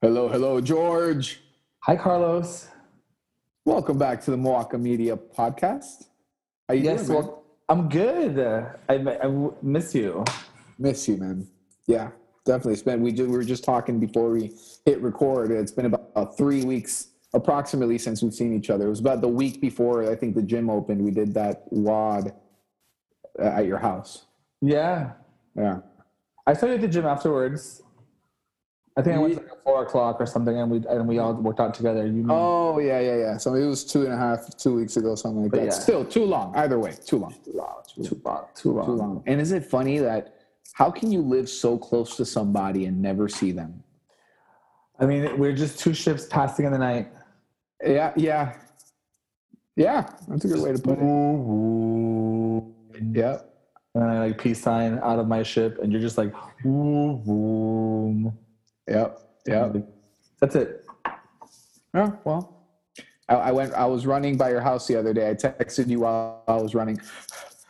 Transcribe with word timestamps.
Hello, 0.00 0.28
hello, 0.28 0.60
George. 0.60 1.40
Hi, 1.80 1.96
Carlos. 1.96 2.68
Welcome 3.64 3.98
back 3.98 4.22
to 4.24 4.30
the 4.30 4.36
Moaka 4.36 4.80
Media 4.80 5.16
Podcast. 5.16 6.06
How 6.68 6.74
you 6.74 6.84
yes, 6.84 7.06
doing, 7.06 7.18
man? 7.20 7.26
well, 7.28 7.44
I'm 7.68 7.88
good. 7.88 8.38
I, 8.88 8.94
I 8.94 9.48
miss 9.62 9.94
you. 9.94 10.24
Miss 10.78 11.08
you, 11.08 11.16
man. 11.16 11.46
Yeah, 11.86 12.10
definitely. 12.44 12.74
It's 12.74 12.82
been 12.82 13.02
we, 13.02 13.12
ju- 13.12 13.26
we 13.28 13.36
were 13.36 13.42
just 13.44 13.64
talking 13.64 13.98
before 13.98 14.30
we 14.30 14.54
hit 14.84 15.00
record. 15.02 15.50
It's 15.50 15.72
been 15.72 15.86
about 15.86 16.36
three 16.36 16.64
weeks 16.64 17.08
approximately 17.34 17.98
since 17.98 18.22
we've 18.22 18.32
seen 18.34 18.54
each 18.54 18.70
other. 18.70 18.86
It 18.86 18.90
was 18.90 19.00
about 19.00 19.20
the 19.20 19.28
week 19.28 19.60
before 19.60 20.10
I 20.10 20.14
think 20.14 20.34
the 20.34 20.42
gym 20.42 20.70
opened. 20.70 21.02
We 21.02 21.10
did 21.10 21.34
that 21.34 21.64
WOD 21.72 22.32
uh, 23.38 23.42
at 23.42 23.66
your 23.66 23.78
house. 23.78 24.26
Yeah, 24.60 25.12
Yeah. 25.56 25.80
I 26.46 26.54
saw 26.54 26.66
you 26.66 26.74
at 26.74 26.80
the 26.80 26.88
gym 26.88 27.04
afterwards. 27.04 27.82
I 28.98 29.02
think 29.02 29.14
I 29.14 29.18
went 29.20 29.34
to 29.34 29.40
like 29.40 29.62
four 29.62 29.82
o'clock 29.84 30.16
or 30.20 30.26
something, 30.26 30.58
and 30.58 30.68
we 30.68 30.84
and 30.88 31.06
we 31.06 31.20
all 31.20 31.32
worked 31.34 31.60
out 31.60 31.72
together. 31.72 32.04
You 32.04 32.24
know, 32.24 32.34
Oh 32.34 32.78
yeah, 32.80 32.98
yeah, 32.98 33.16
yeah. 33.16 33.36
So 33.36 33.54
it 33.54 33.64
was 33.64 33.84
two 33.84 34.02
and 34.02 34.12
a 34.12 34.16
half, 34.16 34.56
two 34.56 34.74
weeks 34.74 34.96
ago, 34.96 35.14
something 35.14 35.42
like 35.42 35.52
But 35.52 35.58
that. 35.60 35.66
yeah. 35.66 35.70
Still 35.70 36.04
too 36.04 36.24
long. 36.24 36.52
Either 36.56 36.80
way, 36.80 36.94
too 37.06 37.18
long. 37.18 37.32
too 37.44 37.52
long, 37.52 37.76
too 37.94 38.20
long, 38.24 38.44
too 38.56 38.72
long. 38.72 38.86
Too 38.86 38.92
long. 38.96 39.22
And 39.26 39.40
is 39.40 39.52
it 39.52 39.64
funny 39.64 39.98
that 39.98 40.34
how 40.72 40.90
can 40.90 41.12
you 41.12 41.22
live 41.22 41.48
so 41.48 41.78
close 41.78 42.16
to 42.16 42.24
somebody 42.24 42.86
and 42.86 43.00
never 43.00 43.28
see 43.28 43.52
them? 43.52 43.84
I 44.98 45.06
mean, 45.06 45.38
we're 45.38 45.52
just 45.52 45.78
two 45.78 45.94
ships 45.94 46.26
passing 46.26 46.66
in 46.66 46.72
the 46.72 46.78
night. 46.78 47.06
Yeah, 47.86 48.12
yeah, 48.16 48.54
yeah. 49.76 50.10
That's 50.26 50.44
a 50.44 50.48
good 50.48 50.60
way 50.60 50.72
to 50.72 50.78
put 50.82 50.98
it. 50.98 51.04
Yep. 53.16 53.44
And 53.94 54.04
I 54.04 54.18
like 54.26 54.38
peace 54.38 54.60
sign 54.60 54.98
out 55.04 55.20
of 55.20 55.28
my 55.28 55.44
ship, 55.44 55.78
and 55.80 55.92
you're 55.92 56.00
just 56.00 56.18
like, 56.18 56.34
boom. 56.64 58.36
Yeah, 58.88 59.08
yeah. 59.46 59.72
That's 60.40 60.54
it. 60.54 60.84
Yeah. 61.94 62.12
Well, 62.24 62.66
I, 63.28 63.34
I 63.34 63.52
went. 63.52 63.72
I 63.74 63.84
was 63.86 64.06
running 64.06 64.36
by 64.36 64.50
your 64.50 64.60
house 64.60 64.86
the 64.86 64.96
other 64.96 65.12
day. 65.12 65.30
I 65.30 65.34
texted 65.34 65.88
you 65.88 66.00
while 66.00 66.42
I 66.48 66.56
was 66.56 66.74
running, 66.74 66.98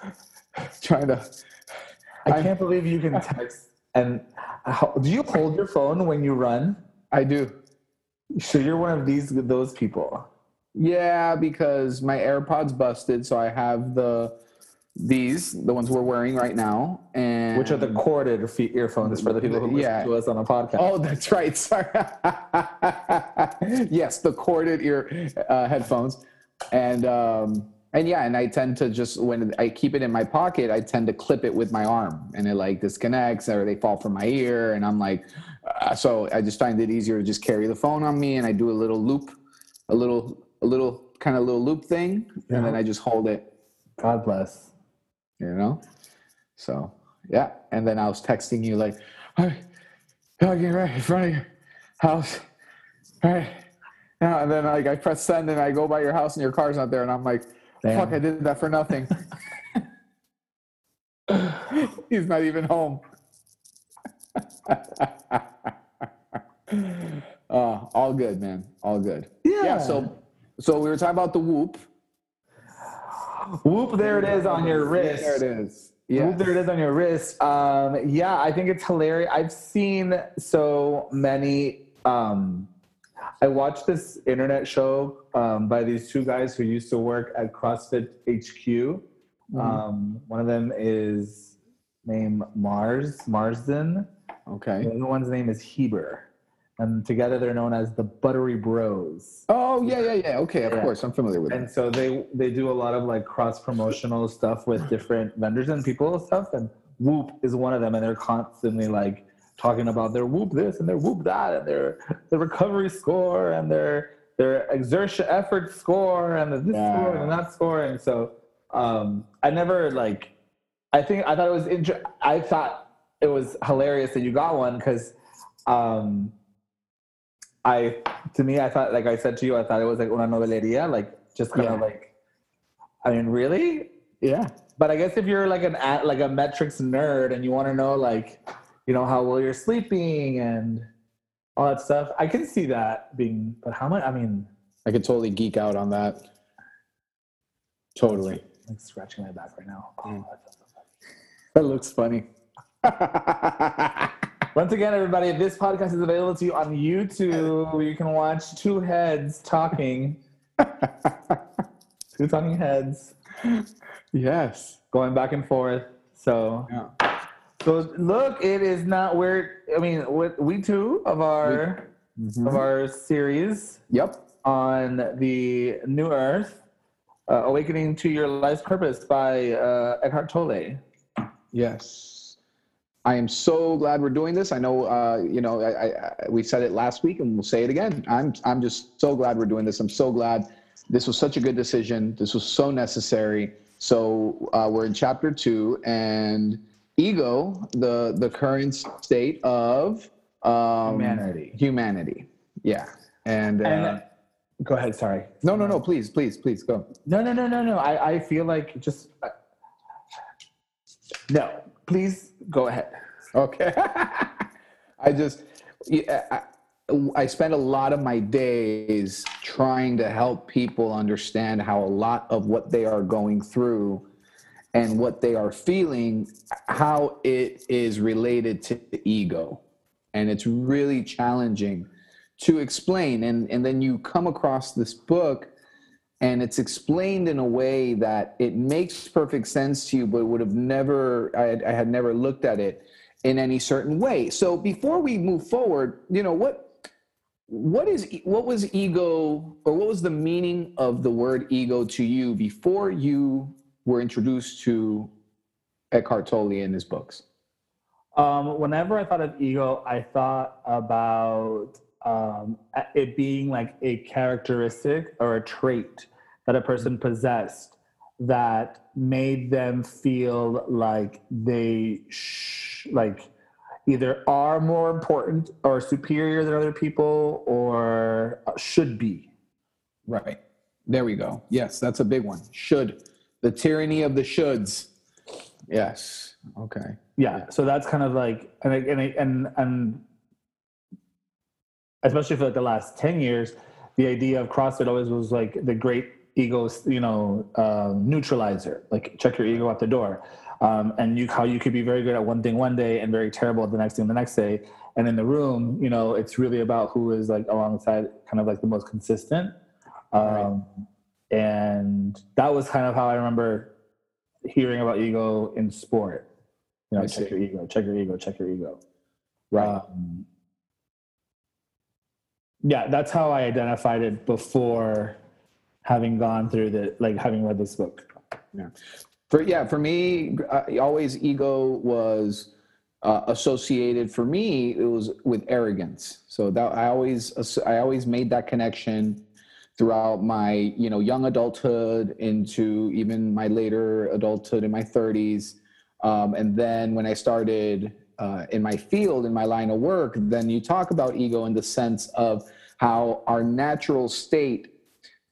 trying 0.81 1.09
to. 1.09 1.25
I 2.27 2.31
I'm- 2.31 2.43
can't 2.43 2.59
believe 2.59 2.87
you 2.87 3.01
can 3.01 3.13
text. 3.21 3.69
And 3.95 4.21
how, 4.65 4.93
do 5.03 5.09
you 5.11 5.23
hold 5.23 5.57
your 5.57 5.67
phone 5.67 6.07
when 6.07 6.23
you 6.23 6.35
run? 6.35 6.77
I 7.11 7.25
do. 7.25 7.51
So 8.39 8.59
you're 8.59 8.77
one 8.77 8.99
of 8.99 9.07
these 9.07 9.31
those 9.31 9.73
people. 9.73 10.29
Yeah, 10.75 11.35
because 11.35 12.03
my 12.03 12.19
AirPods 12.19 12.77
busted, 12.77 13.27
so 13.27 13.39
I 13.39 13.49
have 13.49 13.95
the 13.95 14.39
these, 14.99 15.53
the 15.65 15.73
ones 15.73 15.91
we're 15.91 16.03
wearing 16.03 16.35
right 16.35 16.57
now, 16.57 17.01
and 17.15 17.59
Which 17.59 17.71
are 17.71 17.77
the 17.77 17.93
corded 17.93 18.41
earphones 18.59 19.21
for 19.21 19.33
the 19.33 19.41
people 19.41 19.61
who 19.61 19.67
listen 19.67 19.81
Yeah. 19.81 20.05
to 20.05 20.15
us 20.15 20.29
on 20.29 20.39
a 20.39 20.45
podcast. 20.45 20.77
Oh, 20.81 20.99
that's 20.99 21.31
right. 21.31 21.57
Sorry. 21.57 21.85
yes, 23.91 24.19
the 24.19 24.33
corded 24.33 24.83
ear 24.83 25.31
uh, 25.49 25.69
headphones, 25.69 26.25
and 26.73 27.05
um, 27.07 27.69
and 27.93 28.09
yeah, 28.09 28.25
and 28.25 28.37
I 28.37 28.47
tend 28.47 28.77
to 28.79 28.91
just 28.91 29.21
when 29.23 29.55
I 29.59 29.69
keep 29.69 29.95
it 29.95 30.03
in 30.03 30.11
my 30.11 30.25
pocket, 30.25 30.71
I 30.71 30.81
tend 30.81 31.07
to 31.07 31.13
clip 31.13 31.45
it 31.45 31.55
with 31.55 31.73
my 31.73 31.85
arm, 31.85 32.31
and 32.35 32.47
it 32.47 32.55
like 32.55 32.81
disconnects 32.81 33.49
or 33.49 33.65
they 33.65 33.77
fall 33.77 33.97
from 33.97 34.15
my 34.15 34.27
ear, 34.27 34.75
and 34.75 34.85
I'm 34.85 34.99
like, 34.99 35.25
uh, 35.81 35.95
so 35.95 36.29
I 36.33 36.43
just 36.43 36.59
find 36.59 36.81
it 36.81 36.91
easier 36.91 37.19
to 37.19 37.25
just 37.25 37.43
carry 37.43 37.67
the 37.67 37.77
phone 37.77 38.03
on 38.03 38.19
me, 38.19 38.37
and 38.37 38.47
I 38.47 38.53
do 38.53 38.71
a 38.71 38.77
little 38.83 39.03
loop, 39.03 39.31
a 39.89 39.95
little 39.95 40.47
a 40.63 40.67
little 40.67 41.05
kind 41.21 41.37
of 41.37 41.45
little 41.45 41.65
loop 41.65 41.85
thing, 41.85 42.27
and 42.51 42.65
then 42.65 42.75
I 42.75 42.83
just 42.83 43.01
hold 43.01 43.29
it, 43.29 43.53
God 44.01 44.25
bless. 44.25 44.68
You 45.41 45.55
know. 45.55 45.81
So 46.57 46.93
yeah, 47.29 47.51
and 47.73 47.87
then 47.87 47.99
I 47.99 48.09
was 48.09 48.23
texting 48.23 48.65
you 48.65 48.77
like, 48.77 48.97
"Hey, 49.37 49.59
gotta 50.41 50.59
get 50.59 50.71
right 50.75 50.91
in 50.91 51.01
front 51.01 51.25
of 51.27 51.31
your 51.33 51.47
house." 51.99 52.41
All 53.23 53.33
right. 53.33 53.49
Yeah, 54.21 54.43
and 54.43 54.51
then 54.51 54.65
like 54.65 54.87
I 54.87 54.97
press 54.97 55.23
send 55.23 55.49
and 55.49 55.61
I 55.61 55.71
go 55.71 55.87
by 55.87 56.01
your 56.01 56.13
house 56.13 56.37
and 56.37 56.43
your 56.43 56.53
car's 56.53 56.77
not 56.77 56.91
there, 56.91 57.03
and 57.03 57.11
I'm 57.11 57.25
like, 57.25 57.45
Damn. 57.83 57.99
"Fuck, 57.99 58.13
I 58.13 58.19
did 58.19 58.43
that 58.45 58.59
for 58.59 58.69
nothing." 58.69 59.07
He's 62.11 62.27
not 62.27 62.43
even 62.43 62.65
home. 62.65 63.01
uh, 64.69 64.77
all 67.51 68.15
good, 68.15 68.41
man. 68.41 68.65
All 68.83 68.99
good. 68.99 69.29
Yeah. 69.45 69.65
Yeah. 69.65 69.79
So, 69.79 70.23
so 70.61 70.79
we 70.79 70.89
were 70.89 70.97
talking 70.97 71.13
about 71.13 71.33
the 71.33 71.39
whoop. 71.39 71.77
Whoop! 73.65 73.99
There 73.99 74.19
it 74.19 74.25
is 74.25 74.47
on 74.47 74.67
your 74.67 74.87
wrist. 74.87 75.23
There 75.23 75.37
it 75.37 75.43
is. 75.43 75.93
Yeah. 76.09 76.31
There 76.31 76.51
it 76.51 76.57
is 76.57 76.69
on 76.69 76.79
your 76.79 76.93
wrist. 76.93 77.41
Um, 77.43 78.09
yeah, 78.09 78.41
I 78.41 78.51
think 78.51 78.69
it's 78.69 78.85
hilarious. 78.85 79.31
I've 79.33 79.53
seen 79.53 80.21
so 80.39 81.09
many. 81.13 81.83
Um, 82.05 82.69
I 83.43 83.47
watched 83.47 83.87
this 83.87 84.19
internet 84.27 84.67
show 84.67 85.19
um, 85.35 85.69
by 85.69 85.85
these 85.85 86.11
two 86.11 86.25
guys 86.25 86.57
who 86.57 86.65
used 86.65 86.89
to 86.91 86.99
work 86.99 87.33
at 87.37 87.53
CrossFit 87.53 88.09
HQ. 88.27 89.03
Um, 89.59 90.21
one 90.27 90.41
of 90.41 90.47
them 90.47 90.73
is 90.77 91.57
named 92.05 92.43
Mars 92.55 93.27
Marston. 93.29 94.07
Okay. 94.47 94.83
The 94.83 94.91
other 94.91 95.07
one's 95.07 95.29
name 95.29 95.49
is 95.49 95.61
Heber. 95.61 96.28
And 96.81 97.05
together 97.05 97.39
they're 97.39 97.55
known 97.55 97.75
as 97.75 97.93
the 97.95 98.05
Buttery 98.05 98.55
Bros. 98.55 99.45
Oh 99.49 99.83
yeah, 99.83 100.01
yeah, 100.01 100.13
yeah. 100.15 100.39
Okay, 100.39 100.63
of 100.63 100.73
Yeah. 100.73 100.81
course, 100.83 101.03
I'm 101.03 101.13
familiar 101.13 101.41
with 101.41 101.53
it. 101.53 101.57
And 101.57 101.65
it. 101.67 101.71
so 101.71 101.91
they 101.91 102.25
they 102.35 102.51
do 102.51 102.71
a 102.71 102.77
lot 102.85 102.95
of 102.95 103.03
like 103.05 103.25
cross 103.25 103.61
promotional 103.61 104.29
stuff 104.29 104.67
with 104.69 104.89
different 104.89 105.35
vendors 105.37 105.69
and 105.69 105.85
people 105.85 106.15
and 106.15 106.23
stuff. 106.23 106.53
And 106.53 106.71
Whoop 107.01 107.33
is 107.43 107.57
one 107.57 107.73
of 107.75 107.81
them. 107.81 107.95
And 107.97 108.03
they're 108.05 108.15
constantly 108.15 108.87
like 108.87 109.27
talking 109.57 109.89
about 109.89 110.13
their 110.13 110.27
Whoop 110.27 110.53
this 110.53 110.79
and 110.79 110.89
their 110.89 110.99
Whoop 110.99 111.25
that 111.25 111.53
and 111.55 111.67
their 111.67 111.99
their 112.31 112.39
recovery 112.39 112.89
score 112.89 113.53
and 113.53 113.69
their 113.71 114.11
their 114.37 114.67
exertion 114.71 115.27
effort 115.29 115.73
score 115.75 116.37
and 116.37 116.53
the 116.53 116.59
this 116.61 116.77
score 116.77 117.17
and 117.17 117.31
that 117.33 117.53
score. 117.53 117.83
And 117.83 118.01
so 118.01 118.35
um, 118.73 119.25
I 119.43 119.51
never 119.51 119.91
like 119.91 120.31
I 120.93 121.03
think 121.03 121.27
I 121.27 121.35
thought 121.35 121.49
it 121.49 121.53
was 121.53 121.67
inter- 121.67 122.03
I 122.23 122.39
thought 122.41 122.93
it 123.21 123.27
was 123.27 123.57
hilarious 123.67 124.13
that 124.15 124.21
you 124.21 124.31
got 124.31 124.57
one 124.57 124.77
because 124.79 125.13
um, 125.67 126.33
I 127.69 127.79
to 128.37 128.43
me 128.49 128.55
I 128.67 128.69
thought 128.75 128.93
like 128.97 129.07
I 129.07 129.17
said 129.17 129.37
to 129.39 129.47
you 129.47 129.55
I 129.61 129.65
thought 129.67 129.81
it 129.85 129.89
was 129.93 129.99
like 130.03 130.11
una 130.17 130.27
noveleria 130.35 130.83
like 130.97 131.09
just 131.41 131.51
kind 131.53 131.69
of 131.69 131.79
Yeah. 131.79 131.87
like 131.89 132.03
I 133.05 133.11
mean 133.15 133.27
really 133.41 133.91
Yeah. 134.21 134.49
but 134.79 134.89
I 134.91 134.97
guess 135.01 135.17
if 135.17 135.27
you're 135.27 135.47
like 135.55 135.65
an 135.71 135.77
at 135.77 136.01
like 136.11 136.21
a 136.21 136.29
metrics 136.29 136.81
nerd 136.81 137.29
and 137.35 137.41
you 137.45 137.51
want 137.51 137.69
to 137.69 137.75
know 137.75 137.95
like 137.95 138.29
you 138.87 138.95
know 138.97 139.05
how 139.13 139.21
well 139.27 139.39
you're 139.45 139.61
sleeping 139.67 140.41
and 140.41 140.81
all 141.57 141.67
that 141.71 141.81
stuff 141.89 142.07
I 142.19 142.27
can 142.27 142.47
see 142.55 142.67
that 142.67 143.17
being 143.17 143.55
but 143.63 143.73
how 143.81 143.89
much 143.93 144.03
I 144.03 144.11
mean 144.19 144.47
I 144.87 144.91
could 144.93 145.05
totally 145.05 145.29
geek 145.31 145.57
out 145.59 145.77
on 145.77 145.91
that. 145.91 146.15
Totally. 147.99 148.37
I'm 148.69 148.75
like 148.75 148.81
scratching 148.81 149.25
my 149.25 149.33
back 149.33 149.51
right 149.59 149.67
now 149.67 149.91
Mm. 150.07 150.25
oh, 150.25 150.27
that 150.31 150.41
feels 150.45 150.57
so 150.61 150.65
funny. 150.75 150.91
That 151.55 151.65
looks 151.65 151.89
funny. 152.01 152.21
Once 154.59 154.73
again, 154.73 154.93
everybody, 154.93 155.31
this 155.31 155.57
podcast 155.57 155.95
is 155.95 156.01
available 156.01 156.35
to 156.35 156.45
you 156.45 156.53
on 156.53 156.75
YouTube. 156.75 157.87
You 157.87 157.95
can 157.95 158.13
watch 158.13 158.57
two 158.57 158.81
heads 158.81 159.39
talking, 159.39 160.17
two 162.19 162.27
talking 162.27 162.57
heads 162.59 163.15
yes. 164.13 164.79
going 164.91 165.15
back 165.15 165.33
and 165.33 165.47
forth. 165.47 165.85
So, 166.13 166.67
Yeah. 166.73 167.21
so 167.63 167.89
look, 167.99 168.43
it 168.45 168.61
is 168.61 168.83
not 168.85 169.15
where 169.15 169.59
I 169.77 169.79
mean, 169.79 170.05
we, 170.13 170.31
we 170.41 170.61
two 170.61 171.03
of 171.07 171.21
our 171.21 171.91
of 172.45 172.57
our 172.57 172.89
series 172.89 173.79
Yep. 173.91 174.29
on 174.45 174.97
the 175.21 175.79
New 175.87 176.11
Earth, 176.11 176.63
uh, 177.31 177.45
Awakening 177.45 177.95
to 177.95 178.09
Your 178.09 178.27
Life's 178.27 178.63
Purpose 178.63 179.05
by 179.05 179.53
uh, 179.53 180.01
Eckhart 180.03 180.29
Tolle. 180.29 180.81
Yes. 181.53 182.18
I 183.05 183.15
am 183.15 183.29
so 183.29 183.77
glad 183.77 184.01
we're 184.01 184.11
doing 184.11 184.35
this. 184.35 184.53
I 184.53 184.59
know, 184.59 184.85
uh, 184.85 185.19
you 185.19 185.41
know, 185.41 185.63
I, 185.63 185.87
I, 185.87 186.13
we 186.29 186.43
said 186.43 186.63
it 186.63 186.73
last 186.73 187.03
week, 187.05 187.21
and 187.21 187.35
we'll 187.35 187.43
say 187.43 187.65
it 187.65 187.71
again. 187.71 188.05
I'm, 188.09 188.35
I'm 188.45 188.61
just 188.61 189.01
so 189.01 189.17
glad 189.17 189.39
we're 189.39 189.47
doing 189.47 189.65
this. 189.65 189.81
I'm 189.81 189.89
so 189.89 190.13
glad 190.13 190.53
this 190.91 191.07
was 191.07 191.17
such 191.17 191.37
a 191.37 191.41
good 191.41 191.57
decision. 191.57 192.17
This 192.19 192.35
was 192.35 192.45
so 192.45 192.71
necessary. 192.71 193.53
So 193.79 194.51
uh, 194.53 194.69
we're 194.71 194.85
in 194.85 194.93
chapter 194.95 195.31
two, 195.31 195.81
and 195.85 196.59
ego, 196.97 197.69
the 197.73 198.15
the 198.17 198.29
current 198.29 198.75
state 198.75 199.41
of 199.45 200.11
um, 200.43 200.95
Humanity. 200.95 201.53
Humanity. 201.57 202.27
Yeah. 202.63 202.87
And, 203.25 203.65
uh, 203.65 203.69
And 203.69 204.03
go 204.65 204.75
ahead. 204.75 204.95
Sorry. 204.97 205.25
no, 205.45 205.55
no, 205.55 205.67
no. 205.67 205.79
Please, 205.79 206.11
please, 206.11 206.37
please 206.37 206.63
go. 206.65 206.87
No, 207.07 207.23
no, 207.23 207.33
no, 207.33 207.47
no, 207.47 207.63
no. 207.63 207.79
I, 207.79 208.11
I 208.11 208.19
feel 208.19 208.45
like 208.45 208.79
just 208.81 209.11
uh, 209.23 209.29
no. 211.31 211.63
Please 211.89 212.33
go 212.51 212.69
ahead. 212.69 212.91
Okay. 213.35 213.73
I 215.01 215.13
just, 215.13 215.43
I, 215.91 216.43
I 217.17 217.27
spend 217.27 217.55
a 217.55 217.59
lot 217.59 217.93
of 217.93 218.01
my 218.01 218.19
days 218.19 219.25
trying 219.43 219.97
to 219.97 220.09
help 220.09 220.49
people 220.49 220.93
understand 220.93 221.63
how 221.63 221.83
a 221.83 221.87
lot 221.87 222.27
of 222.31 222.47
what 222.47 222.71
they 222.71 222.85
are 222.85 223.03
going 223.03 223.41
through 223.41 224.07
and 224.75 224.99
what 224.99 225.21
they 225.21 225.35
are 225.35 225.51
feeling, 225.51 226.31
how 226.69 227.21
it 227.25 227.65
is 227.69 228.01
related 228.01 228.63
to 228.65 228.81
the 228.91 229.01
ego. 229.05 229.61
And 230.13 230.29
it's 230.29 230.47
really 230.47 231.03
challenging 231.03 231.89
to 232.41 232.59
explain 232.59 233.25
and 233.25 233.51
and 233.51 233.67
then 233.67 233.83
you 233.83 233.99
come 233.99 234.27
across 234.29 234.73
this 234.73 234.95
book 234.95 235.49
and 236.21 236.43
it's 236.43 236.59
explained 236.59 237.29
in 237.29 237.39
a 237.39 237.45
way 237.45 237.95
that 237.95 238.35
it 238.39 238.55
makes 238.55 239.07
perfect 239.07 239.47
sense 239.47 239.89
to 239.91 239.97
you 239.99 240.07
but 240.07 240.25
would 240.25 240.41
have 240.41 240.55
never 240.55 241.31
I 241.37 241.43
had, 241.43 241.65
I 241.65 241.73
had 241.73 241.89
never 241.89 242.15
looked 242.15 242.45
at 242.45 242.61
it 242.61 242.89
in 243.25 243.39
any 243.39 243.59
certain 243.59 243.99
way 243.99 244.31
so 244.31 244.57
before 244.57 245.01
we 245.01 245.19
move 245.19 245.49
forward 245.49 246.01
you 246.11 246.23
know 246.23 246.33
what 246.33 246.69
what 247.47 247.89
is 247.89 248.07
what 248.25 248.45
was 248.45 248.73
ego 248.75 249.57
or 249.65 249.73
what 249.73 249.89
was 249.89 250.03
the 250.03 250.11
meaning 250.11 250.75
of 250.77 251.03
the 251.03 251.11
word 251.11 251.47
ego 251.51 251.85
to 251.85 252.05
you 252.05 252.35
before 252.35 252.91
you 252.91 253.53
were 253.87 254.03
introduced 254.03 254.63
to 254.65 255.11
Eckhart 255.93 256.27
Tolle 256.27 256.53
in 256.53 256.75
his 256.75 256.85
books? 256.85 257.23
Um, 258.17 258.61
whenever 258.61 258.99
I 258.99 259.05
thought 259.05 259.23
of 259.23 259.41
ego, 259.41 259.83
I 259.87 260.03
thought 260.03 260.61
about 260.67 261.79
um, 262.09 262.59
it 262.95 263.17
being 263.17 263.51
like 263.51 263.75
a 263.83 263.99
characteristic 263.99 265.15
or 265.21 265.37
a 265.37 265.41
trait 265.41 266.07
that 266.47 266.57
a 266.57 266.61
person 266.61 266.97
possessed 266.99 267.77
that 268.21 268.89
made 268.97 269.51
them 269.51 269.83
feel 269.83 270.65
like 270.69 271.21
they 271.31 272.01
sh- 272.09 272.87
like 272.93 273.31
either 273.87 274.25
are 274.27 274.61
more 274.61 274.91
important 274.91 275.51
or 275.63 275.81
superior 275.81 276.45
than 276.45 276.55
other 276.55 276.73
people 276.73 277.45
or 277.47 278.41
should 278.57 278.99
be. 278.99 279.31
Right. 280.07 280.41
There 280.87 281.05
we 281.05 281.15
go. 281.15 281.43
Yes, 281.51 281.79
that's 281.79 282.01
a 282.01 282.05
big 282.05 282.23
one. 282.25 282.41
Should. 282.51 283.03
The 283.43 283.53
tyranny 283.53 284.03
of 284.03 284.15
the 284.15 284.23
shoulds. 284.23 284.89
Yes. 285.69 286.37
Okay. 286.57 286.97
Yeah. 287.17 287.51
So 287.51 287.65
that's 287.65 287.87
kind 287.87 288.03
of 288.03 288.13
like, 288.13 288.51
and 288.63 288.73
and 288.73 289.01
and 289.01 289.49
and 289.57 290.05
especially 292.03 292.37
for 292.37 292.45
like 292.45 292.55
the 292.55 292.63
last 292.63 292.99
ten 292.99 293.21
years, 293.21 293.53
the 293.97 294.07
idea 294.07 294.41
of 294.41 294.49
CrossFit 294.49 294.87
always 294.87 295.09
was 295.09 295.33
like 295.33 295.65
the 295.65 295.75
great 295.75 296.13
ego, 296.37 296.69
you 296.87 297.01
know, 297.01 297.49
uh, 297.57 297.93
neutralizer. 297.97 298.85
Like 298.91 299.17
check 299.19 299.39
your 299.39 299.47
ego 299.47 299.71
at 299.71 299.79
the 299.79 299.87
door 299.87 300.23
um, 300.61 300.93
and 300.99 301.19
you 301.19 301.29
how 301.29 301.45
you 301.45 301.59
could 301.59 301.73
be 301.73 301.83
very 301.83 302.03
good 302.03 302.15
at 302.15 302.25
one 302.25 302.43
thing 302.43 302.57
one 302.57 302.77
day 302.77 303.01
and 303.01 303.13
very 303.13 303.31
terrible 303.31 303.65
at 303.65 303.71
the 303.71 303.79
next 303.79 303.97
thing 303.97 304.07
the 304.07 304.15
next 304.15 304.35
day 304.35 304.61
and 304.97 305.07
in 305.07 305.17
the 305.17 305.25
room 305.25 305.79
you 305.83 305.91
know 305.91 306.15
it's 306.15 306.39
really 306.39 306.61
about 306.61 306.91
who 306.91 307.13
is 307.13 307.29
like 307.29 307.47
alongside 307.49 308.09
kind 308.29 308.41
of 308.41 308.47
like 308.47 308.61
the 308.61 308.67
most 308.67 308.89
consistent 308.89 309.53
um, 310.13 310.65
right. 311.33 311.39
and 311.39 312.23
that 312.37 312.53
was 312.53 312.69
kind 312.69 312.87
of 312.87 312.95
how 312.95 313.09
i 313.09 313.15
remember 313.15 313.75
hearing 314.45 314.81
about 314.81 314.99
ego 314.99 315.53
in 315.57 315.71
sport 315.71 316.31
you 316.91 316.99
know 316.99 317.05
I 317.05 317.07
check 317.07 317.29
see. 317.29 317.35
your 317.35 317.39
ego 317.41 317.67
check 317.67 317.85
your 317.85 317.97
ego 317.97 318.17
check 318.17 318.39
your 318.39 318.51
ego 318.51 318.81
right 319.51 319.67
um, 319.67 320.27
yeah 322.63 322.87
that's 322.89 323.11
how 323.11 323.31
i 323.31 323.43
identified 323.43 324.03
it 324.03 324.27
before 324.27 325.17
having 325.83 326.19
gone 326.19 326.51
through 326.51 326.71
the 326.71 326.95
like 326.99 327.17
having 327.17 327.45
read 327.45 327.59
this 327.59 327.77
book 327.77 328.13
yeah 328.53 328.69
for 329.31 329.43
yeah, 329.43 329.67
for 329.67 329.79
me, 329.79 330.39
uh, 330.51 330.63
always 330.81 331.23
ego 331.23 331.67
was 331.67 332.55
uh, 333.03 333.23
associated. 333.27 334.11
For 334.13 334.25
me, 334.25 334.73
it 334.77 334.85
was 334.85 335.11
with 335.25 335.45
arrogance. 335.49 336.21
So 336.29 336.51
that 336.51 336.75
I 336.75 336.89
always 336.89 337.59
I 337.67 337.79
always 337.79 338.07
made 338.07 338.31
that 338.31 338.47
connection 338.47 339.25
throughout 339.77 340.25
my 340.25 340.53
you 340.77 340.89
know 340.89 341.01
young 341.01 341.27
adulthood 341.27 342.17
into 342.19 342.91
even 342.95 343.35
my 343.35 343.49
later 343.49 344.09
adulthood 344.09 344.65
in 344.65 344.71
my 344.71 344.83
30s, 344.83 345.57
um, 346.03 346.35
and 346.35 346.57
then 346.57 346.95
when 346.95 347.07
I 347.07 347.13
started 347.13 347.93
uh, 348.19 348.47
in 348.51 348.63
my 348.63 348.77
field 348.77 349.27
in 349.27 349.33
my 349.33 349.45
line 349.45 349.71
of 349.71 349.79
work, 349.79 350.15
then 350.17 350.51
you 350.51 350.61
talk 350.61 350.91
about 350.91 351.17
ego 351.17 351.45
in 351.45 351.55
the 351.55 351.63
sense 351.63 352.09
of 352.09 352.45
how 352.79 353.23
our 353.27 353.43
natural 353.43 354.09
state 354.09 354.75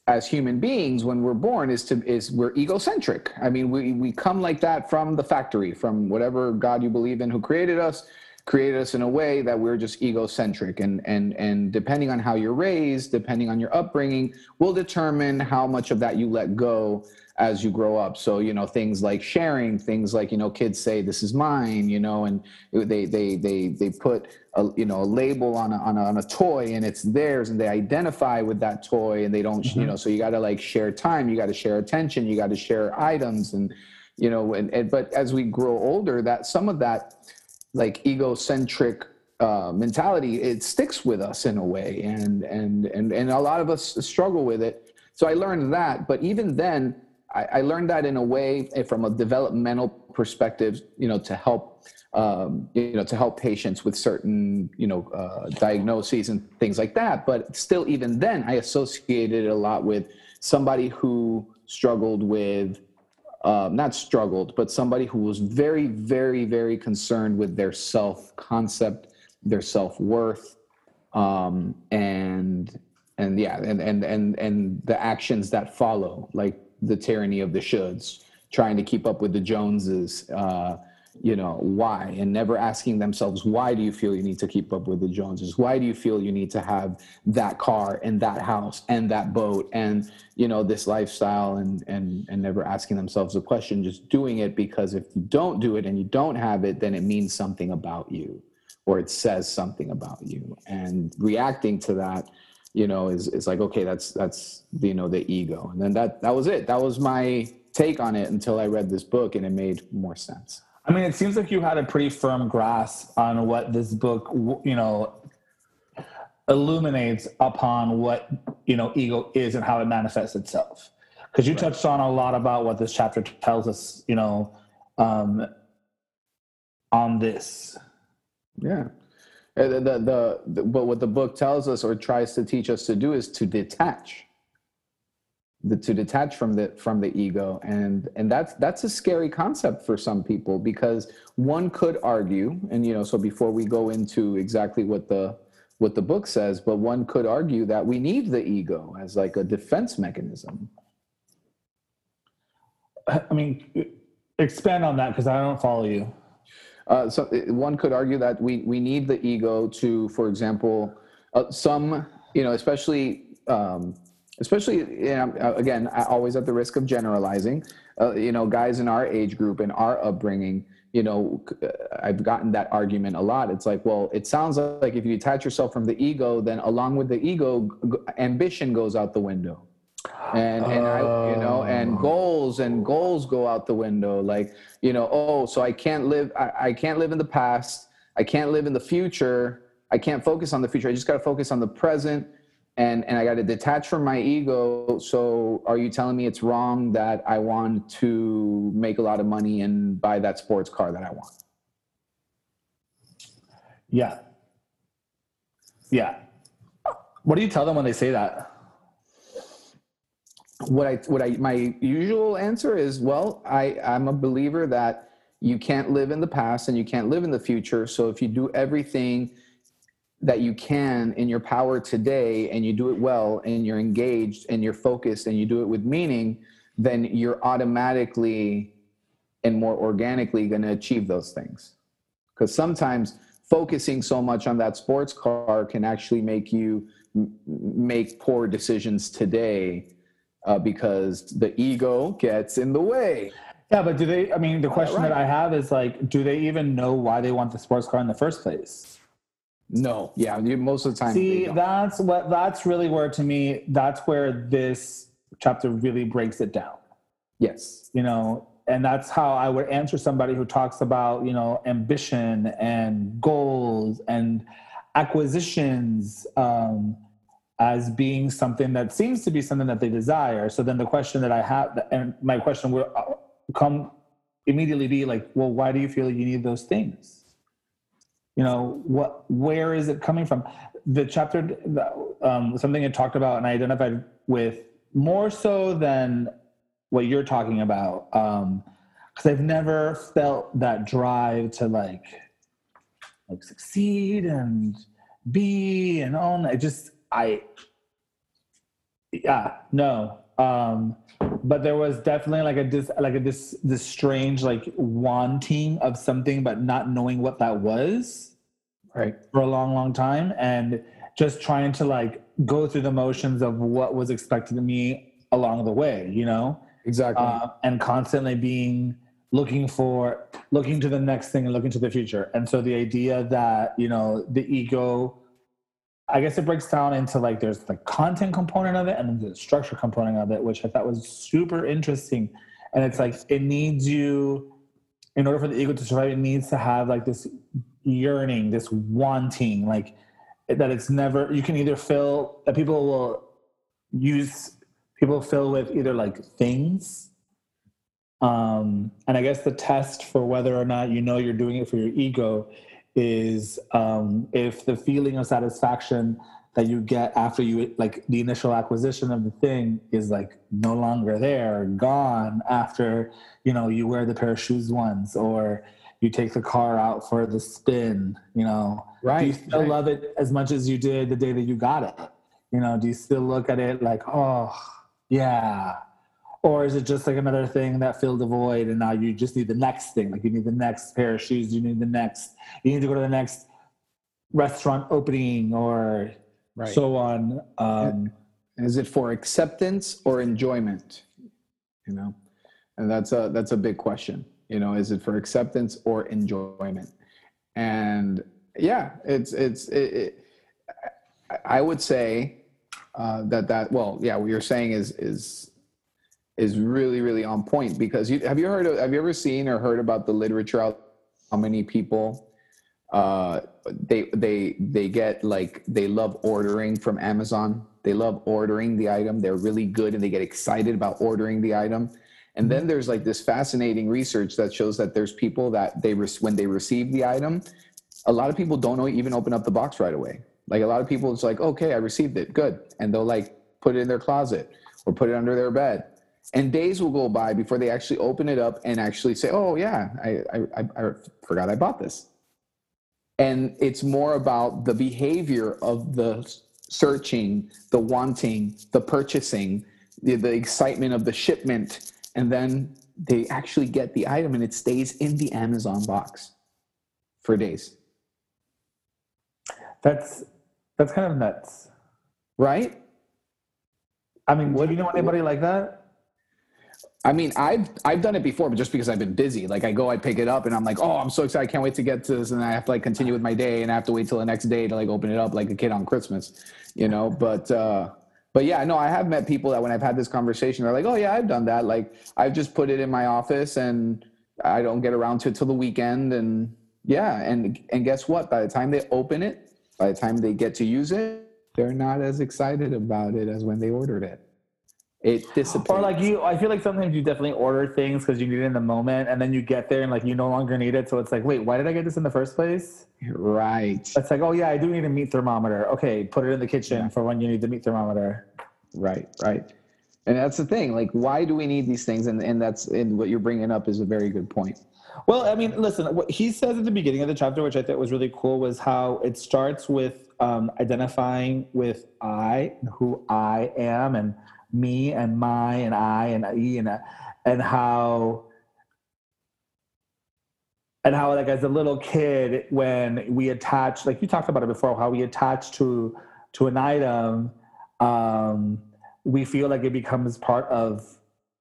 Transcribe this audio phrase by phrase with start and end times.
[0.09, 3.33] as human beings when we're born is to is we're egocentric.
[3.43, 7.21] I mean we we come like that from the factory from whatever god you believe
[7.21, 8.07] in who created us
[8.47, 12.37] created us in a way that we're just egocentric and and and depending on how
[12.37, 17.05] you're raised depending on your upbringing will determine how much of that you let go
[17.39, 20.81] as you grow up so you know things like sharing things like you know kids
[20.81, 25.03] say this is mine you know and they they they they put a you know
[25.03, 28.41] a label on a, on a, on a toy and it's theirs and they identify
[28.41, 29.81] with that toy and they don't mm-hmm.
[29.81, 32.37] you know so you got to like share time you got to share attention you
[32.37, 33.75] got to share items and
[34.17, 37.13] you know and, and but as we grow older that some of that
[37.77, 39.07] like egocentric
[39.41, 43.61] uh, mentality it sticks with us in a way and and and and a lot
[43.61, 46.95] of us struggle with it so i learned that but even then
[47.35, 51.37] I, I learned that in a way eh, from a developmental perspective, you know, to
[51.37, 51.85] help
[52.15, 56.95] um, you know, to help patients with certain, you know, uh, diagnoses and things like
[56.95, 57.27] that.
[57.27, 60.07] But still, even then, I associated a lot with
[60.41, 62.81] somebody who struggled with,
[63.47, 69.13] um, not struggled, but somebody who was very, very, very concerned with their self concept,
[69.45, 70.57] their self worth,
[71.13, 72.77] um, and
[73.19, 77.61] and yeah, and and and and the actions that follow, like the tyranny of the
[77.61, 80.29] shoulds, trying to keep up with the Joneses.
[80.31, 80.79] Uh,
[81.23, 84.73] you know why and never asking themselves why do you feel you need to keep
[84.73, 88.21] up with the joneses why do you feel you need to have that car and
[88.21, 92.97] that house and that boat and you know this lifestyle and and and never asking
[92.97, 96.37] themselves a question just doing it because if you don't do it and you don't
[96.37, 98.43] have it then it means something about you
[98.87, 102.29] or it says something about you and reacting to that
[102.77, 105.71] you know, is, is like, okay, that's, that's, you know, the ego.
[105.73, 106.67] And then that, that was it.
[106.67, 110.15] That was my take on it until I read this book and it made more
[110.15, 110.61] sense.
[110.87, 114.31] I mean, it seems like you had a pretty firm grasp on what this book,
[114.65, 115.15] you know,
[116.49, 118.31] illuminates upon what,
[118.67, 120.91] you know, ego is and how it manifests itself.
[121.33, 121.61] Because you right.
[121.61, 124.57] touched on a lot about what this chapter tells us, you know,
[124.97, 125.47] um,
[126.93, 127.77] on this.
[128.59, 128.89] Yeah.
[129.57, 132.87] Uh, the, the, the, but what the book tells us or tries to teach us
[132.87, 134.26] to do is to detach
[135.67, 137.61] the, to detach from the from the ego.
[137.63, 142.87] And and that's that's a scary concept for some people because one could argue and
[142.87, 145.37] you know so before we go into exactly what the
[145.79, 149.37] what the book says but one could argue that we need the ego as like
[149.37, 150.69] a defense mechanism.
[153.09, 153.95] I mean
[154.39, 156.13] expand on that because i don't follow you.
[156.87, 160.95] Uh, so one could argue that we, we need the ego to, for example,
[161.35, 163.95] uh, some, you know, especially, um,
[164.41, 167.65] especially, you know, uh, again, always at the risk of generalizing,
[168.01, 171.69] uh, you know, guys in our age group and our upbringing, you know, uh,
[172.03, 173.51] I've gotten that argument a lot.
[173.51, 176.97] It's like, well, it sounds like if you detach yourself from the ego, then along
[176.97, 177.69] with the ego,
[178.19, 179.63] ambition goes out the window.
[180.35, 181.01] And, and I,
[181.31, 182.01] you know, and Oh.
[182.01, 184.21] goals and goals go out the window.
[184.21, 187.89] Like, you know, oh, so I can't live, I, I can't live in the past.
[188.17, 189.63] I can't live in the future.
[189.91, 190.89] I can't focus on the future.
[190.89, 192.27] I just got to focus on the present
[192.77, 194.99] and and I got to detach from my ego.
[194.99, 199.27] So, are you telling me it's wrong that I want to make a lot of
[199.27, 201.33] money and buy that sports car that I want?
[203.89, 204.19] Yeah.
[205.91, 206.17] Yeah.
[207.23, 208.53] What do you tell them when they say that?
[210.69, 215.59] What I what I my usual answer is, well, I I'm a believer that you
[215.59, 217.87] can't live in the past and you can't live in the future.
[217.87, 219.31] So if you do everything
[220.23, 224.47] that you can in your power today and you do it well and you're engaged
[224.49, 226.39] and you're focused and you do it with meaning,
[226.79, 228.73] then you're automatically
[229.45, 231.75] and more organically going to achieve those things.
[232.35, 233.17] Because sometimes
[233.49, 239.09] focusing so much on that sports car can actually make you m- make poor decisions
[239.09, 239.87] today
[240.47, 243.33] uh, because the ego gets in the way.
[243.71, 244.33] Yeah, but do they?
[244.33, 245.09] I mean, the question right.
[245.09, 248.01] that I have is like, do they even know why they want the sports car
[248.01, 248.99] in the first place?
[249.69, 251.13] No, yeah, you, most of the time.
[251.13, 252.31] See, that's what.
[252.31, 255.09] That's really where, to me, that's where this
[255.41, 256.77] chapter really breaks it down.
[257.41, 261.63] yes, You know, and that's how I would answer somebody who talks about you know
[261.67, 264.45] ambition and goals and
[264.95, 266.97] acquisitions um,
[267.59, 270.49] as being something that seems to be something that they desire.
[270.49, 273.15] So then the question that I have, and my question will uh,
[273.53, 273.91] come
[274.47, 277.25] immediately be like, well, why do you feel you need those things?
[278.37, 280.45] You know, what, where is it coming from?
[280.85, 281.57] The chapter,
[282.23, 284.61] um, something I talked about and I identified with
[284.95, 286.29] more so than
[286.91, 288.09] what you're talking about.
[288.13, 288.63] Um,
[289.15, 292.05] cause I've never felt that drive to like,
[293.29, 294.77] like succeed and
[295.31, 296.47] be and own.
[296.47, 297.43] I just, I,
[299.13, 300.21] yeah, no.
[300.39, 300.97] Um,
[301.45, 305.97] but there was definitely like a dis, like a this this strange like wanting of
[305.97, 308.33] something, but not knowing what that was
[308.95, 309.15] right.
[309.33, 310.83] for a long, long time, and
[311.17, 315.65] just trying to like go through the motions of what was expected of me along
[315.65, 317.25] the way, you know, Exactly.
[317.25, 318.97] uh, and constantly being
[319.33, 322.31] looking for looking to the next thing and looking to the future.
[322.35, 325.19] And so the idea that you know the ego
[326.09, 329.31] I guess it breaks down into like there's the content component of it and then
[329.31, 332.31] the structure component of it, which I thought was super interesting.
[332.75, 334.55] And it's like it needs you,
[335.17, 337.27] in order for the ego to survive, it needs to have like this
[337.83, 339.97] yearning, this wanting, like
[340.49, 343.29] that it's never, you can either fill, that people will
[343.91, 344.53] use,
[345.01, 347.11] people fill with either like things.
[348.21, 351.69] Um, and I guess the test for whether or not you know you're doing it
[351.69, 352.49] for your ego
[352.97, 356.19] is um, if the feeling of satisfaction
[356.55, 360.75] that you get after you like the initial acquisition of the thing is like no
[360.75, 363.13] longer there gone after
[363.45, 365.63] you know you wear the pair of shoes once or
[366.01, 369.21] you take the car out for the spin you know right.
[369.21, 369.69] do you still right.
[369.69, 372.09] love it as much as you did the day that you got it
[372.53, 374.51] you know do you still look at it like oh
[375.11, 375.75] yeah
[376.47, 379.35] or is it just like another thing that filled the void and now you just
[379.35, 380.13] need the next thing?
[380.13, 382.87] Like you need the next pair of shoes you need the next you need to
[382.87, 383.47] go to the next
[384.33, 386.13] restaurant opening or
[386.55, 386.73] right.
[386.73, 388.13] so on um
[388.59, 391.03] is it for acceptance or enjoyment?
[391.89, 392.15] You know
[392.79, 394.25] and that's a that's a big question.
[394.49, 396.93] You know is it for acceptance or enjoyment?
[397.57, 398.23] And
[398.57, 400.25] yeah it's it's it, it,
[401.29, 402.37] I- i would say
[402.95, 405.51] uh, that that well yeah what you're saying is is
[406.37, 409.49] is really really on point because you have you heard of, have you ever seen
[409.49, 410.81] or heard about the literature out
[411.31, 412.31] how many people
[412.93, 417.67] uh they they they get like they love ordering from amazon.
[417.83, 419.21] They love ordering the item.
[419.21, 421.91] They're really good and they get excited about ordering the item.
[422.35, 426.37] And then there's like this fascinating research that shows that there's people that they when
[426.37, 427.43] they receive the item
[428.07, 430.21] a lot of people don't even open up the box right away.
[430.49, 432.33] Like a lot of people it's like okay i received it.
[432.33, 432.61] Good.
[432.79, 434.53] And they'll like put it in their closet
[434.85, 435.85] or put it under their bed
[436.35, 439.55] and days will go by before they actually open it up and actually say oh
[439.57, 440.93] yeah i i, I,
[441.27, 442.09] forgot i bought this.
[443.19, 446.31] And it's more about the behavior of the
[446.69, 449.65] searching the wanting the purchasing
[450.03, 451.93] the, the excitement of the shipment.
[452.15, 456.33] And then they actually get the item and it stays in the amazon box
[457.23, 457.77] for days.
[459.83, 460.25] That's
[460.77, 461.69] that's kind of nuts.
[462.37, 462.83] Right?
[464.27, 465.86] I mean What- do you know anybody like that
[467.05, 469.47] I mean, I've I've done it before, but just because I've been busy.
[469.47, 471.49] Like I go, I pick it up, and I'm like, oh, I'm so excited!
[471.49, 473.35] I can't wait to get to this, and I have to like continue with my
[473.35, 475.33] day, and I have to wait till the next day to like open it up
[475.33, 477.11] like a kid on Christmas, you know.
[477.11, 477.91] But uh,
[478.33, 480.85] but yeah, no, I have met people that when I've had this conversation, they're like,
[480.85, 481.65] oh yeah, I've done that.
[481.65, 484.05] Like I've just put it in my office, and
[484.45, 488.31] I don't get around to it till the weekend, and yeah, and and guess what?
[488.31, 491.73] By the time they open it, by the time they get to use it, they're
[491.73, 494.26] not as excited about it as when they ordered it.
[495.03, 495.71] It dissipates.
[495.71, 498.45] Or like you, I feel like sometimes you definitely order things because you need it
[498.45, 500.89] in the moment, and then you get there and like you no longer need it.
[500.89, 502.87] So it's like, wait, why did I get this in the first place?
[503.13, 505.69] right, It's like, oh yeah, I do need a meat thermometer.
[505.69, 506.89] Okay, put it in the kitchen Yeah.
[506.89, 508.27] for when you need the meat thermometer.
[508.75, 509.45] right, right.
[510.07, 510.75] And that's the thing.
[510.75, 512.07] Like, why do we need these things?
[512.07, 514.59] And and that's and what you're bringing up is a very good point.
[515.07, 517.63] Well, I mean, listen, what he says at the beginning of the chapter, which I
[517.63, 523.05] thought was really cool, was how it starts with um, identifying with I, and who
[523.11, 524.15] I am, and
[524.53, 526.69] me, and my, and I, and I, and,
[527.25, 528.25] and how.
[530.85, 534.47] And how, like, as a little kid, when we attach, like you talked about it
[534.47, 535.97] before, how we attach to
[536.35, 537.33] to an item,
[537.81, 538.63] um,
[539.03, 540.87] we feel like it becomes part of.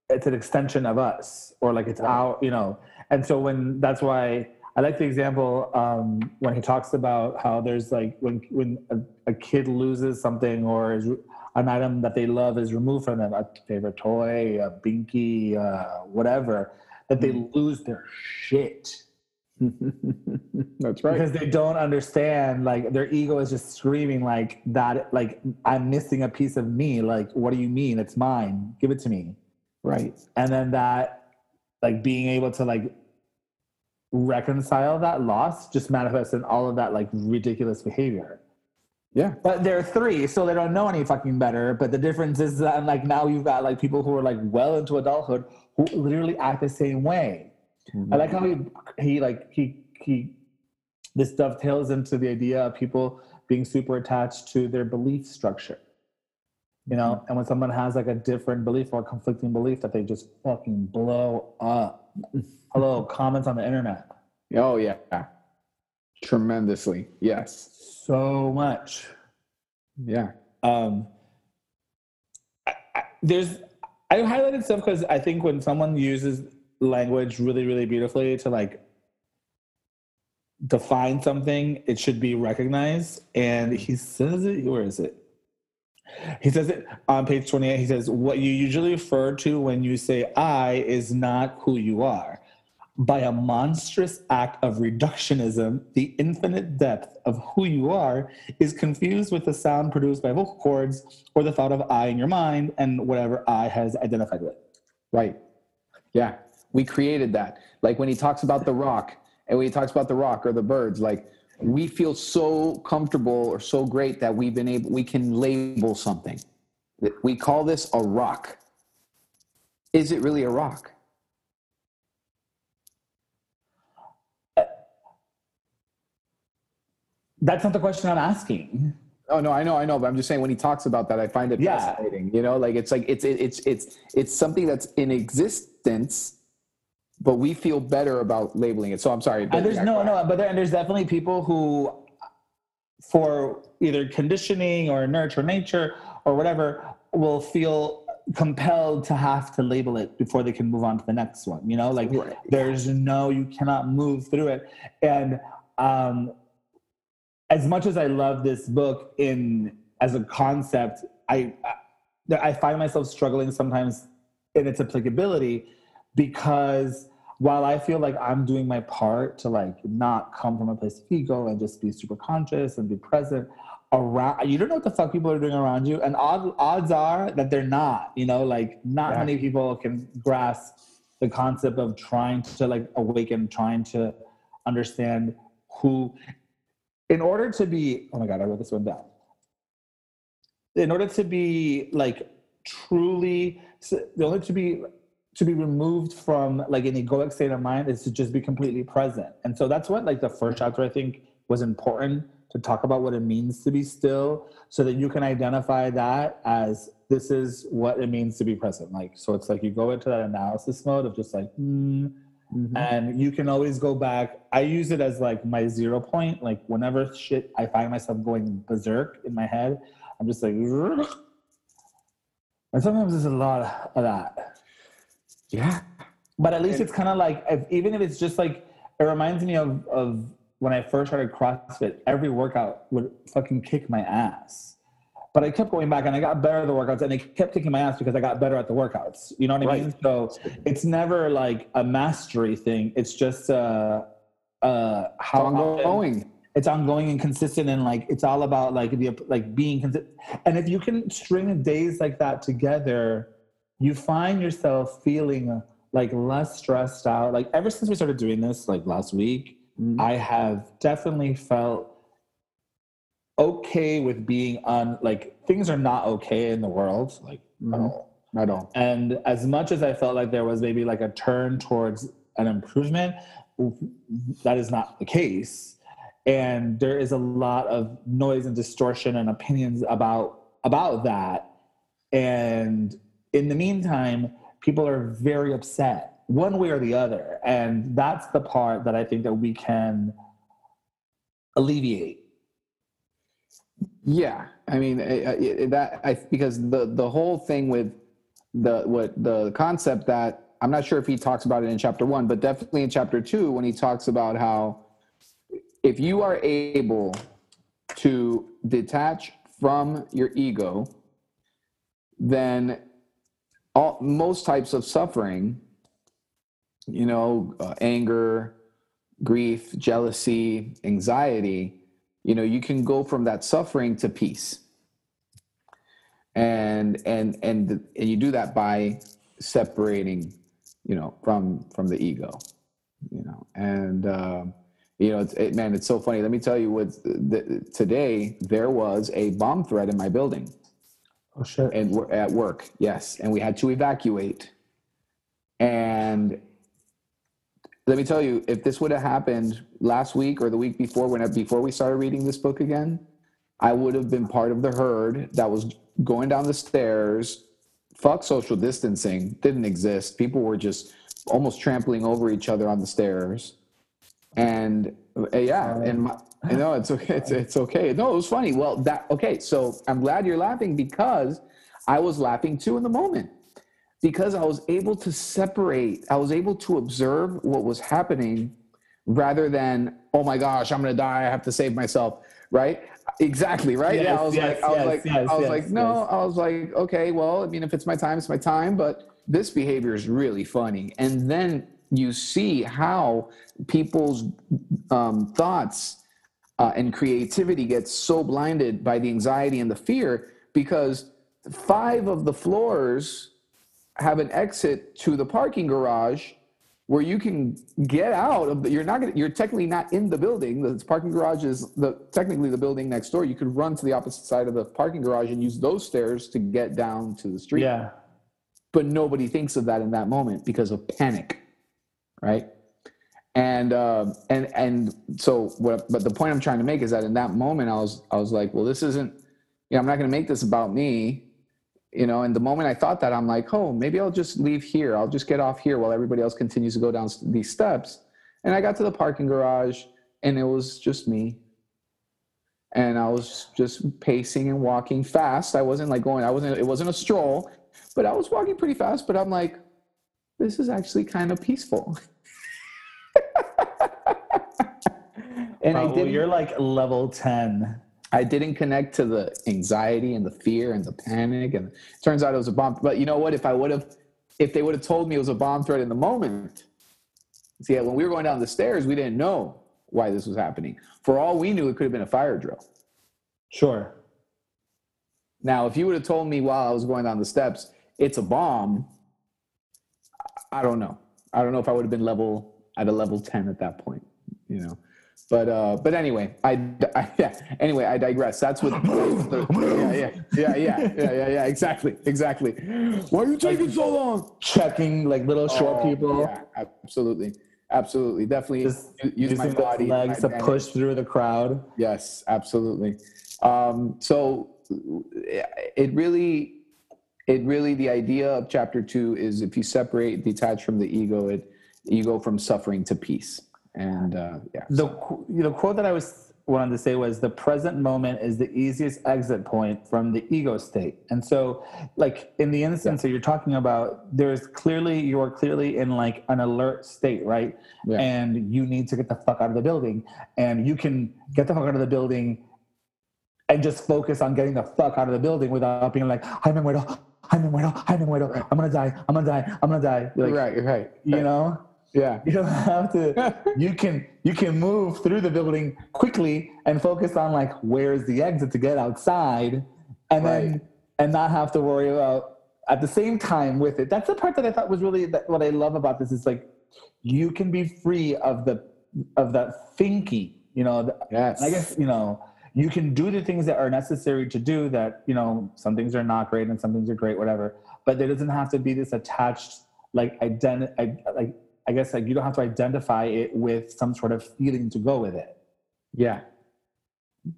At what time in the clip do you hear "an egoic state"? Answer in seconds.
196.85-197.51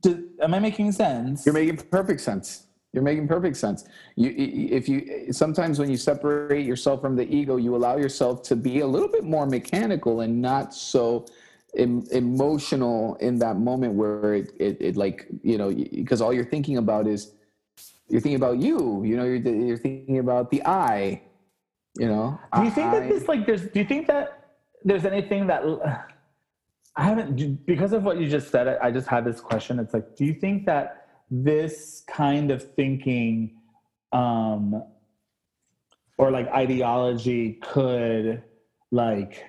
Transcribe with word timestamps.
Do, 0.02 0.30
am 0.42 0.54
I 0.54 0.60
making 0.60 0.92
sense? 0.92 1.46
You're 1.46 1.54
making 1.54 1.78
perfect 1.78 2.22
sense. 2.22 2.68
You're 2.94 3.04
making 3.04 3.28
perfect 3.28 3.58
sense. 3.58 3.86
You, 4.16 4.34
if 4.36 4.90
you 4.90 5.32
sometimes 5.32 5.80
when 5.80 5.90
you 5.90 5.98
separate 5.98 6.66
yourself 6.66 7.02
from 7.02 7.16
the 7.16 7.28
ego, 7.34 7.58
you 7.58 7.76
allow 7.76 7.98
yourself 7.98 8.44
to 8.44 8.56
be 8.56 8.80
a 8.80 8.88
little 8.88 9.08
bit 9.08 9.24
more 9.24 9.46
mechanical 9.46 10.22
and 10.22 10.42
not 10.42 10.74
so 10.74 11.26
em, 11.78 12.06
emotional 12.12 13.16
in 13.16 13.40
that 13.40 13.58
moment 13.58 13.94
where 13.94 14.34
it, 14.34 14.54
it, 14.60 14.78
it 14.80 14.98
like 14.98 15.28
you 15.44 15.58
know 15.58 15.70
because 15.72 16.22
all 16.22 16.34
you're 16.34 16.46
thinking 16.46 16.78
about 16.78 17.08
is 17.08 17.34
you're 18.10 18.22
thinking 18.22 18.38
about 18.38 18.58
you. 18.58 19.04
You 19.04 19.18
know, 19.18 19.26
you're 19.26 19.36
you're 19.36 19.78
thinking 19.78 20.20
about 20.20 20.50
the 20.50 20.66
I. 20.66 21.22
You 22.00 22.08
know. 22.08 22.40
Do 22.56 22.64
you 22.64 22.72
think 22.72 22.92
that 22.92 23.10
this 23.10 23.28
like 23.28 23.46
there's? 23.46 23.64
Do 23.64 23.80
you 23.80 23.86
think 23.86 24.08
that 24.08 24.56
there's 24.84 25.06
anything 25.06 25.48
that 25.48 25.64
I 26.96 27.04
haven't 27.04 27.66
because 27.66 27.94
of 27.94 28.04
what 28.04 28.20
you 28.20 28.30
just 28.30 28.52
said? 28.52 28.68
I, 28.68 28.88
I 28.88 28.92
just 28.92 29.08
had 29.08 29.26
this 29.26 29.40
question. 29.40 29.80
It's 29.80 29.94
like, 29.94 30.16
do 30.16 30.26
you 30.26 30.34
think 30.34 30.66
that 30.66 31.08
this 31.30 32.04
kind 32.08 32.52
of 32.52 32.74
thinking, 32.76 33.58
um, 34.12 34.84
or 36.18 36.32
like 36.32 36.48
ideology 36.50 37.54
could 37.62 38.44
like 38.92 39.44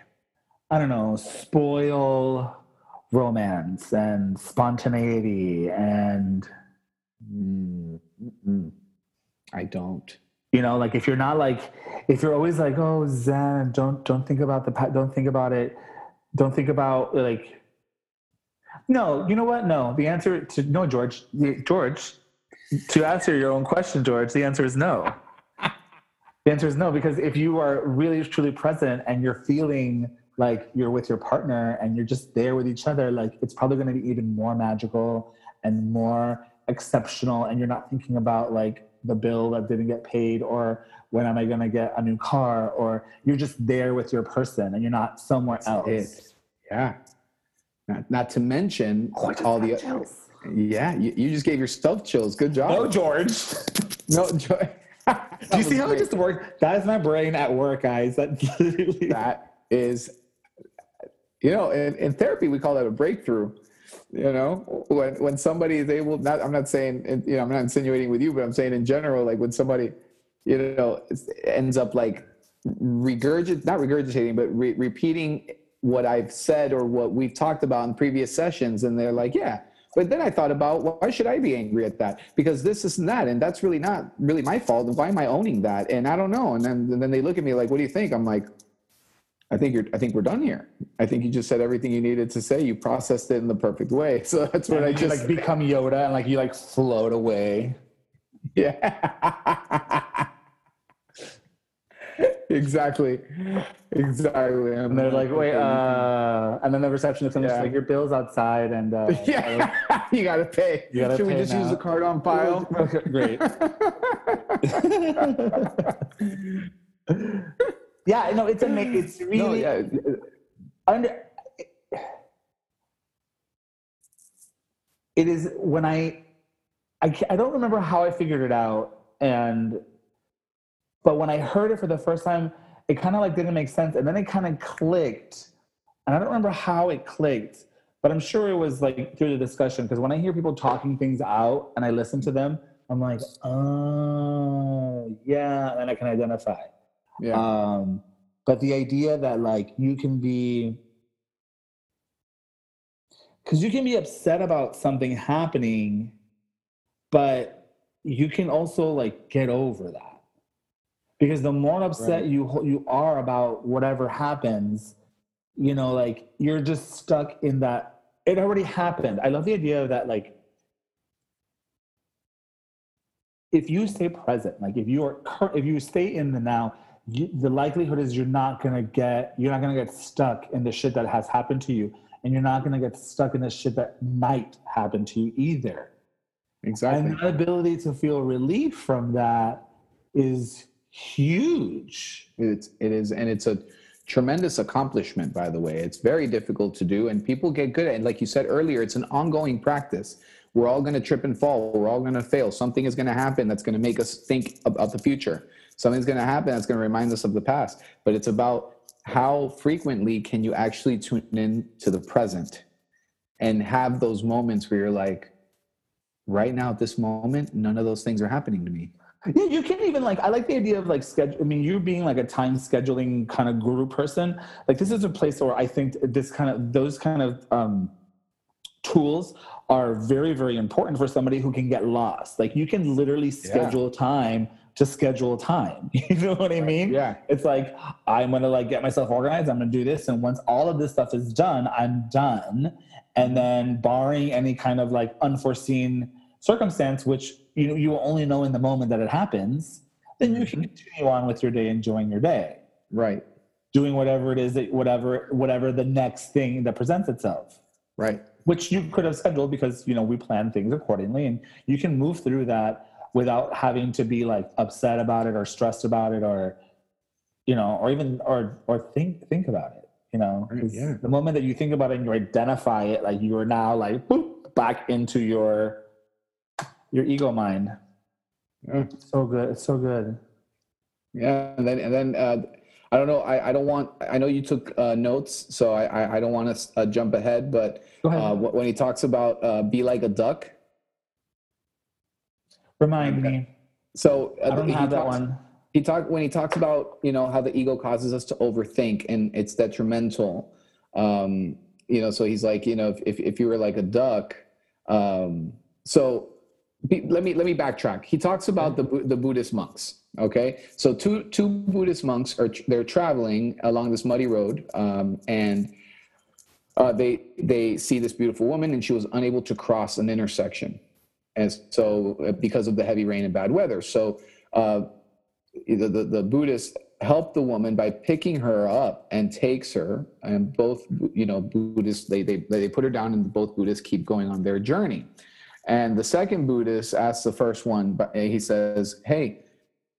I 0.71 0.79
don't 0.79 0.89
know 0.89 1.17
spoil 1.17 2.57
romance 3.13 3.93
and 3.93 4.39
spontaneity 4.39 5.71
and 5.71 6.49
Mm, 7.33 8.01
mm-mm. 8.23 8.71
I 9.53 9.65
don't. 9.65 10.17
You 10.53 10.63
know 10.63 10.79
like 10.79 10.95
if 10.95 11.07
you're 11.07 11.17
not 11.17 11.39
like 11.39 11.73
if 12.09 12.23
you're 12.23 12.35
always 12.35 12.59
like 12.59 12.79
oh 12.79 13.07
zen 13.09 13.71
don't 13.73 14.05
don't 14.05 14.27
think 14.27 14.41
about 14.41 14.65
the 14.65 14.73
don't 14.93 15.15
think 15.15 15.29
about 15.29 15.53
it. 15.53 15.77
Don't 16.37 16.55
think 16.55 16.69
about 16.69 17.15
like 17.17 17.61
no 18.89 19.27
you 19.29 19.37
know 19.37 19.45
what? 19.45 19.67
No 19.67 19.95
the 19.97 20.07
answer 20.07 20.45
to 20.45 20.63
no 20.63 20.87
george 20.87 21.25
george 21.65 22.15
to 22.89 23.05
answer 23.05 23.37
your 23.37 23.51
own 23.51 23.65
question 23.65 24.05
george 24.05 24.33
the 24.33 24.45
answer 24.45 24.65
is 24.65 24.77
no. 24.77 25.13
The 26.45 26.53
answer 26.53 26.67
is 26.67 26.77
no 26.77 26.91
because 26.91 27.19
if 27.19 27.37
you 27.37 27.59
are 27.59 27.87
really 27.87 28.25
truly 28.25 28.53
present 28.53 29.03
and 29.07 29.23
you're 29.23 29.45
feeling 29.47 30.09
like 30.39 30.71
you're 30.75 30.89
with 30.89 31.07
your 31.11 31.19
partner 31.19 31.77
and 31.83 31.95
you're 31.95 32.07
just 32.07 32.35
there 32.35 32.55
with 32.55 32.67
each 32.67 32.87
other 32.87 33.11
like 33.11 33.35
it's 33.43 33.53
probably 33.53 33.77
going 33.77 33.89
to 33.89 34.01
be 34.01 34.09
even 34.09 34.35
more 34.35 34.55
magical 34.55 35.35
and 35.65 35.93
more 35.93 36.47
exceptional 36.69 37.45
and 37.45 37.59
you're 37.59 37.69
not 37.69 37.91
thinking 37.91 38.17
about 38.17 38.55
like 38.55 38.88
the 39.05 39.15
bill 39.15 39.51
that 39.51 39.69
didn't 39.69 39.87
get 39.87 40.03
paid 40.05 40.43
or 40.43 40.87
when 41.11 41.27
am 41.27 41.39
i 41.39 41.45
going 41.45 41.61
to 41.61 41.69
get 41.69 41.93
a 41.97 42.03
new 42.03 42.17
car 42.19 42.71
or 42.71 43.07
you're 43.25 43.37
just 43.37 43.65
there 43.67 43.95
with 43.95 44.13
your 44.13 44.23
person 44.23 44.75
and 44.75 44.83
you're 44.83 44.91
not 44.91 45.21
somewhere 45.21 45.61
else 45.67 45.87
it. 45.89 46.33
Yeah. 46.71 46.95
Not, 47.87 48.11
not 48.11 48.31
to 48.31 48.41
mention 48.41 49.11
Oh, 49.17 49.33
all 49.45 49.59
the. 49.59 49.77
chills. 49.77 50.27
Yeah, 50.55 50.95
you, 50.95 51.13
you 51.17 51.31
just 51.31 51.45
gave 51.47 51.59
yourself 51.59 52.05
chills. 52.05 52.37
Good 52.37 52.53
job. 52.55 52.71
no 52.71 52.87
george 52.87 53.33
No, 54.11 54.31
joy. 54.31 54.71
do 55.51 55.57
you 55.57 55.63
see 55.63 55.77
how 55.77 55.91
it 55.91 55.99
just 55.99 56.13
worked 56.15 56.61
that 56.61 56.77
is 56.79 56.85
my 56.85 56.99
brain 56.99 57.35
at 57.35 57.53
work 57.53 57.83
guys 57.83 58.17
that 58.17 58.39
That 59.11 59.55
is, 59.71 60.11
you 61.43 61.51
know, 61.51 61.71
in, 61.71 61.95
in 61.97 62.13
therapy 62.13 62.49
we 62.49 62.59
call 62.59 62.75
that 62.75 62.87
a 62.87 62.91
breakthrough. 62.91 63.53
You 64.13 64.33
know, 64.33 64.85
when 64.89 65.15
when 65.17 65.37
somebody 65.37 65.79
is 65.79 65.89
able, 65.89 66.19
not 66.19 66.41
I'm 66.41 66.53
not 66.53 66.69
saying, 66.69 67.23
you 67.27 67.37
know, 67.37 67.43
I'm 67.43 67.49
not 67.49 67.61
insinuating 67.61 68.11
with 68.11 68.23
you, 68.23 68.33
but 68.33 68.43
I'm 68.43 68.53
saying 68.53 68.73
in 68.73 68.85
general, 68.85 69.25
like 69.25 69.39
when 69.39 69.53
somebody, 69.53 69.93
you 70.45 70.59
know, 70.59 71.03
ends 71.45 71.77
up 71.77 71.95
like 71.95 72.27
regurgit, 72.67 73.65
not 73.65 73.81
regurgitating, 73.81 74.37
but 74.37 74.47
re- 74.57 74.75
repeating 74.75 75.49
what 75.81 76.07
I've 76.07 76.33
said 76.33 76.73
or 76.73 76.85
what 76.85 77.13
we've 77.13 77.35
talked 77.35 77.63
about 77.63 77.89
in 77.89 77.95
previous 77.95 78.35
sessions, 78.35 78.85
and 78.85 78.99
they're 78.99 79.13
like, 79.13 79.35
yeah. 79.35 79.61
But 79.95 80.11
then 80.11 80.21
I 80.21 80.31
thought 80.31 80.51
about 80.51 81.01
why 81.01 81.11
should 81.11 81.27
I 81.27 81.39
be 81.39 81.57
angry 81.57 81.85
at 81.85 81.99
that? 81.99 82.21
Because 82.37 82.63
this 82.63 82.85
is 82.85 82.99
and 82.99 83.09
that, 83.09 83.27
and 83.27 83.41
that's 83.41 83.63
really 83.63 83.79
not 83.79 84.13
really 84.19 84.43
my 84.43 84.59
fault. 84.59 84.87
Why 84.87 85.09
am 85.09 85.19
I 85.19 85.27
owning 85.27 85.63
that? 85.63 85.91
And 85.91 86.07
I 86.07 86.15
don't 86.15 86.31
know. 86.31 86.55
And 86.55 86.65
then 86.65 86.89
and 86.93 87.03
then 87.03 87.11
they 87.11 87.23
look 87.23 87.39
at 87.39 87.45
me 87.45 87.55
like, 87.55 87.71
what 87.71 87.79
do 87.79 87.83
you 87.83 87.89
think? 87.89 88.13
I'm 88.13 88.25
like, 88.25 88.47
I 89.51 89.57
think 89.57 89.73
you're. 89.75 89.87
I 89.95 89.99
think 89.99 90.15
we're 90.15 90.23
done 90.23 90.43
here. 90.43 90.69
I 90.99 91.07
think 91.07 91.25
you 91.25 91.31
just 91.31 91.49
said 91.49 91.61
everything 91.61 91.91
you 91.93 92.01
needed 92.03 92.31
to 92.33 92.43
say. 92.43 92.61
You 92.63 92.75
processed 92.75 93.31
it 93.31 93.37
in 93.37 93.49
the 93.49 93.55
perfect 93.55 93.91
way. 93.93 94.23
So 94.25 94.47
that's 94.47 94.69
what 94.69 94.85
I 94.85 94.93
just 94.93 95.19
like 95.19 95.27
become 95.29 95.61
yoda 95.61 96.05
and 96.05 96.13
like 96.13 96.27
you 96.27 96.37
like 96.37 96.55
float 96.55 97.13
away 97.13 97.75
yeah. 98.55 100.27
exactly. 102.51 103.21
Exactly. 103.93 104.73
And 104.75 104.99
they're 104.99 105.11
like, 105.11 105.31
wait, 105.35 105.55
uh, 105.55 106.59
and 106.63 106.73
then 106.75 106.83
the 106.83 106.91
receptionist 106.91 107.35
comes 107.35 107.47
Yeah. 107.47 107.63
like, 107.63 107.73
your 107.73 107.83
bill's 107.83 108.13
outside, 108.13 108.71
and 108.73 108.93
uh, 108.95 109.11
yeah, 109.25 109.73
you 110.13 110.25
gotta 110.25 110.45
pay. 110.45 110.87
You 110.93 111.01
gotta 111.03 111.17
Should 111.17 111.27
we 111.27 111.33
pay 111.35 111.41
just 111.41 111.53
use 111.55 111.65
now. 111.67 111.71
the 111.71 111.77
card 111.77 112.03
on 112.03 112.21
file? 112.23 112.65
great. 113.11 113.41
Yeah, 118.09 118.31
no, 118.35 118.47
it's 118.47 118.63
ama- 118.63 118.81
mm. 118.87 118.95
It's 118.95 119.21
really 119.21 119.37
no, 119.39 119.53
yeah. 119.53 119.83
Uh, 120.09 120.13
under. 120.87 121.25
It 125.15 125.29
is 125.29 125.53
when 125.59 125.85
I, 125.85 126.23
I, 127.03 127.11
ca- 127.11 127.27
I 127.29 127.37
don't 127.37 127.53
remember 127.53 127.79
how 127.81 128.05
I 128.05 128.11
figured 128.11 128.41
it 128.41 128.53
out, 128.53 128.99
and, 129.21 129.79
but 131.05 131.19
when 131.19 131.29
I 131.29 131.37
heard 131.39 131.71
it 131.71 131.79
for 131.81 131.87
the 131.87 131.99
first 131.99 132.25
time, 132.25 132.51
it 132.89 132.95
kind 132.95 133.15
of 133.15 133.21
like 133.21 133.37
didn't 133.37 133.53
make 133.53 133.69
sense, 133.69 133.95
and 133.95 134.07
then 134.09 134.17
it 134.17 134.27
kind 134.27 134.47
of 134.47 134.59
clicked, 134.59 135.49
and 136.07 136.17
I 136.17 136.19
don't 136.19 136.29
remember 136.29 136.49
how 136.51 136.89
it 136.89 137.05
clicked, 137.05 137.67
but 138.01 138.11
I'm 138.11 138.21
sure 138.21 138.49
it 138.49 138.57
was 138.57 138.81
like 138.81 139.19
through 139.19 139.37
the 139.37 139.45
discussion 139.45 139.85
because 139.85 139.99
when 139.99 140.13
I 140.13 140.17
hear 140.19 140.33
people 140.33 140.55
talking 140.55 140.97
things 140.97 141.21
out 141.21 141.73
and 141.77 141.85
I 141.85 141.91
listen 141.91 142.23
to 142.23 142.31
them, 142.31 142.59
I'm 142.89 143.01
like, 143.01 143.21
oh 143.45 145.19
yeah, 145.27 145.79
and 145.79 145.91
I 145.91 145.95
can 145.95 146.07
identify. 146.07 146.57
Yeah. 147.21 147.35
Um, 147.35 148.03
but 148.47 148.61
the 148.61 148.73
idea 148.75 149.19
that 149.19 149.41
like 149.41 149.75
you 149.79 149.97
can 149.97 150.19
be, 150.19 150.77
because 153.45 153.63
you 153.63 153.71
can 153.71 153.85
be 153.85 153.97
upset 153.97 154.41
about 154.43 154.77
something 154.77 155.17
happening, 155.17 156.13
but 157.11 157.73
you 158.05 158.29
can 158.29 158.49
also 158.49 158.93
like 158.93 159.29
get 159.31 159.49
over 159.49 159.91
that. 159.91 160.21
Because 161.19 161.43
the 161.43 161.53
more 161.53 161.83
upset 161.83 162.23
Right. 162.23 162.31
you 162.31 162.61
you 162.65 162.85
are 162.87 163.19
about 163.19 163.67
whatever 163.67 164.09
happens, 164.09 164.95
you 165.57 165.75
know, 165.75 165.93
like 165.93 166.31
you're 166.39 166.61
just 166.61 166.93
stuck 166.93 167.43
in 167.43 167.61
that. 167.61 168.01
It 168.25 168.39
already 168.39 168.63
happened. 168.63 169.21
I 169.23 169.29
love 169.29 169.45
the 169.45 169.55
idea 169.55 169.83
of 169.83 169.89
that, 169.89 170.07
like 170.07 170.35
if 173.51 173.71
you 173.71 173.87
stay 173.89 174.09
present, 174.09 174.61
like 174.61 174.77
if 174.77 174.87
you 174.89 175.03
are 175.05 175.21
if 175.55 175.65
you 175.65 175.81
stay 175.81 176.15
in 176.15 176.33
the 176.33 176.41
now, 176.41 176.75
you, 177.11 177.31
the 177.33 177.49
likelihood 177.49 177.99
is 177.99 178.17
you're 178.17 178.27
not 178.27 178.63
gonna 178.63 178.83
get 178.83 179.35
you're 179.39 179.51
not 179.51 179.61
gonna 179.61 179.75
get 179.75 179.93
stuck 179.93 180.47
in 180.53 180.65
the 180.65 180.73
shit 180.73 180.95
that 180.95 181.07
has 181.07 181.27
happened 181.29 181.63
to 181.63 181.73
you, 181.73 181.95
and 182.23 182.33
you're 182.33 182.43
not 182.43 182.65
gonna 182.65 182.79
get 182.79 182.97
stuck 182.97 183.35
in 183.35 183.41
the 183.41 183.51
shit 183.51 183.75
that 183.77 183.97
might 184.03 184.57
happen 184.73 185.05
to 185.07 185.21
you 185.21 185.33
either. 185.37 185.91
exactly. 186.63 187.11
And 187.11 187.19
the 187.19 187.29
ability 187.29 187.79
to 187.79 187.95
feel 187.95 188.23
relief 188.23 188.77
from 188.77 189.13
that 189.15 189.69
is 190.15 190.67
huge. 190.91 192.33
It's 192.37 192.71
it 192.81 192.93
is, 192.93 193.13
and 193.13 193.29
it's 193.29 193.47
a 193.47 193.59
tremendous 194.07 194.59
accomplishment, 194.59 195.33
by 195.33 195.51
the 195.51 195.61
way. 195.61 195.77
It's 195.77 195.99
very 195.99 196.27
difficult 196.27 196.75
to 196.77 196.85
do, 196.85 197.09
and 197.09 197.25
people 197.25 197.51
get 197.51 197.73
good 197.73 197.87
at 197.87 197.93
it. 197.93 197.97
And 197.97 198.05
like 198.05 198.21
you 198.21 198.27
said 198.27 198.47
earlier, 198.49 198.83
it's 198.83 198.97
an 198.97 199.05
ongoing 199.11 199.61
practice. 199.61 200.17
We're 200.55 200.67
all 200.67 200.81
going 200.81 200.95
to 200.95 201.01
trip 201.01 201.25
and 201.25 201.39
fall. 201.39 201.73
We're 201.73 201.89
all 201.89 202.01
going 202.01 202.15
to 202.15 202.23
fail. 202.23 202.51
Something 202.51 202.87
is 202.87 202.95
going 202.95 203.07
to 203.07 203.13
happen 203.13 203.47
that's 203.49 203.63
going 203.63 203.75
to 203.75 203.79
make 203.79 204.01
us 204.01 204.17
think 204.17 204.59
about 204.65 204.93
the 204.93 204.99
future. 204.99 205.49
Something's 205.79 206.05
going 206.05 206.19
to 206.19 206.25
happen 206.25 206.53
that's 206.53 206.67
going 206.67 206.77
to 206.77 206.83
remind 206.83 207.13
us 207.13 207.23
of 207.23 207.33
the 207.33 207.41
past. 207.41 207.83
But 208.05 208.15
it's 208.15 208.27
about 208.27 208.75
how 209.05 209.49
frequently 209.61 210.21
can 210.21 210.43
you 210.43 210.53
actually 210.53 210.99
tune 210.99 211.27
in 211.33 211.69
to 211.79 211.91
the 211.91 212.01
present 212.01 212.65
and 213.39 213.63
have 213.63 214.01
those 214.01 214.25
moments 214.25 214.69
where 214.71 214.81
you're 214.81 214.91
like, 214.91 215.31
right 216.27 216.53
now 216.53 216.71
at 216.71 216.81
this 216.81 216.99
moment, 216.99 217.55
none 217.55 217.79
of 217.79 217.85
those 217.85 218.03
things 218.03 218.21
are 218.21 218.29
happening 218.29 218.65
to 218.65 218.73
me. 218.73 218.91
Yeah, 219.35 219.45
you 219.45 219.63
can 219.63 219.81
even 219.83 220.03
like 220.03 220.21
I 220.21 220.29
like 220.29 220.47
the 220.47 220.57
idea 220.57 220.79
of 220.79 220.87
like 220.87 221.03
schedule. 221.03 221.39
I 221.41 221.45
mean, 221.45 221.63
you 221.63 221.81
being 221.81 222.05
like 222.05 222.19
a 222.19 222.25
time 222.25 222.57
scheduling 222.57 223.29
kind 223.29 223.49
of 223.49 223.61
guru 223.61 223.87
person. 223.87 224.41
Like 224.69 224.79
this 224.79 224.93
is 224.93 225.03
a 225.03 225.09
place 225.09 225.41
where 225.41 225.57
I 225.57 225.67
think 225.67 225.97
this 226.03 226.31
kind 226.31 226.51
of 226.51 226.73
those 226.73 226.99
kind 226.99 227.21
of 227.21 227.45
um, 227.51 227.91
tools 228.85 229.35
are 229.69 229.95
very 229.95 230.35
very 230.35 230.57
important 230.57 230.99
for 230.99 231.09
somebody 231.09 231.41
who 231.41 231.53
can 231.53 231.69
get 231.69 231.85
lost. 231.85 232.39
Like 232.39 232.55
you 232.55 232.67
can 232.67 232.95
literally 232.95 233.33
schedule 233.33 233.91
yeah. 233.93 233.99
time 233.99 234.49
to 234.79 234.87
schedule 234.87 235.37
time. 235.37 235.91
You 236.09 236.17
know 236.17 236.35
what 236.35 236.53
I 236.53 236.61
mean? 236.61 236.93
Yeah. 236.93 237.17
It's 237.29 237.45
like 237.45 237.77
I'm 238.07 238.31
gonna 238.31 238.49
like 238.49 238.71
get 238.71 238.81
myself 238.81 239.11
organized. 239.11 239.49
I'm 239.49 239.59
gonna 239.59 239.71
do 239.71 239.85
this, 239.85 240.09
and 240.09 240.23
once 240.23 240.39
all 240.47 240.71
of 240.71 240.79
this 240.79 240.93
stuff 240.93 241.13
is 241.13 241.33
done, 241.33 241.69
I'm 241.77 242.09
done. 242.11 242.73
And 243.17 243.37
then, 243.37 243.81
barring 243.81 244.33
any 244.33 244.55
kind 244.55 244.81
of 244.81 244.93
like 244.93 245.15
unforeseen 245.21 246.11
circumstance, 246.39 247.05
which 247.05 247.33
you 247.57 247.67
know 247.67 247.75
you 247.75 247.91
will 247.91 248.03
only 248.05 248.25
know 248.25 248.45
in 248.45 248.53
the 248.53 248.59
moment 248.61 248.91
that 248.91 249.01
it 249.01 249.09
happens, 249.09 249.83
then 250.21 250.37
you 250.37 250.47
can 250.47 250.61
mm-hmm. 250.61 250.75
continue 250.75 251.11
on 251.11 251.27
with 251.27 251.43
your 251.43 251.51
day, 251.51 251.69
enjoying 251.69 252.09
your 252.11 252.21
day. 252.21 252.59
Right. 252.93 253.25
Doing 253.75 253.95
whatever 253.95 254.33
it 254.33 254.39
is 254.39 254.55
that 254.55 254.73
whatever 254.73 255.29
whatever 255.33 255.73
the 255.73 255.85
next 255.85 256.33
thing 256.33 256.63
that 256.65 256.77
presents 256.77 257.09
itself. 257.09 257.59
Right. 257.97 258.23
Which 258.45 258.71
you 258.71 258.89
could 258.93 259.05
have 259.05 259.17
scheduled 259.17 259.51
because 259.51 259.87
you 259.89 259.95
know 259.95 260.05
we 260.05 260.17
plan 260.17 260.53
things 260.53 260.73
accordingly, 260.73 261.27
and 261.27 261.41
you 261.67 261.79
can 261.79 261.99
move 261.99 262.21
through 262.21 262.45
that 262.47 262.89
without 263.15 263.55
having 263.55 263.93
to 263.93 264.05
be 264.05 264.25
like 264.25 264.51
upset 264.59 264.99
about 264.99 265.27
it 265.27 265.35
or 265.35 265.45
stressed 265.45 265.85
about 265.85 266.13
it 266.13 266.23
or 266.23 266.57
you 267.47 267.55
know 267.55 267.79
or 267.81 267.91
even 267.91 268.21
or 268.25 268.59
or 268.67 268.79
think 268.95 269.29
think 269.29 269.49
about 269.49 269.73
it 269.77 269.89
you 270.13 270.19
know 270.19 270.49
yeah. 270.69 270.95
the 271.01 271.09
moment 271.09 271.35
that 271.35 271.43
you 271.43 271.55
think 271.55 271.73
about 271.73 271.91
it 271.91 271.97
and 271.97 272.05
you 272.05 272.13
identify 272.13 272.85
it 272.85 273.03
like 273.03 273.21
you 273.21 273.37
are 273.37 273.47
now 273.47 273.75
like 273.75 274.07
boop, 274.09 274.55
back 274.55 274.91
into 274.91 275.21
your 275.21 275.85
your 276.91 277.05
ego 277.05 277.33
mind. 277.33 277.71
Yeah. 278.67 278.85
So 278.99 279.25
good. 279.27 279.51
It's 279.51 279.63
so 279.63 279.79
good. 279.79 280.19
Yeah, 281.15 281.55
and 281.57 281.67
then 281.67 281.79
and 281.79 281.93
then 281.93 282.17
uh, 282.17 282.43
I 282.91 282.97
don't 282.97 283.07
know. 283.07 283.21
I, 283.21 283.49
I 283.49 283.53
don't 283.53 283.67
want. 283.67 283.91
I 284.01 284.19
know 284.19 284.27
you 284.27 284.43
took 284.43 284.73
uh, 284.79 284.95
notes, 284.95 285.55
so 285.55 285.73
I 285.73 286.17
I, 286.17 286.21
don't 286.21 286.33
want 286.33 286.55
to 286.55 286.81
uh, 286.81 286.87
jump 286.87 287.15
ahead. 287.15 287.51
But 287.51 287.85
uh, 288.05 288.35
when 288.35 288.67
he 288.67 288.73
talks 288.73 289.05
about 289.05 289.43
uh, 289.43 289.63
be 289.63 289.83
like 289.83 290.03
a 290.03 290.09
duck, 290.09 290.51
remind 292.81 293.25
okay. 293.25 293.39
me. 293.39 293.49
So 293.97 294.37
uh, 294.43 294.53
I 294.53 294.57
don't 294.57 294.69
have 294.69 294.91
that 294.91 295.07
one. 295.07 295.39
He 295.73 295.83
talked 295.83 296.11
when 296.11 296.23
he 296.23 296.29
talks 296.29 296.57
about 296.57 296.99
you 297.03 297.13
know 297.13 297.31
how 297.31 297.41
the 297.41 297.57
ego 297.57 297.77
causes 297.77 298.13
us 298.13 298.25
to 298.27 298.35
overthink 298.37 299.07
and 299.09 299.31
it's 299.35 299.55
detrimental. 299.55 300.53
Um, 300.95 301.57
you 301.89 302.01
know, 302.01 302.11
so 302.11 302.25
he's 302.25 302.45
like, 302.45 302.67
you 302.67 302.77
know, 302.77 302.95
if 303.07 303.19
if 303.19 303.41
you 303.41 303.49
were 303.49 303.59
like 303.59 303.77
a 303.77 303.83
duck, 303.83 304.37
um, 304.89 305.53
so 305.85 306.31
let 306.91 307.23
me 307.23 307.35
let 307.35 307.47
me 307.47 307.55
backtrack. 307.55 308.05
He 308.05 308.19
talks 308.19 308.49
about 308.49 308.77
the 308.77 308.85
the 309.05 309.17
Buddhist 309.17 309.53
monks. 309.53 309.95
Okay, 310.19 310.65
so 310.77 310.95
two 310.95 311.25
two 311.25 311.49
Buddhist 311.49 312.05
monks 312.05 312.39
are 312.39 312.51
they're 312.67 312.85
traveling 312.85 313.59
along 313.63 313.91
this 313.91 314.05
muddy 314.05 314.27
road, 314.27 314.69
um, 314.75 315.21
and 315.29 315.75
uh, 316.77 316.93
they 316.93 317.23
they 317.39 317.77
see 317.77 317.99
this 317.99 318.13
beautiful 318.13 318.47
woman, 318.47 318.73
and 318.75 318.85
she 318.85 318.93
was 318.93 319.07
unable 319.13 319.43
to 319.43 319.55
cross 319.55 319.99
an 319.99 320.09
intersection, 320.09 320.79
and 321.39 321.57
so 321.71 322.17
uh, 322.27 322.33
because 322.33 322.67
of 322.67 322.77
the 322.77 322.85
heavy 322.85 323.05
rain 323.05 323.25
and 323.25 323.33
bad 323.33 323.51
weather. 323.51 323.81
So 323.81 324.21
uh, 324.53 324.83
the, 325.67 325.89
the 325.89 326.05
the 326.05 326.23
Buddhists 326.23 326.77
help 327.01 327.33
the 327.33 327.43
woman 327.43 327.77
by 327.77 327.91
picking 327.91 328.41
her 328.41 328.69
up 328.69 329.07
and 329.13 329.33
takes 329.33 329.73
her, 329.73 330.05
and 330.23 330.53
both 330.53 330.83
you 331.15 331.27
know 331.27 331.41
Buddhists 331.41 332.09
they 332.09 332.23
they 332.23 332.45
they 332.51 332.69
put 332.69 332.85
her 332.85 332.91
down, 332.91 333.13
and 333.15 333.33
both 333.33 333.57
Buddhists 333.57 333.81
keep 333.81 334.05
going 334.05 334.29
on 334.29 334.43
their 334.43 334.59
journey. 334.59 335.07
And 335.67 335.97
the 335.97 336.05
second 336.05 336.47
Buddhist 336.47 336.95
asks 336.95 337.25
the 337.25 337.33
first 337.33 337.67
one, 337.67 337.93
but 337.93 338.17
he 338.17 338.41
says, 338.41 339.03
Hey, 339.05 339.45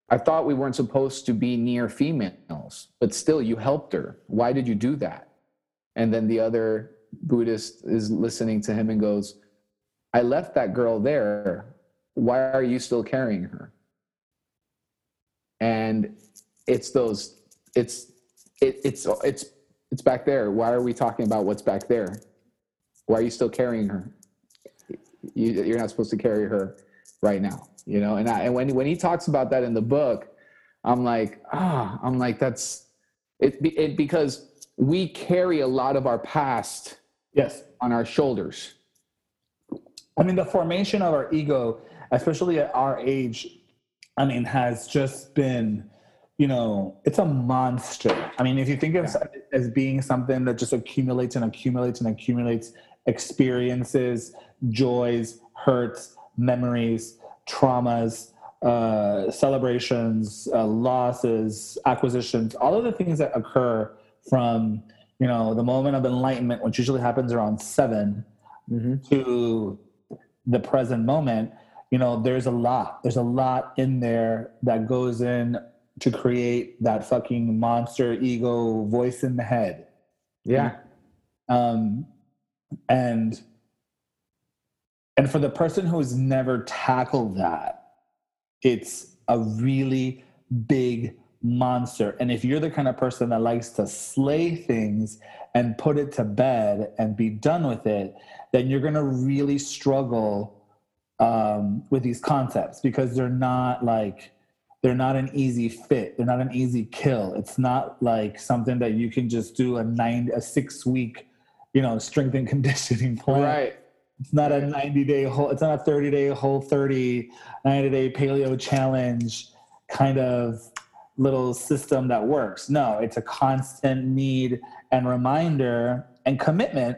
I 0.09 0.17
thought 0.17 0.47
we 0.47 0.55
weren't 0.55 0.75
supposed 0.75 1.27
to 1.27 1.33
be 1.33 1.55
near 1.55 1.87
females, 1.87 2.87
but 2.99 3.13
still 3.13 3.39
you 3.39 3.55
helped 3.55 3.93
her. 3.93 4.17
Why 4.25 4.51
did 4.51 4.67
you 4.67 4.73
do 4.73 4.95
that? 4.95 5.29
And 5.95 6.11
then 6.11 6.27
the 6.27 6.39
other 6.39 6.95
Buddhist 7.21 7.85
is 7.85 8.09
listening 8.09 8.61
to 8.61 8.73
him 8.73 8.89
and 8.89 8.99
goes, 8.99 9.35
I 10.13 10.21
left 10.21 10.55
that 10.55 10.73
girl 10.73 10.99
there. 10.99 11.65
Why 12.15 12.39
are 12.51 12.63
you 12.63 12.79
still 12.79 13.03
carrying 13.03 13.43
her? 13.43 13.71
And 15.59 16.17
it's 16.67 16.91
those, 16.91 17.41
it's, 17.75 18.11
it, 18.61 18.79
it's, 18.83 19.05
it's, 19.23 19.45
it's 19.91 20.01
back 20.01 20.25
there. 20.25 20.51
Why 20.51 20.71
are 20.71 20.81
we 20.81 20.93
talking 20.93 21.25
about 21.25 21.45
what's 21.45 21.61
back 21.61 21.87
there? 21.87 22.21
Why 23.05 23.19
are 23.19 23.21
you 23.21 23.29
still 23.29 23.49
carrying 23.49 23.87
her? 23.89 24.13
you, 25.33 25.63
you're 25.63 25.77
not 25.77 25.89
supposed 25.89 26.09
to 26.11 26.17
carry 26.17 26.47
her 26.47 26.77
right 27.21 27.41
now 27.41 27.67
you 27.85 27.99
know 27.99 28.17
and 28.17 28.29
I, 28.29 28.41
and 28.41 28.53
when 28.53 28.73
when 28.73 28.85
he 28.85 28.95
talks 28.95 29.27
about 29.27 29.49
that 29.51 29.63
in 29.63 29.73
the 29.73 29.81
book 29.81 30.29
i'm 30.83 31.03
like 31.03 31.41
ah 31.51 31.99
i'm 32.03 32.17
like 32.17 32.39
that's 32.39 32.87
it, 33.39 33.57
it 33.61 33.97
because 33.97 34.47
we 34.77 35.07
carry 35.07 35.61
a 35.61 35.67
lot 35.67 35.95
of 35.95 36.07
our 36.07 36.19
past 36.19 36.97
yes 37.33 37.63
on 37.81 37.91
our 37.91 38.05
shoulders 38.05 38.75
i 40.19 40.23
mean 40.23 40.35
the 40.35 40.45
formation 40.45 41.01
of 41.01 41.13
our 41.13 41.31
ego 41.31 41.79
especially 42.11 42.59
at 42.59 42.73
our 42.75 42.99
age 42.99 43.47
i 44.17 44.25
mean 44.25 44.43
has 44.43 44.87
just 44.87 45.33
been 45.33 45.89
you 46.37 46.47
know 46.47 46.97
it's 47.05 47.19
a 47.19 47.25
monster 47.25 48.31
i 48.37 48.43
mean 48.43 48.57
if 48.57 48.69
you 48.69 48.77
think 48.77 48.95
of 48.95 49.05
yeah. 49.05 49.23
it 49.33 49.47
as 49.51 49.69
being 49.69 50.01
something 50.01 50.45
that 50.45 50.57
just 50.57 50.73
accumulates 50.73 51.35
and 51.35 51.45
accumulates 51.45 51.99
and 52.01 52.09
accumulates 52.09 52.73
experiences 53.07 54.33
joys, 54.69 55.39
hurts, 55.53 56.15
memories, 56.37 57.17
traumas, 57.47 58.31
uh, 58.61 59.31
celebrations, 59.31 60.47
uh, 60.53 60.65
losses, 60.65 61.77
acquisitions, 61.85 62.55
all 62.55 62.75
of 62.75 62.83
the 62.83 62.91
things 62.91 63.19
that 63.19 63.31
occur 63.35 63.91
from 64.29 64.83
you 65.19 65.27
know 65.27 65.53
the 65.53 65.63
moment 65.63 65.95
of 65.95 66.05
enlightenment, 66.05 66.63
which 66.63 66.77
usually 66.77 67.01
happens 67.01 67.33
around 67.33 67.59
7 67.59 68.23
mm-hmm. 68.71 68.95
to 69.09 69.79
the 70.49 70.59
present 70.59 71.05
moment. 71.05 71.51
You 71.91 71.97
know, 71.97 72.21
there's 72.21 72.45
a 72.45 72.51
lot. 72.51 73.01
There's 73.03 73.17
a 73.17 73.23
lot 73.23 73.73
in 73.77 73.99
there 73.99 74.51
that 74.63 74.87
goes 74.87 75.21
in 75.21 75.57
to 75.99 76.11
create 76.11 76.81
that 76.83 77.07
fucking 77.07 77.59
monster 77.59 78.13
ego 78.13 78.85
voice 78.85 79.23
in 79.23 79.35
the 79.35 79.43
head. 79.43 79.87
Yeah. 80.45 80.77
Um, 81.47 82.05
and 82.87 83.39
and 85.17 85.29
for 85.29 85.39
the 85.39 85.49
person 85.49 85.85
who's 85.85 86.15
never 86.15 86.63
tackled 86.63 87.37
that, 87.37 87.91
it's 88.63 89.15
a 89.27 89.39
really 89.39 90.23
big 90.67 91.17
monster. 91.41 92.15
And 92.19 92.31
if 92.31 92.43
you're 92.43 92.59
the 92.59 92.69
kind 92.69 92.87
of 92.87 92.97
person 92.97 93.29
that 93.29 93.41
likes 93.41 93.69
to 93.71 93.87
slay 93.87 94.55
things 94.55 95.19
and 95.55 95.77
put 95.77 95.97
it 95.97 96.11
to 96.13 96.23
bed 96.23 96.93
and 96.97 97.15
be 97.15 97.29
done 97.29 97.67
with 97.67 97.85
it, 97.87 98.15
then 98.51 98.69
you're 98.69 98.79
going 98.79 98.93
to 98.93 99.03
really 99.03 99.57
struggle 99.57 100.65
um, 101.19 101.83
with 101.89 102.03
these 102.03 102.19
concepts 102.19 102.79
because 102.79 103.15
they're 103.15 103.29
not 103.29 103.83
like 103.83 104.31
they're 104.81 104.95
not 104.95 105.17
an 105.17 105.29
easy 105.33 105.67
fit. 105.67 106.15
They're 106.15 106.25
not 106.25 106.39
an 106.39 106.53
easy 106.53 106.85
kill. 106.85 107.33
It's 107.33 107.57
not 107.57 108.01
like 108.01 108.39
something 108.39 108.79
that 108.79 108.93
you 108.93 109.11
can 109.11 109.27
just 109.27 109.57
do 109.57 109.77
a 109.77 109.83
nine 109.83 110.29
a 110.33 110.41
six 110.41 110.85
week, 110.85 111.27
you 111.73 111.81
know, 111.81 111.99
strength 111.99 112.35
and 112.35 112.47
conditioning 112.55 113.17
plan. 113.17 113.41
Right 113.41 113.79
it's 114.19 114.33
not 114.33 114.51
a 114.51 114.61
90 114.61 115.03
day 115.05 115.23
whole, 115.23 115.49
it's 115.49 115.61
not 115.61 115.79
a 115.79 115.83
30 115.83 116.11
day 116.11 116.27
whole 116.27 116.61
30, 116.61 117.29
90 117.63 117.89
day 117.89 118.11
paleo 118.11 118.59
challenge 118.59 119.47
kind 119.87 120.17
of 120.17 120.61
little 121.19 121.53
system 121.53 122.07
that 122.07 122.25
works. 122.25 122.69
No, 122.69 122.97
it's 122.99 123.17
a 123.17 123.21
constant 123.21 124.05
need 124.05 124.59
and 124.91 125.07
reminder 125.07 126.07
and 126.25 126.39
commitment 126.39 126.97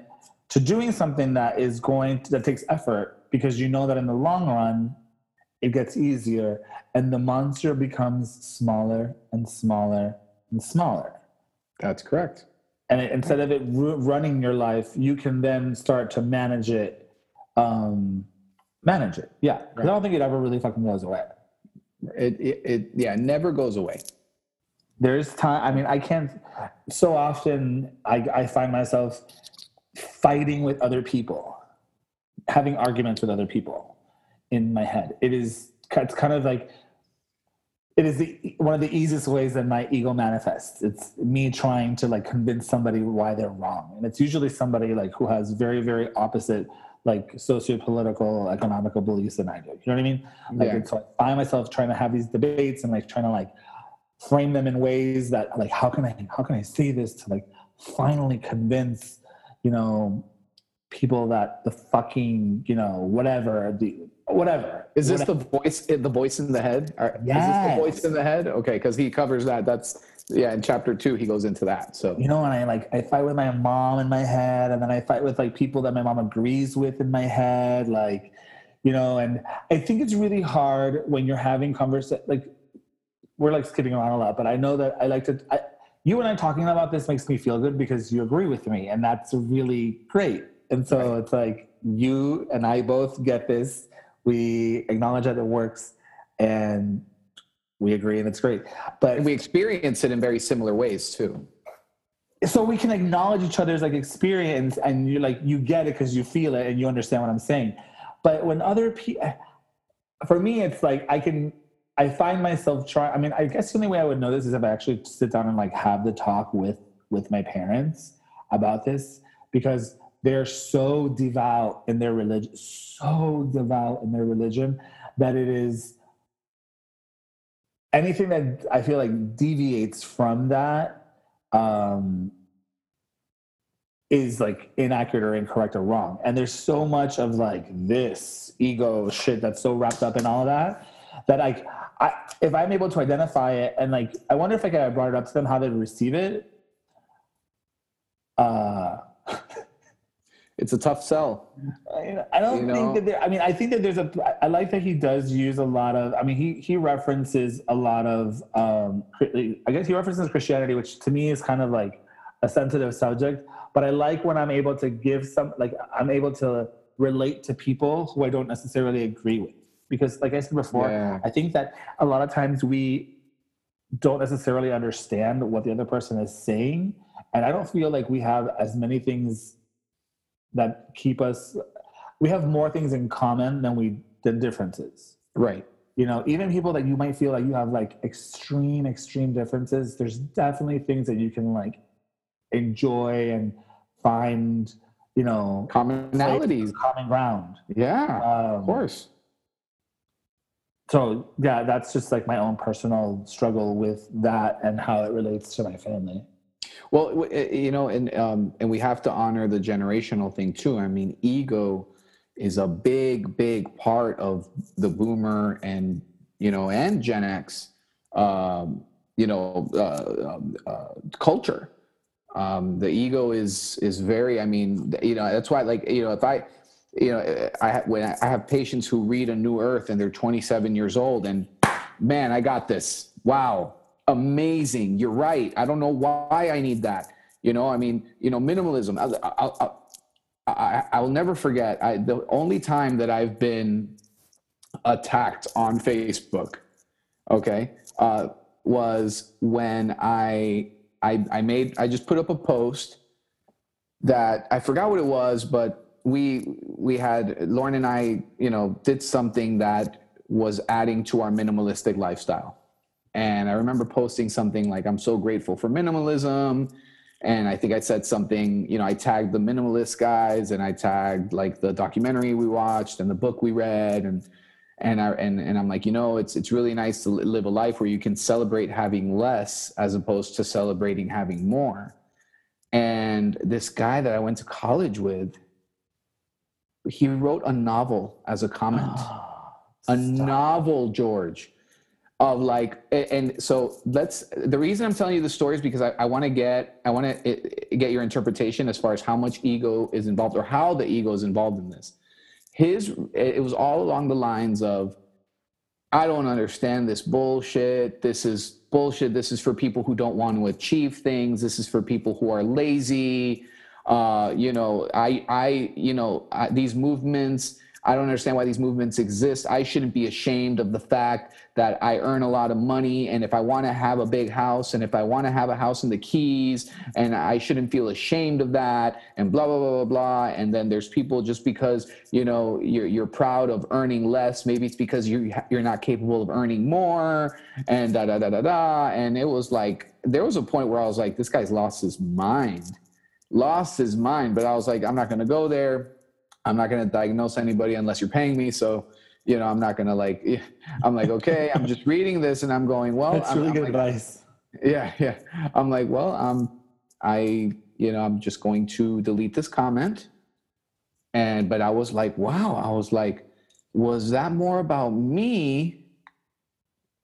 to 0.49 0.59
doing 0.59 0.91
something 0.91 1.33
that 1.33 1.59
is 1.59 1.79
going 1.79 2.23
to, 2.23 2.31
that 2.31 2.43
takes 2.43 2.63
effort 2.69 3.23
because 3.31 3.59
you 3.59 3.67
know 3.67 3.87
that 3.87 3.97
in 3.97 4.05
the 4.05 4.13
long 4.13 4.47
run 4.47 4.95
it 5.61 5.73
gets 5.73 5.97
easier 5.97 6.61
and 6.95 7.11
the 7.11 7.19
monster 7.19 7.73
becomes 7.73 8.31
smaller 8.45 9.15
and 9.31 9.47
smaller 9.47 10.15
and 10.51 10.61
smaller. 10.61 11.13
That's 11.79 12.01
correct. 12.01 12.45
And 12.89 13.01
it, 13.01 13.11
instead 13.11 13.39
of 13.39 13.51
it 13.51 13.61
running 13.65 14.41
your 14.41 14.53
life, 14.53 14.91
you 14.95 15.15
can 15.15 15.41
then 15.41 15.75
start 15.75 16.11
to 16.11 16.21
manage 16.21 16.69
it 16.69 17.01
um, 17.57 18.25
manage 18.83 19.17
it. 19.17 19.31
Yeah, 19.41 19.61
right. 19.75 19.79
I 19.79 19.83
don't 19.83 20.01
think 20.01 20.13
it 20.13 20.21
ever 20.21 20.39
really 20.39 20.59
fucking 20.59 20.83
goes 20.83 21.03
away. 21.03 21.23
It, 22.17 22.39
it, 22.39 22.61
it 22.65 22.91
yeah 22.95 23.15
never 23.15 23.51
goes 23.51 23.77
away. 23.77 24.01
There's 25.01 25.33
time. 25.33 25.63
I 25.63 25.75
mean, 25.75 25.87
I 25.87 25.97
can't. 25.97 26.31
So 26.89 27.17
often, 27.17 27.91
I, 28.05 28.17
I 28.33 28.47
find 28.47 28.71
myself 28.71 29.19
fighting 29.97 30.61
with 30.61 30.79
other 30.79 31.01
people, 31.01 31.57
having 32.47 32.77
arguments 32.77 33.19
with 33.19 33.31
other 33.31 33.47
people 33.47 33.97
in 34.51 34.73
my 34.73 34.83
head. 34.83 35.17
It 35.19 35.33
is. 35.33 35.71
It's 35.91 36.15
kind 36.15 36.31
of 36.31 36.45
like. 36.45 36.69
It 37.97 38.05
is 38.05 38.17
the, 38.17 38.55
one 38.57 38.73
of 38.73 38.79
the 38.79 38.95
easiest 38.95 39.27
ways 39.27 39.53
that 39.55 39.67
my 39.67 39.87
ego 39.91 40.13
manifests. 40.13 40.81
It's 40.81 41.11
me 41.17 41.49
trying 41.51 41.97
to 41.97 42.07
like 42.07 42.23
convince 42.23 42.65
somebody 42.67 43.01
why 43.01 43.33
they're 43.33 43.49
wrong, 43.49 43.93
and 43.97 44.05
it's 44.05 44.19
usually 44.19 44.49
somebody 44.49 44.93
like 44.93 45.13
who 45.15 45.27
has 45.27 45.51
very, 45.51 45.81
very 45.81 46.13
opposite 46.15 46.67
like 47.03 47.31
socio-political 47.35 48.49
economical 48.49 49.01
beliefs 49.01 49.37
than 49.37 49.49
I 49.49 49.59
do. 49.59 49.69
You 49.69 49.79
know 49.87 49.93
what 49.93 49.99
I 49.99 50.03
mean? 50.03 50.27
Like 50.53 50.67
Yeah. 50.67 50.83
so 50.83 50.97
I 50.97 51.23
find 51.23 51.37
myself 51.37 51.71
trying 51.71 51.89
to 51.89 51.95
have 51.95 52.13
these 52.13 52.27
debates 52.27 52.83
and 52.83 52.93
like 52.93 53.07
trying 53.07 53.25
to 53.25 53.31
like 53.31 53.49
frame 54.27 54.53
them 54.53 54.67
in 54.67 54.79
ways 54.79 55.29
that 55.31 55.57
like 55.57 55.71
how 55.71 55.89
can 55.89 56.05
I 56.05 56.27
how 56.35 56.43
can 56.43 56.55
I 56.55 56.61
say 56.61 56.91
this 56.91 57.13
to 57.15 57.29
like 57.29 57.45
finally 57.77 58.37
convince, 58.37 59.19
you 59.63 59.71
know, 59.71 60.23
people 60.89 61.27
that 61.29 61.63
the 61.63 61.71
fucking, 61.71 62.65
you 62.67 62.75
know, 62.75 62.99
whatever, 62.99 63.75
the 63.79 63.99
whatever. 64.27 64.87
Is 64.95 65.07
this 65.07 65.21
whatever. 65.21 65.39
the 65.39 65.57
voice? 65.57 65.89
Eh, 65.89 65.97
the 65.97 66.09
voice 66.09 66.39
in 66.39 66.51
the 66.51 66.61
head? 66.61 66.93
Or- 66.97 67.19
Is 67.21 67.25
this 67.25 67.35
the 67.35 67.75
voice 67.77 68.03
in 68.03 68.13
the 68.13 68.23
head? 68.23 68.47
Okay, 68.47 68.73
because 68.73 68.95
he 68.95 69.09
covers 69.09 69.45
that. 69.45 69.65
That's 69.65 70.05
yeah. 70.29 70.53
In 70.53 70.61
chapter 70.61 70.93
two, 70.93 71.15
he 71.15 71.25
goes 71.25 71.45
into 71.45 71.65
that. 71.65 71.95
So 71.95 72.15
you 72.19 72.27
know, 72.27 72.43
and 72.43 72.53
I 72.53 72.63
like 72.65 72.93
I 72.93 73.01
fight 73.01 73.23
with 73.23 73.35
my 73.35 73.51
mom 73.51 73.99
in 73.99 74.07
my 74.09 74.19
head, 74.19 74.71
and 74.71 74.81
then 74.81 74.91
I 74.91 75.01
fight 75.01 75.23
with 75.23 75.39
like 75.39 75.55
people 75.55 75.81
that 75.83 75.93
my 75.93 76.03
mom 76.03 76.19
agrees 76.19 76.77
with 76.77 77.01
in 77.01 77.09
my 77.09 77.23
head, 77.23 77.87
like 77.87 78.31
you 78.83 78.91
know, 78.91 79.17
and 79.19 79.41
I 79.69 79.77
think 79.77 80.01
it's 80.01 80.13
really 80.13 80.41
hard 80.41 81.03
when 81.07 81.25
you're 81.25 81.37
having 81.37 81.73
conversation. 81.73 82.23
Like 82.27 82.43
we're 83.41 83.51
like 83.51 83.65
skipping 83.65 83.93
around 83.93 84.11
a 84.11 84.17
lot, 84.17 84.37
but 84.37 84.45
I 84.45 84.55
know 84.55 84.77
that 84.77 84.95
I 85.01 85.07
like 85.07 85.23
to. 85.25 85.41
I, 85.49 85.61
you 86.03 86.19
and 86.19 86.27
I 86.27 86.35
talking 86.35 86.63
about 86.63 86.91
this 86.91 87.07
makes 87.07 87.27
me 87.27 87.37
feel 87.37 87.59
good 87.59 87.75
because 87.75 88.11
you 88.13 88.21
agree 88.21 88.45
with 88.45 88.67
me, 88.67 88.89
and 88.89 89.03
that's 89.03 89.33
really 89.33 90.01
great. 90.07 90.45
And 90.69 90.87
so 90.87 91.15
it's 91.15 91.33
like 91.33 91.67
you 91.83 92.47
and 92.53 92.65
I 92.65 92.83
both 92.83 93.23
get 93.23 93.47
this. 93.47 93.87
We 94.25 94.85
acknowledge 94.89 95.23
that 95.23 95.39
it 95.39 95.43
works, 95.43 95.93
and 96.37 97.03
we 97.79 97.93
agree, 97.93 98.19
and 98.19 98.27
it's 98.27 98.39
great. 98.39 98.61
But 98.99 99.17
and 99.17 99.25
we 99.25 99.33
experience 99.33 100.03
it 100.03 100.11
in 100.11 100.21
very 100.21 100.37
similar 100.37 100.75
ways 100.75 101.09
too. 101.09 101.47
so 102.45 102.63
we 102.63 102.77
can 102.77 102.91
acknowledge 102.91 103.41
each 103.41 103.59
other's 103.59 103.81
like 103.81 103.93
experience 103.93 104.77
and 104.77 105.09
you're 105.09 105.21
like 105.29 105.39
you 105.43 105.57
get 105.57 105.87
it 105.87 105.93
because 105.93 106.15
you 106.15 106.23
feel 106.23 106.53
it 106.53 106.65
and 106.67 106.79
you 106.79 106.87
understand 106.87 107.21
what 107.21 107.29
i'm 107.29 107.37
saying 107.51 107.71
but 108.23 108.43
when 108.43 108.59
other 108.63 108.89
people 108.89 109.21
for 110.25 110.39
me 110.39 110.61
it's 110.61 110.81
like 110.81 111.05
i 111.07 111.19
can 111.19 111.53
i 112.01 112.09
find 112.09 112.41
myself 112.41 112.87
trying 112.87 113.13
i 113.13 113.17
mean 113.17 113.31
i 113.33 113.45
guess 113.45 113.71
the 113.71 113.77
only 113.77 113.87
way 113.87 113.99
i 113.99 114.03
would 114.03 114.19
know 114.19 114.31
this 114.31 114.45
is 114.45 114.53
if 114.53 114.63
i 114.63 114.69
actually 114.69 114.99
sit 115.03 115.31
down 115.31 115.47
and 115.47 115.55
like 115.55 115.73
have 115.73 116.03
the 116.03 116.11
talk 116.11 116.53
with 116.53 116.79
with 117.11 117.29
my 117.29 117.41
parents 117.43 118.13
about 118.51 118.83
this 118.83 119.21
because 119.51 119.95
they're 120.23 120.45
so 120.45 121.09
devout 121.09 121.83
in 121.87 121.99
their 121.99 122.13
religion 122.13 122.55
so 122.55 123.49
devout 123.53 124.01
in 124.01 124.11
their 124.11 124.25
religion 124.25 124.79
that 125.17 125.35
it 125.35 125.47
is 125.47 125.95
anything 127.93 128.29
that 128.29 128.65
i 128.71 128.81
feel 128.81 128.97
like 128.97 129.35
deviates 129.35 130.03
from 130.03 130.49
that 130.49 130.97
um, 131.51 132.31
is 134.09 134.41
like 134.41 134.71
inaccurate 134.75 135.23
or 135.23 135.35
incorrect 135.35 135.75
or 135.75 135.81
wrong. 135.81 136.19
And 136.25 136.37
there's 136.37 136.53
so 136.53 136.85
much 136.85 137.17
of 137.17 137.35
like 137.35 137.65
this 137.69 138.51
ego 138.59 139.09
shit 139.09 139.41
that's 139.41 139.61
so 139.61 139.73
wrapped 139.73 140.03
up 140.03 140.17
in 140.17 140.25
all 140.25 140.41
of 140.41 140.47
that 140.47 140.85
that 141.27 141.39
like 141.39 141.65
I 141.99 142.13
if 142.41 142.53
I'm 142.53 142.71
able 142.71 142.89
to 142.89 142.99
identify 142.99 143.51
it 143.53 143.75
and 143.79 143.91
like 143.91 144.13
I 144.29 144.35
wonder 144.35 144.55
if 144.55 144.63
like 144.63 144.73
I 144.75 144.89
brought 144.89 145.09
it 145.09 145.15
up 145.15 145.25
to 145.27 145.33
them 145.33 145.45
how 145.45 145.59
they'd 145.59 145.69
receive 145.71 146.13
it. 146.13 146.51
Uh 148.37 148.97
It's 150.57 150.73
a 150.73 150.77
tough 150.77 151.01
sell. 151.03 151.49
I 152.31 152.39
don't 152.39 152.59
You 152.61 152.65
know? 152.67 152.73
think 152.73 152.93
that 152.95 153.05
there. 153.05 153.19
I 153.23 153.27
mean, 153.27 153.41
I 153.41 153.51
think 153.51 153.71
that 153.71 153.81
there's 153.81 153.97
a. 153.97 154.11
I 154.43 154.47
like 154.47 154.69
that 154.69 154.83
he 154.83 154.93
does 154.93 155.31
use 155.31 155.57
a 155.57 155.63
lot 155.63 155.95
of. 155.95 156.13
I 156.13 156.21
mean, 156.21 156.35
he 156.37 156.61
he 156.61 156.77
references 156.77 157.61
a 157.67 157.73
lot 157.73 158.05
of. 158.05 158.43
um 158.53 159.03
I 159.65 159.71
guess 159.71 159.87
he 159.87 159.95
references 159.95 160.29
Christianity, 160.29 160.75
which 160.75 160.99
to 160.99 161.09
me 161.09 161.31
is 161.31 161.41
kind 161.41 161.63
of 161.63 161.71
like 161.71 162.05
a 162.43 162.49
sensitive 162.49 162.93
subject. 162.93 163.49
But 163.73 163.83
I 163.85 163.89
like 163.89 164.23
when 164.23 164.37
I'm 164.37 164.51
able 164.51 164.75
to 164.75 164.89
give 164.91 165.25
some, 165.25 165.53
like 165.57 165.73
I'm 165.97 166.11
able 166.11 166.31
to 166.33 166.67
relate 166.99 167.41
to 167.43 167.55
people 167.55 168.07
who 168.13 168.23
I 168.23 168.29
don't 168.29 168.47
necessarily 168.47 169.03
agree 169.05 169.39
with, 169.39 169.55
because 169.91 170.19
like 170.21 170.33
I 170.33 170.39
said 170.39 170.55
before, 170.55 170.87
Yeah. 170.89 171.19
I 171.23 171.29
think 171.29 171.47
that 171.53 171.67
a 171.99 172.05
lot 172.05 172.21
of 172.25 172.29
times 172.33 172.63
we 172.63 173.17
don't 174.05 174.19
necessarily 174.25 174.71
understand 174.79 175.37
what 175.51 175.61
the 175.65 175.71
other 175.75 175.85
person 175.95 176.17
is 176.25 176.31
saying, 176.47 176.95
and 177.33 177.41
I 177.47 177.49
don't 177.55 177.69
feel 177.69 177.89
like 177.91 178.09
we 178.09 178.21
have 178.21 178.45
as 178.57 178.71
many 178.83 178.97
things 178.99 179.57
that 180.53 180.71
keep 180.95 181.21
us 181.29 181.39
we 182.21 182.27
have 182.29 182.43
more 182.57 182.69
things 182.75 182.91
in 182.99 183.03
common 183.09 183.61
than 183.63 183.73
we 183.81 183.85
than 184.25 184.35
differences 184.47 185.17
Right. 185.47 185.65
you 185.95 186.05
know 186.09 186.19
even 186.33 186.51
people 186.57 186.71
that 186.73 186.85
you 186.89 186.95
might 187.03 187.15
feel 187.21 187.31
like 187.35 187.45
you 187.49 187.53
have 187.61 187.69
like 187.79 187.91
extreme 188.09 188.85
extreme 188.85 189.31
differences 189.39 189.85
there's 189.99 190.17
definitely 190.43 190.79
things 190.89 191.07
that 191.09 191.17
you 191.23 191.29
can 191.37 191.47
like 191.61 191.75
enjoy 192.51 193.13
and 193.35 193.53
find 194.03 194.73
you 195.15 195.23
know 195.29 195.67
Commonalities. 195.71 196.69
common 196.83 197.07
ground 197.07 197.55
Yeah. 197.85 198.19
um, 198.29 198.59
Of 198.59 198.65
course. 198.65 198.97
So 200.91 200.99
yeah 201.47 201.63
that's 201.63 201.93
just 201.93 202.11
like 202.11 202.25
my 202.27 202.37
own 202.37 202.55
personal 202.55 203.23
struggle 203.25 203.75
with 203.75 204.09
that 204.27 204.59
and 204.63 204.79
how 204.79 205.03
it 205.05 205.11
relates 205.11 205.55
to 205.55 205.63
my 205.63 205.75
family 205.87 206.21
Well, 206.91 207.23
uh, 207.23 207.37
you 207.65 207.71
know, 207.71 207.87
and 207.87 208.13
um, 208.15 208.53
and 208.59 208.69
we 208.69 208.79
have 208.79 209.01
to 209.03 209.11
honor 209.11 209.47
the 209.47 209.59
generational 209.59 210.29
thing 210.33 210.51
too. 210.53 210.77
I 210.77 210.87
mean, 210.87 211.15
ego 211.21 211.87
is 212.35 212.57
a 212.57 212.67
big, 212.67 213.35
big 213.37 213.75
part 213.77 214.19
of 214.19 214.47
the 214.77 214.89
boomer 214.89 215.59
and 215.63 216.01
you 216.39 216.51
know 216.51 216.69
and 216.69 217.01
Gen 217.01 217.23
X, 217.23 217.69
um, 218.15 218.83
you 219.15 219.27
know, 219.27 219.69
uh, 219.73 220.35
um, 220.35 220.55
uh, 220.67 220.93
culture. 221.19 221.69
Um, 222.35 222.79
the 222.79 222.89
ego 222.89 223.31
is 223.31 223.77
is 223.81 223.99
very. 223.99 224.39
I 224.39 224.45
mean, 224.45 224.93
you 225.01 225.15
know, 225.15 225.31
that's 225.31 225.49
why. 225.49 225.61
Like, 225.61 225.89
you 225.89 226.03
know, 226.03 226.13
if 226.13 226.23
I, 226.23 226.43
you 226.93 227.11
know, 227.11 227.49
I 227.61 227.81
when 227.85 228.15
I 228.21 228.25
have 228.25 228.47
patients 228.47 228.87
who 228.87 229.03
read 229.03 229.29
A 229.29 229.35
New 229.35 229.61
Earth 229.61 229.89
and 229.89 229.99
they're 229.99 230.09
27 230.09 230.75
years 230.75 230.97
old, 230.97 231.25
and 231.25 231.47
man, 231.99 232.31
I 232.31 232.41
got 232.41 232.67
this. 232.67 233.11
Wow, 233.23 233.75
amazing. 234.07 234.99
You're 234.99 235.11
right. 235.11 235.53
I 235.55 235.65
don't 235.65 235.79
know 235.79 235.87
why 235.87 236.51
I 236.53 236.59
need 236.59 236.81
that. 236.81 237.07
You 237.43 237.53
know, 237.53 237.69
I 237.69 237.77
mean, 237.77 238.07
you 238.19 238.29
know, 238.29 238.39
minimalism. 238.39 238.99
I, 238.99 239.29
I, 239.41 239.69
I, 240.47 240.83
I, 240.91 240.99
will 240.99 241.09
never 241.09 241.33
forget. 241.33 241.81
I, 241.83 241.97
the 241.97 242.25
only 242.29 242.59
time 242.59 242.97
that 242.97 243.09
I've 243.09 243.39
been 243.39 243.97
attacked 244.85 245.47
on 245.55 245.79
Facebook, 245.79 246.55
okay, 247.29 247.71
uh, 247.99 248.29
was 248.63 249.33
when 249.39 249.95
I, 249.99 250.71
I, 251.01 251.25
I 251.31 251.41
made, 251.41 251.77
I 251.79 251.87
just 251.87 252.05
put 252.05 252.17
up 252.17 252.29
a 252.29 252.35
post 252.35 252.97
that 254.01 254.47
I 254.51 254.59
forgot 254.59 254.89
what 254.89 254.99
it 254.99 255.05
was, 255.05 255.45
but 255.45 255.90
we, 256.03 256.45
we 256.59 256.97
had 256.97 257.49
Lauren 257.49 257.75
and 257.75 257.85
I, 257.85 258.23
you 258.37 258.49
know, 258.49 258.79
did 258.83 259.01
something 259.03 259.57
that 259.59 260.03
was 260.27 260.61
adding 260.69 261.03
to 261.03 261.21
our 261.21 261.31
minimalistic 261.31 261.97
lifestyle. 261.97 262.57
And 263.13 263.49
I 263.49 263.53
remember 263.53 263.85
posting 263.85 264.29
something 264.29 264.69
like, 264.69 264.85
I'm 264.85 264.97
so 264.97 265.17
grateful 265.17 265.55
for 265.57 265.69
minimalism. 265.69 266.71
And 267.21 267.47
I 267.47 267.55
think 267.55 267.73
I 267.73 267.79
said 267.79 268.05
something, 268.05 268.69
you 268.71 268.77
know, 268.77 268.85
I 268.85 268.93
tagged 268.93 269.31
the 269.31 269.39
minimalist 269.39 269.99
guys 269.99 270.51
and 270.51 270.63
I 270.63 270.71
tagged 270.71 271.33
like 271.33 271.61
the 271.61 271.73
documentary 271.73 272.33
we 272.33 272.47
watched 272.47 272.99
and 272.99 273.09
the 273.09 273.15
book 273.15 273.43
we 273.43 273.51
read. 273.51 274.03
And, 274.03 274.27
and 274.79 274.99
I, 274.99 275.11
and, 275.11 275.39
and 275.39 275.57
I'm 275.57 275.67
like, 275.67 275.85
you 275.85 275.91
know, 275.91 276.17
it's, 276.17 276.35
it's 276.35 276.51
really 276.51 276.73
nice 276.73 277.03
to 277.03 277.09
live 277.09 277.45
a 277.45 277.49
life 277.49 277.79
where 277.79 277.89
you 277.89 277.99
can 277.99 278.15
celebrate 278.15 278.71
having 278.71 279.15
less 279.15 279.71
as 279.77 279.93
opposed 279.93 280.35
to 280.37 280.43
celebrating 280.43 281.07
having 281.09 281.47
more. 281.47 281.93
And 282.71 283.37
this 283.43 283.69
guy 283.69 284.01
that 284.01 284.13
I 284.13 284.19
went 284.19 284.37
to 284.37 284.45
college 284.45 284.97
with, 284.97 285.37
he 286.89 287.07
wrote 287.07 287.43
a 287.45 287.51
novel 287.51 288.21
as 288.27 288.43
a 288.43 288.49
comment. 288.49 288.91
Ah, 288.95 289.57
a 289.87 289.97
novel 289.97 290.89
george 290.89 291.53
of 292.19 292.39
like 292.39 292.77
and 292.91 293.41
so 293.41 293.81
let's 293.85 294.25
the 294.45 294.57
reason 294.57 294.85
i'm 294.85 294.93
telling 294.93 295.15
you 295.15 295.21
the 295.21 295.29
story 295.29 295.55
is 295.55 295.61
because 295.61 295.81
i, 295.81 295.89
I 295.97 296.05
want 296.05 296.23
to 296.23 296.29
get 296.29 296.79
i 296.85 296.89
want 296.91 297.05
to 297.05 297.27
eh, 297.27 297.49
eh, 297.71 297.75
get 297.77 297.91
your 297.91 298.03
interpretation 298.03 298.69
as 298.69 298.77
far 298.77 298.93
as 298.93 299.01
how 299.01 299.17
much 299.17 299.39
ego 299.41 299.89
is 299.91 300.05
involved 300.05 300.37
or 300.37 300.43
how 300.43 300.75
the 300.75 300.85
ego 300.85 301.13
is 301.13 301.23
involved 301.23 301.57
in 301.57 301.69
this. 301.69 301.93
His 302.53 302.91
eh, 303.15 303.31
it 303.37 303.43
was 303.43 303.53
all 303.53 303.81
along 303.81 304.07
the 304.07 304.15
lines 304.15 304.61
of 304.61 304.95
i 305.91 306.05
don't 306.05 306.27
understand 306.27 306.87
this 306.87 307.01
bullshit. 307.01 308.01
This 308.01 308.23
is 308.25 308.51
bullshit. 308.71 309.13
This 309.15 309.31
is 309.31 309.41
for 309.41 309.53
people 309.53 309.81
who 309.81 309.95
don't 309.95 310.15
want 310.15 310.37
to 310.37 310.47
achieve 310.47 310.97
things. 310.97 311.41
This 311.41 311.57
is 311.57 311.67
for 311.67 311.81
people 311.81 312.17
who 312.19 312.29
are 312.29 312.43
lazy 312.43 313.45
uh, 313.85 314.33
you 314.35 314.53
know 314.53 314.87
i 314.93 315.25
i 315.27 315.71
you 315.75 315.93
know 315.93 316.27
I, 316.31 316.49
these 316.49 316.75
movements 316.75 317.59
I 317.83 317.95
don't 317.95 318.03
understand 318.03 318.37
why 318.37 318.45
these 318.45 318.59
movements 318.59 318.99
exist. 318.99 319.47
I 319.49 319.63
shouldn't 319.63 319.93
be 319.93 320.05
ashamed 320.05 320.59
of 320.59 320.71
the 320.71 320.79
fact 320.79 321.33
that 321.55 321.79
I 321.81 321.97
earn 321.97 322.21
a 322.21 322.29
lot 322.29 322.51
of 322.51 322.57
money. 322.57 323.09
And 323.09 323.23
if 323.23 323.33
I 323.33 323.39
want 323.39 323.65
to 323.65 323.73
have 323.73 323.97
a 323.97 324.05
big 324.05 324.29
house 324.29 324.75
and 324.75 324.83
if 324.83 324.93
I 324.93 325.01
want 325.01 325.25
to 325.25 325.31
have 325.31 325.49
a 325.49 325.55
house 325.55 325.83
in 325.83 325.89
the 325.89 325.97
Keys, 325.97 326.71
and 326.95 327.15
I 327.15 327.39
shouldn't 327.39 327.71
feel 327.71 327.89
ashamed 327.89 328.39
of 328.39 328.51
that, 328.51 329.01
and 329.17 329.31
blah, 329.31 329.47
blah, 329.47 329.57
blah, 329.57 329.83
blah, 329.83 329.85
blah. 329.85 330.25
And 330.27 330.53
then 330.53 330.69
there's 330.69 330.89
people 330.89 331.23
just 331.23 331.43
because, 331.43 331.91
you 332.11 332.23
know, 332.23 332.59
you're, 332.61 332.85
you're 332.85 333.07
proud 333.07 333.49
of 333.49 333.65
earning 333.71 334.05
less. 334.05 334.45
Maybe 334.45 334.67
it's 334.67 334.75
because 334.75 335.07
you, 335.07 335.33
you're 335.49 335.63
not 335.63 335.81
capable 335.81 336.21
of 336.21 336.29
earning 336.29 336.69
more 336.69 337.39
and 337.67 337.91
da, 337.93 338.05
da, 338.05 338.19
da, 338.19 338.29
da, 338.29 338.41
da. 338.41 338.89
And 338.89 339.17
it 339.17 339.25
was 339.25 339.51
like, 339.51 339.91
there 340.03 340.23
was 340.23 340.35
a 340.35 340.43
point 340.43 340.67
where 340.67 340.79
I 340.79 340.85
was 340.85 340.99
like, 340.99 341.17
this 341.17 341.29
guy's 341.29 341.51
lost 341.51 341.81
his 341.81 341.99
mind, 341.99 342.77
lost 343.31 343.77
his 343.77 343.95
mind. 343.95 344.35
But 344.35 344.45
I 344.45 344.53
was 344.53 344.67
like, 344.67 344.83
I'm 344.83 344.95
not 344.95 345.09
going 345.09 345.19
to 345.19 345.25
go 345.25 345.47
there 345.47 345.91
I'm 346.45 346.57
not 346.57 346.69
going 346.69 346.83
to 346.83 346.89
diagnose 346.89 347.37
anybody 347.37 347.75
unless 347.75 348.01
you're 348.01 348.09
paying 348.09 348.35
me. 348.35 348.51
So, 348.51 348.87
you 349.25 349.37
know, 349.37 349.45
I'm 349.45 349.59
not 349.59 349.77
going 349.77 349.87
to 349.87 349.93
like, 349.95 350.25
I'm 350.83 350.95
like, 350.95 351.09
okay, 351.09 351.51
I'm 351.53 351.65
just 351.65 351.85
reading 351.85 352.21
this 352.21 352.43
and 352.43 352.51
I'm 352.51 352.65
going, 352.65 352.95
well, 352.95 353.13
that's 353.13 353.31
I'm, 353.31 353.37
really 353.37 353.49
I'm 353.49 353.53
good 353.53 353.63
like, 353.63 353.69
advice. 353.69 354.23
Yeah. 354.63 354.91
Yeah. 354.99 355.19
I'm 355.53 355.69
like, 355.69 355.87
well, 355.87 356.15
um, 356.15 356.61
I, 357.03 357.51
you 357.77 357.91
know, 357.91 358.01
I'm 358.01 358.19
just 358.19 358.41
going 358.41 358.67
to 358.67 359.01
delete 359.01 359.33
this 359.33 359.47
comment. 359.47 360.09
And, 361.13 361.49
but 361.49 361.61
I 361.61 361.69
was 361.69 361.91
like, 361.91 362.17
wow, 362.17 362.55
I 362.55 362.71
was 362.71 362.91
like, 362.91 363.27
was 363.73 364.09
that 364.11 364.31
more 364.31 364.59
about 364.59 364.89
me 364.89 365.85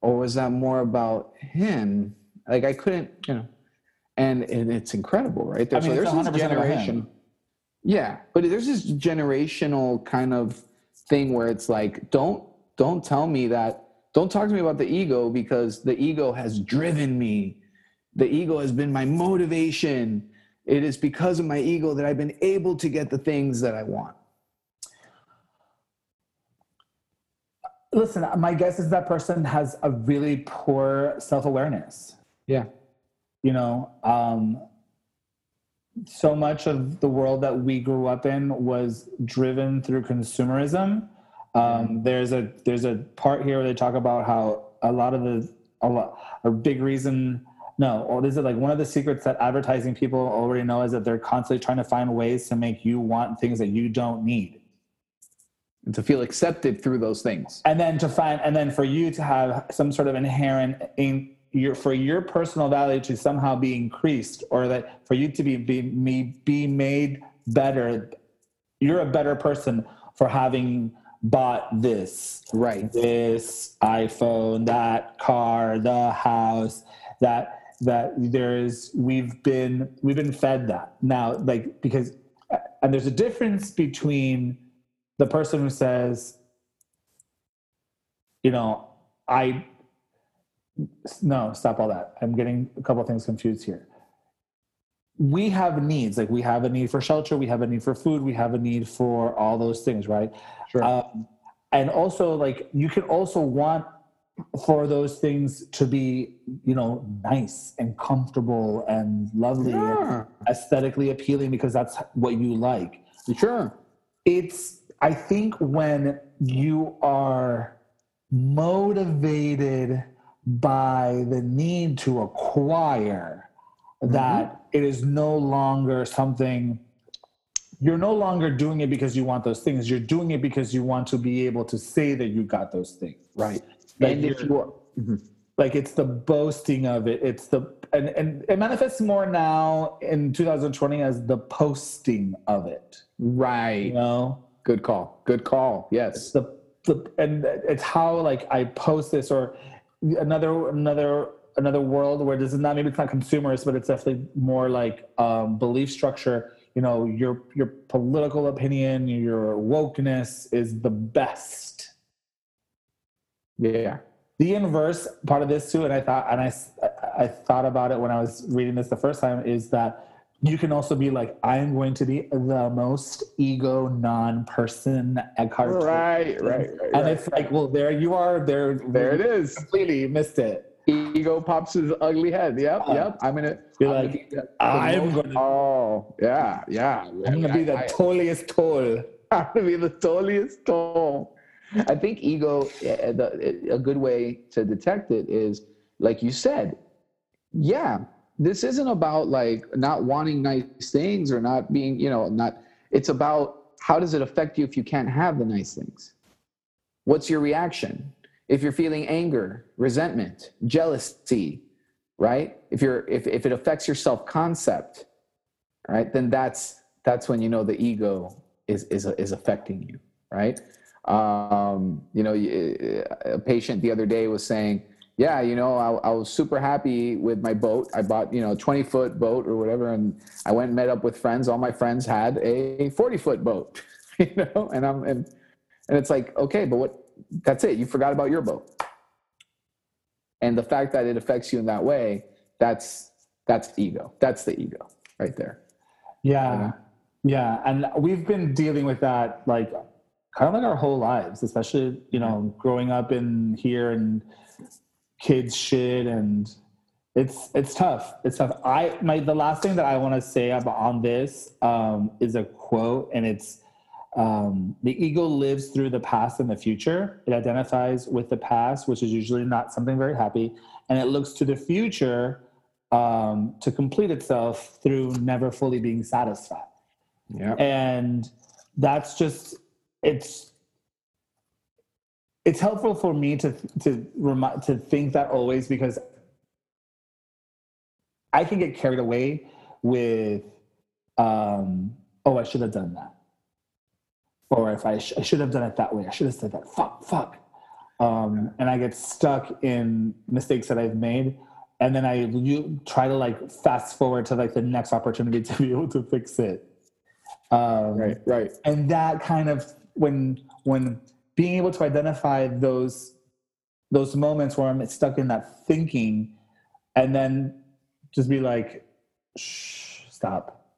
or 0.02 0.18
was 0.18 0.34
that 0.34 0.52
more 0.52 0.80
about 0.80 1.34
him? 1.40 2.16
Like 2.48 2.64
I 2.64 2.74
couldn't, 2.74 3.10
you 3.28 3.36
know, 3.36 3.48
and, 4.18 4.44
and 4.44 4.72
it's 4.72 4.94
incredible, 4.94 5.46
right? 5.46 5.72
I 5.72 5.80
mean, 5.80 5.90
so 5.90 5.96
there's 5.96 6.12
this 6.12 6.28
100% 6.28 6.28
about 6.28 6.40
generation. 6.40 7.08
Yeah, 7.84 8.18
but 8.34 8.44
there's 8.44 8.66
this 8.66 8.92
generational 8.92 10.04
kind 10.06 10.34
of 10.34 10.62
thing 11.10 11.34
where 11.34 11.48
it's 11.48 11.70
like, 11.70 12.12
don't 12.12 12.44
don't 12.78 13.04
tell 13.04 13.28
me 13.28 13.48
that. 13.48 13.84
Don't 14.14 14.32
talk 14.32 14.48
to 14.48 14.54
me 14.54 14.60
about 14.60 14.78
the 14.78 14.88
ego 14.88 15.30
because 15.30 15.84
the 15.84 15.98
ego 15.98 16.32
has 16.32 16.60
driven 16.60 17.18
me. 17.18 17.58
The 18.16 18.26
ego 18.26 18.60
has 18.60 18.72
been 18.72 18.92
my 18.92 19.06
motivation. 19.06 20.30
It 20.66 20.84
is 20.84 20.98
because 20.98 21.40
of 21.40 21.46
my 21.46 21.60
ego 21.60 21.94
that 21.94 22.06
I've 22.06 22.18
been 22.18 22.36
able 22.42 22.76
to 22.78 22.90
get 22.90 23.10
the 23.10 23.18
things 23.18 23.62
that 23.62 23.74
I 23.74 23.84
want. 23.84 24.16
Listen, 27.94 28.28
my 28.38 28.54
guess 28.54 28.80
is 28.80 28.90
that 28.90 29.08
person 29.08 29.46
has 29.46 29.78
a 29.82 29.90
really 29.92 30.44
poor 30.46 31.16
self 31.20 31.46
awareness. 31.46 32.16
Yeah. 32.48 32.66
You 33.44 33.54
know, 33.54 33.92
um, 34.04 34.62
so 36.06 36.36
much 36.36 36.68
of 36.68 37.00
the 37.00 37.08
world 37.08 37.42
that 37.42 37.60
we 37.60 37.80
grew 37.80 38.08
up 38.08 38.26
in 38.26 38.64
was 38.64 39.10
driven 39.26 39.82
through 39.82 40.04
consumerism. 40.04 41.08
Um, 41.56 42.04
there's 42.04 42.34
a 42.34 42.52
there's 42.66 42.86
a 42.86 42.96
part 43.16 43.44
here 43.44 43.58
where 43.58 43.68
they 43.68 43.74
talk 43.74 43.96
about 43.96 44.28
how 44.28 44.68
a 44.84 44.92
lot 44.92 45.14
of 45.14 45.24
the 45.24 45.50
a, 45.82 45.90
lot, 45.90 46.20
a 46.44 46.52
big 46.52 46.82
reason 46.82 47.46
no 47.80 48.02
or 48.04 48.24
is 48.26 48.38
it 48.38 48.44
like 48.44 48.56
one 48.56 48.70
of 48.72 48.78
the 48.78 48.86
secrets 48.86 49.24
that 49.24 49.38
advertising 49.40 49.96
people 49.96 50.20
already 50.20 50.64
know 50.64 50.82
is 50.82 50.92
that 50.92 51.04
they're 51.04 51.18
constantly 51.20 51.64
trying 51.64 51.78
to 51.78 51.84
find 51.84 52.14
ways 52.16 52.48
to 52.50 52.56
make 52.56 52.84
you 52.86 53.00
want 53.00 53.40
things 53.40 53.58
that 53.60 53.68
you 53.68 53.90
don't 53.90 54.24
need 54.24 54.60
And 55.86 55.96
to 55.96 56.04
feel 56.04 56.22
accepted 56.22 56.84
through 56.84 57.00
those 57.00 57.22
things. 57.24 57.62
and 57.66 57.80
then 57.80 57.98
to 58.00 58.10
find 58.10 58.40
and 58.42 58.56
then 58.56 58.70
for 58.70 58.84
you 58.84 59.10
to 59.12 59.24
have 59.24 59.66
some 59.72 59.92
sort 59.92 60.08
of 60.08 60.16
inherent 60.16 60.82
in 60.98 61.37
your 61.58 61.76
for 61.76 61.94
your 61.94 62.22
personal 62.22 62.70
value 62.70 63.00
to 63.00 63.18
somehow 63.18 63.56
be 63.56 63.76
increased 63.76 64.44
or 64.52 64.68
that 64.68 65.02
for 65.08 65.14
you 65.14 65.28
to 65.30 65.44
be 65.44 65.58
be 65.58 65.82
me 65.82 66.36
be 66.46 66.68
made 66.68 67.22
better 67.48 68.12
you're 68.80 69.00
a 69.00 69.06
better 69.06 69.36
person 69.36 69.86
for 70.16 70.28
having 70.28 70.92
bought 71.24 71.82
this 71.82 72.44
Right. 72.54 72.92
this 72.92 73.76
iphone 73.84 74.66
that 74.68 75.18
car 75.18 75.80
the 75.80 76.12
house 76.12 76.84
that 77.22 77.62
that 77.82 78.14
there's 78.18 78.92
we've 78.96 79.42
been 79.44 79.90
we've 80.02 80.16
been 80.16 80.32
fed 80.32 80.68
that 80.68 80.96
now 81.02 81.34
like 81.38 81.82
because 81.82 82.14
uh, 82.52 82.58
and 82.82 82.94
there's 82.94 83.08
a 83.08 83.12
difference 83.12 83.72
between 83.72 84.58
the 85.18 85.26
person 85.26 85.62
who 85.62 85.70
says 85.70 86.38
you 88.44 88.52
know 88.52 88.88
i 89.28 89.66
no 91.22 91.54
stop 91.54 91.80
all 91.80 91.88
that. 91.88 92.16
I'm 92.22 92.36
getting 92.36 92.70
a 92.78 92.82
couple 92.82 93.04
things 93.04 93.26
confused 93.26 93.64
here. 93.64 93.88
We 95.18 95.50
have 95.50 95.82
needs 95.84 96.18
like 96.18 96.30
we 96.30 96.42
have 96.44 96.64
a 96.64 96.70
need 96.70 96.92
for 96.92 97.02
shelter 97.02 97.38
we 97.38 97.48
have 97.48 97.64
a 97.64 97.68
need 97.68 97.82
for 97.82 97.96
food 97.96 98.22
we 98.22 98.34
have 98.34 98.54
a 98.54 98.58
need 98.60 98.88
for 98.88 99.36
all 99.36 99.58
those 99.58 99.82
things 99.82 100.08
right? 100.08 100.32
Sure. 100.70 100.84
um, 100.84 101.28
and 101.72 101.90
also 101.90 102.36
like 102.36 102.70
you 102.74 102.88
can 102.88 103.04
also 103.04 103.40
want 103.40 103.86
for 104.66 104.86
those 104.86 105.20
things 105.20 105.66
to 105.68 105.86
be 105.86 106.36
you 106.64 106.76
know 106.76 107.06
nice 107.24 107.74
and 107.80 107.98
comfortable 107.98 108.86
and 108.88 109.30
lovely 109.34 109.74
and 109.74 110.26
aesthetically 110.48 111.10
appealing 111.10 111.50
because 111.50 111.74
that's 111.74 111.98
what 112.14 112.34
you 112.36 112.54
like. 112.56 113.04
Sure. 113.38 113.74
it's 114.26 114.82
i 115.02 115.14
think 115.14 115.56
when 115.60 116.20
you 116.40 116.96
are 117.02 117.78
motivated 118.32 120.04
by 120.48 121.26
the 121.30 121.42
need 121.42 121.98
to 121.98 122.22
acquire 122.22 123.50
that 124.02 124.62
it 124.72 124.84
is 124.84 125.04
no 125.04 125.36
longer 125.38 126.06
something 126.06 126.80
you're 127.82 127.98
no 127.98 128.14
longer 128.14 128.50
doing 128.50 128.80
it 128.82 128.90
because 128.90 129.16
you 129.16 129.26
want 129.26 129.44
those 129.44 129.60
things 129.60 129.90
you're 129.90 130.00
doing 130.00 130.32
it 130.32 130.42
because 130.42 130.74
you 130.74 130.84
want 130.84 131.06
to 131.06 131.18
be 131.18 131.46
able 131.46 131.66
to 131.66 131.78
say 131.78 132.16
that 132.16 132.28
you 132.30 132.44
got 132.44 132.72
those 132.72 132.92
things 132.94 133.16
Right. 133.36 133.62
Like 134.00 134.14
and 134.14 134.26
if 134.26 134.40
you're- 134.40 134.48
you 134.50 134.58
are, 134.58 134.74
Mhm. 134.98 135.22
like 135.58 135.76
it's 135.76 135.92
the 135.92 136.06
boasting 136.06 136.86
of 136.88 137.08
it 137.08 137.22
it's 137.22 137.48
the 137.48 137.76
and, 137.92 138.10
and 138.10 138.46
it 138.48 138.58
manifests 138.58 139.02
more 139.02 139.26
now 139.26 139.98
in 140.02 140.32
2020 140.34 141.02
as 141.02 141.26
the 141.26 141.38
posting 141.38 142.34
of 142.48 142.68
it 142.68 143.04
right. 143.20 143.88
you 143.88 143.94
know 143.94 144.44
Good 144.64 144.84
call. 144.84 145.22
Good 145.24 145.46
call. 145.46 145.88
Yes. 145.92 146.32
the, 146.32 146.44
the 146.84 147.10
and 147.18 147.46
it's 147.46 147.82
how 147.84 148.20
like 148.20 148.46
I 148.52 148.66
post 148.66 149.12
this 149.14 149.32
or 149.32 149.56
another 150.02 150.70
another 150.70 151.30
another 151.58 151.82
world 151.82 152.22
where 152.22 152.38
this 152.38 152.54
is 152.54 152.60
not 152.60 152.76
maybe 152.76 152.90
it's 152.90 152.98
not 152.98 153.10
consumerist, 153.10 153.66
but 153.66 153.76
it's 153.76 153.88
definitely 153.88 154.28
more 154.36 154.70
like 154.70 155.10
um, 155.18 155.58
belief 155.58 155.92
structure. 155.92 156.54
You 156.76 156.82
know, 156.82 157.06
your 157.06 157.44
your 157.56 157.68
political 157.88 158.48
opinion, 158.48 159.08
your 159.08 159.56
wokeness 159.56 160.48
is 160.54 160.80
the 160.80 160.92
best. 160.92 161.90
Yeah. 163.58 163.98
The 164.40 164.54
inverse 164.54 165.08
part 165.26 165.42
of 165.42 165.50
this 165.50 165.72
too, 165.72 165.84
and 165.84 165.92
I 165.92 166.02
thought 166.02 166.28
and 166.30 166.40
I 166.40 166.54
I 167.18 167.28
thought 167.28 167.66
about 167.66 167.92
it 167.92 168.00
when 168.00 168.12
I 168.12 168.22
was 168.22 168.46
reading 168.50 168.76
this 168.76 168.88
the 168.88 168.96
first 168.96 169.20
time 169.20 169.44
is 169.46 169.70
that 169.72 170.08
you 170.42 170.58
can 170.58 170.72
also 170.72 170.96
be 170.96 171.10
like, 171.10 171.36
I 171.44 171.58
am 171.58 171.74
going 171.74 171.94
to 171.96 172.06
be 172.06 172.28
the 172.32 172.70
most 172.70 173.24
ego 173.38 173.88
non 173.88 174.46
person 174.46 175.20
Eckhart. 175.38 175.82
Right. 175.84 176.40
Right. 176.42 176.42
Right. 176.42 176.70
And 176.94 177.04
right. 177.04 177.08
it's 177.08 177.28
like, 177.30 177.50
well, 177.52 177.68
there 177.68 177.92
you 177.92 178.14
are. 178.14 178.40
There, 178.46 178.76
there 178.90 179.14
it 179.14 179.22
is. 179.22 179.56
Completely 179.56 180.08
missed 180.08 180.38
it. 180.40 180.64
Ego 180.86 181.42
pops 181.42 181.74
his 181.74 181.92
ugly 182.00 182.32
head. 182.32 182.58
Yep. 182.60 182.84
Uh, 182.88 182.94
yep. 182.94 183.18
I'm 183.22 183.36
gonna. 183.36 183.58
you're 183.80 183.94
I'm 183.96 184.06
like, 184.06 184.30
gonna 184.30 184.44
be 184.44 184.48
I'm 184.62 185.14
the 185.14 185.22
gonna- 185.24 185.40
Oh 185.40 186.16
yeah. 186.22 186.64
Yeah. 186.70 187.02
I'm 187.26 187.42
gonna 187.42 187.54
be 187.54 187.64
the 187.66 187.78
I- 187.80 187.88
tolliest 187.88 188.48
Tolle. 188.48 189.04
I'm 189.32 189.48
gonna 189.54 189.66
be 189.66 189.76
the 189.76 189.90
tolliest 189.90 190.66
Tolle. 190.66 191.36
I 191.90 191.96
think 191.96 192.20
ego. 192.22 192.70
eh, 192.84 193.12
A 193.70 193.78
good 193.80 193.98
way 193.98 194.40
to 194.52 194.64
detect 194.64 195.12
it 195.12 195.28
is, 195.30 195.64
like 196.00 196.24
you 196.24 196.32
said, 196.32 196.78
yeah. 197.52 198.06
This 198.40 198.64
isn't 198.64 198.88
about 198.88 199.28
like 199.28 199.66
not 199.76 200.04
wanting 200.04 200.42
nice 200.42 200.92
things 200.92 201.32
or 201.32 201.42
not 201.42 201.74
being, 201.74 202.00
you 202.00 202.10
know, 202.10 202.30
not. 202.30 202.62
It's 202.92 203.10
about 203.10 203.64
how 203.80 204.00
does 204.00 204.14
it 204.14 204.22
affect 204.22 204.58
you 204.58 204.64
if 204.64 204.78
you 204.78 204.84
can't 204.84 205.10
have 205.10 205.40
the 205.40 205.46
nice 205.46 205.74
things. 205.74 206.14
What's 207.06 207.30
your 207.30 207.40
reaction? 207.40 208.14
If 208.48 208.62
you're 208.62 208.72
feeling 208.72 209.08
anger, 209.08 209.66
resentment, 209.78 210.52
jealousy, 210.66 211.62
right? 212.18 212.58
If 212.70 212.82
you're 212.82 213.08
if, 213.08 213.28
if 213.28 213.46
it 213.46 213.52
affects 213.52 213.88
your 213.88 213.96
self-concept, 213.96 215.06
right, 215.88 216.12
then 216.14 216.30
that's 216.30 216.82
that's 217.04 217.28
when 217.28 217.42
you 217.42 217.50
know 217.50 217.64
the 217.64 217.82
ego 217.82 218.42
is 218.68 218.84
is 218.86 219.06
is 219.06 219.32
affecting 219.32 219.82
you, 219.82 220.00
right? 220.32 220.60
Um, 221.06 222.02
you 222.14 222.24
know, 222.24 222.34
a 223.26 223.40
patient 223.40 223.82
the 223.82 223.92
other 223.92 224.06
day 224.06 224.28
was 224.28 224.46
saying, 224.46 224.84
"Yeah, 225.18 225.42
you 225.42 225.56
know, 225.56 225.78
I, 225.78 226.10
I 226.10 226.12
was 226.12 226.30
super 226.30 226.60
happy 226.60 227.16
with 227.16 227.42
my 227.42 227.54
boat. 227.54 227.90
I 227.94 228.02
bought, 228.02 228.34
you 228.34 228.42
know, 228.42 228.52
a 228.52 228.56
20 228.56 228.84
foot 228.84 229.20
boat 229.20 229.48
or 229.48 229.58
whatever, 229.58 229.94
and 229.94 230.20
I 230.46 230.52
went 230.52 230.70
and 230.70 230.76
met 230.76 230.90
up 230.90 231.04
with 231.04 231.18
friends. 231.18 231.48
All 231.48 231.58
my 231.58 231.72
friends 231.72 232.06
had 232.06 232.38
a 232.40 232.90
40 232.92 233.18
foot 233.18 233.44
boat, 233.44 233.82
you 234.20 234.34
know, 234.36 234.70
and 234.74 234.86
I'm 234.86 235.04
and 235.04 235.28
and 235.90 235.98
it's 235.98 236.10
like, 236.10 236.38
okay, 236.38 236.66
but 236.66 236.78
what? 236.78 237.04
That's 237.44 237.64
it. 237.64 237.78
You 237.78 237.86
forgot 237.86 238.14
about 238.14 238.30
your 238.30 238.42
boat, 238.42 238.70
and 240.42 240.58
the 240.58 240.64
fact 240.64 240.94
that 240.94 241.06
it 241.06 241.18
affects 241.18 241.52
you 241.52 241.60
in 241.60 241.66
that 241.66 241.84
way, 241.84 242.26
that's 242.60 243.12
that's 243.48 243.70
ego. 243.78 244.14
That's 244.20 244.44
the 244.44 244.60
ego 244.60 244.88
right 245.20 245.36
there. 245.36 245.62
Yeah, 246.24 246.72
yeah, 247.24 247.62
and 247.66 247.88
we've 247.98 248.26
been 248.26 248.54
dealing 248.54 248.86
with 248.86 249.00
that 249.00 249.42
like 249.48 249.72
kind 250.36 250.48
of 250.48 250.54
like 250.54 250.64
our 250.64 250.76
whole 250.76 250.98
lives, 250.98 251.44
especially 251.44 252.00
you 252.12 252.20
know 252.20 252.54
growing 252.58 252.92
up 252.92 253.12
in 253.12 253.56
here 253.56 253.92
and 253.92 254.22
kids 255.20 255.56
shit 255.56 256.06
and 256.08 256.50
it's 257.18 257.50
it's 257.56 257.74
tough. 257.74 258.14
It's 258.24 258.38
tough. 258.38 258.58
I 258.64 258.96
my 259.02 259.20
the 259.20 259.34
last 259.34 259.64
thing 259.64 259.76
that 259.76 259.86
I 259.86 259.98
want 259.98 260.14
to 260.14 260.22
say 260.22 260.52
about 260.52 260.78
on 260.78 261.02
this 261.02 261.52
um, 261.64 262.12
is 262.20 262.36
a 262.36 262.44
quote, 262.44 263.10
and 263.12 263.26
it's 263.26 263.62
um, 264.16 264.76
the 264.84 265.04
ego 265.04 265.26
lives 265.26 265.70
through 265.70 265.90
the 265.90 266.00
past 266.00 266.40
and 266.40 266.48
the 266.48 266.56
future. 266.56 267.24
It 267.26 267.34
identifies 267.34 268.08
with 268.08 268.30
the 268.30 268.38
past, 268.38 268.88
which 268.88 269.02
is 269.02 269.12
usually 269.12 269.46
not 269.46 269.74
something 269.74 269.98
very 269.98 270.16
happy, 270.16 270.54
and 270.90 271.00
it 271.00 271.06
looks 271.06 271.34
to 271.34 271.46
the 271.46 271.56
future 271.56 272.44
um, 272.92 273.56
to 273.62 273.72
complete 273.72 274.12
itself 274.12 274.78
through 274.84 275.14
never 275.16 275.52
fully 275.52 275.80
being 275.80 276.04
satisfied. 276.04 276.70
Yeah. 277.34 277.56
And 277.56 278.30
that's 278.78 279.18
just 279.18 279.56
it's 280.04 280.52
it's 282.48 282.62
helpful 282.62 282.96
for 282.96 283.14
me 283.14 283.36
to 283.44 283.52
to 283.84 283.90
remind 284.16 284.64
to 284.64 284.78
think 284.78 285.12
that 285.14 285.30
always 285.30 285.68
because 285.68 286.00
I 288.34 288.44
can 288.46 288.60
get 288.60 288.76
carried 288.76 289.00
away 289.00 289.48
with 289.84 290.44
um 291.18 291.96
oh 292.26 292.38
I 292.38 292.44
should 292.44 292.62
have 292.62 292.72
done 292.72 292.94
that. 292.96 293.14
Or 294.50 294.72
if 294.72 294.86
I, 294.86 294.98
sh- 294.98 295.14
I 295.18 295.24
should 295.24 295.42
have 295.42 295.52
done 295.52 295.64
it 295.64 295.76
that 295.76 295.94
way. 295.94 296.06
I 296.08 296.12
should 296.12 296.28
have 296.28 296.36
said 296.36 296.54
that. 296.54 296.66
Fuck 296.74 297.04
fuck. 297.04 297.38
Um 298.00 298.52
and 298.60 298.70
I 298.70 298.78
get 298.78 298.96
stuck 298.96 299.62
in 299.64 300.14
mistakes 300.30 300.68
that 300.70 300.78
I've 300.78 300.96
made. 300.96 301.38
And 301.82 301.94
then 301.96 302.06
I 302.06 302.14
you 302.26 302.80
try 302.86 303.08
to 303.10 303.16
like 303.16 303.52
fast 303.52 303.98
forward 303.98 304.26
to 304.28 304.36
like 304.36 304.54
the 304.54 304.62
next 304.62 304.94
opportunity 304.94 305.42
to 305.50 305.54
be 305.62 305.72
able 305.72 305.90
to 305.90 306.02
fix 306.04 306.40
it. 306.40 306.64
Um, 307.52 307.98
Right. 307.98 308.18
Right. 308.26 308.52
and 308.66 308.90
that 308.90 309.22
kind 309.22 309.50
of 309.50 309.66
when 309.94 310.40
when 310.64 311.00
being 311.38 311.56
able 311.56 311.72
to 311.72 311.84
identify 311.86 312.48
those 312.48 313.14
those 313.90 314.18
moments 314.18 314.58
where 314.58 314.68
I'm 314.68 314.86
stuck 314.88 315.18
in 315.18 315.30
that 315.30 315.66
thinking, 315.66 316.34
and 316.98 317.16
then 317.16 317.64
just 318.14 318.30
be 318.30 318.42
like, 318.42 318.86
Shh, 319.38 320.02
stop, 320.10 320.74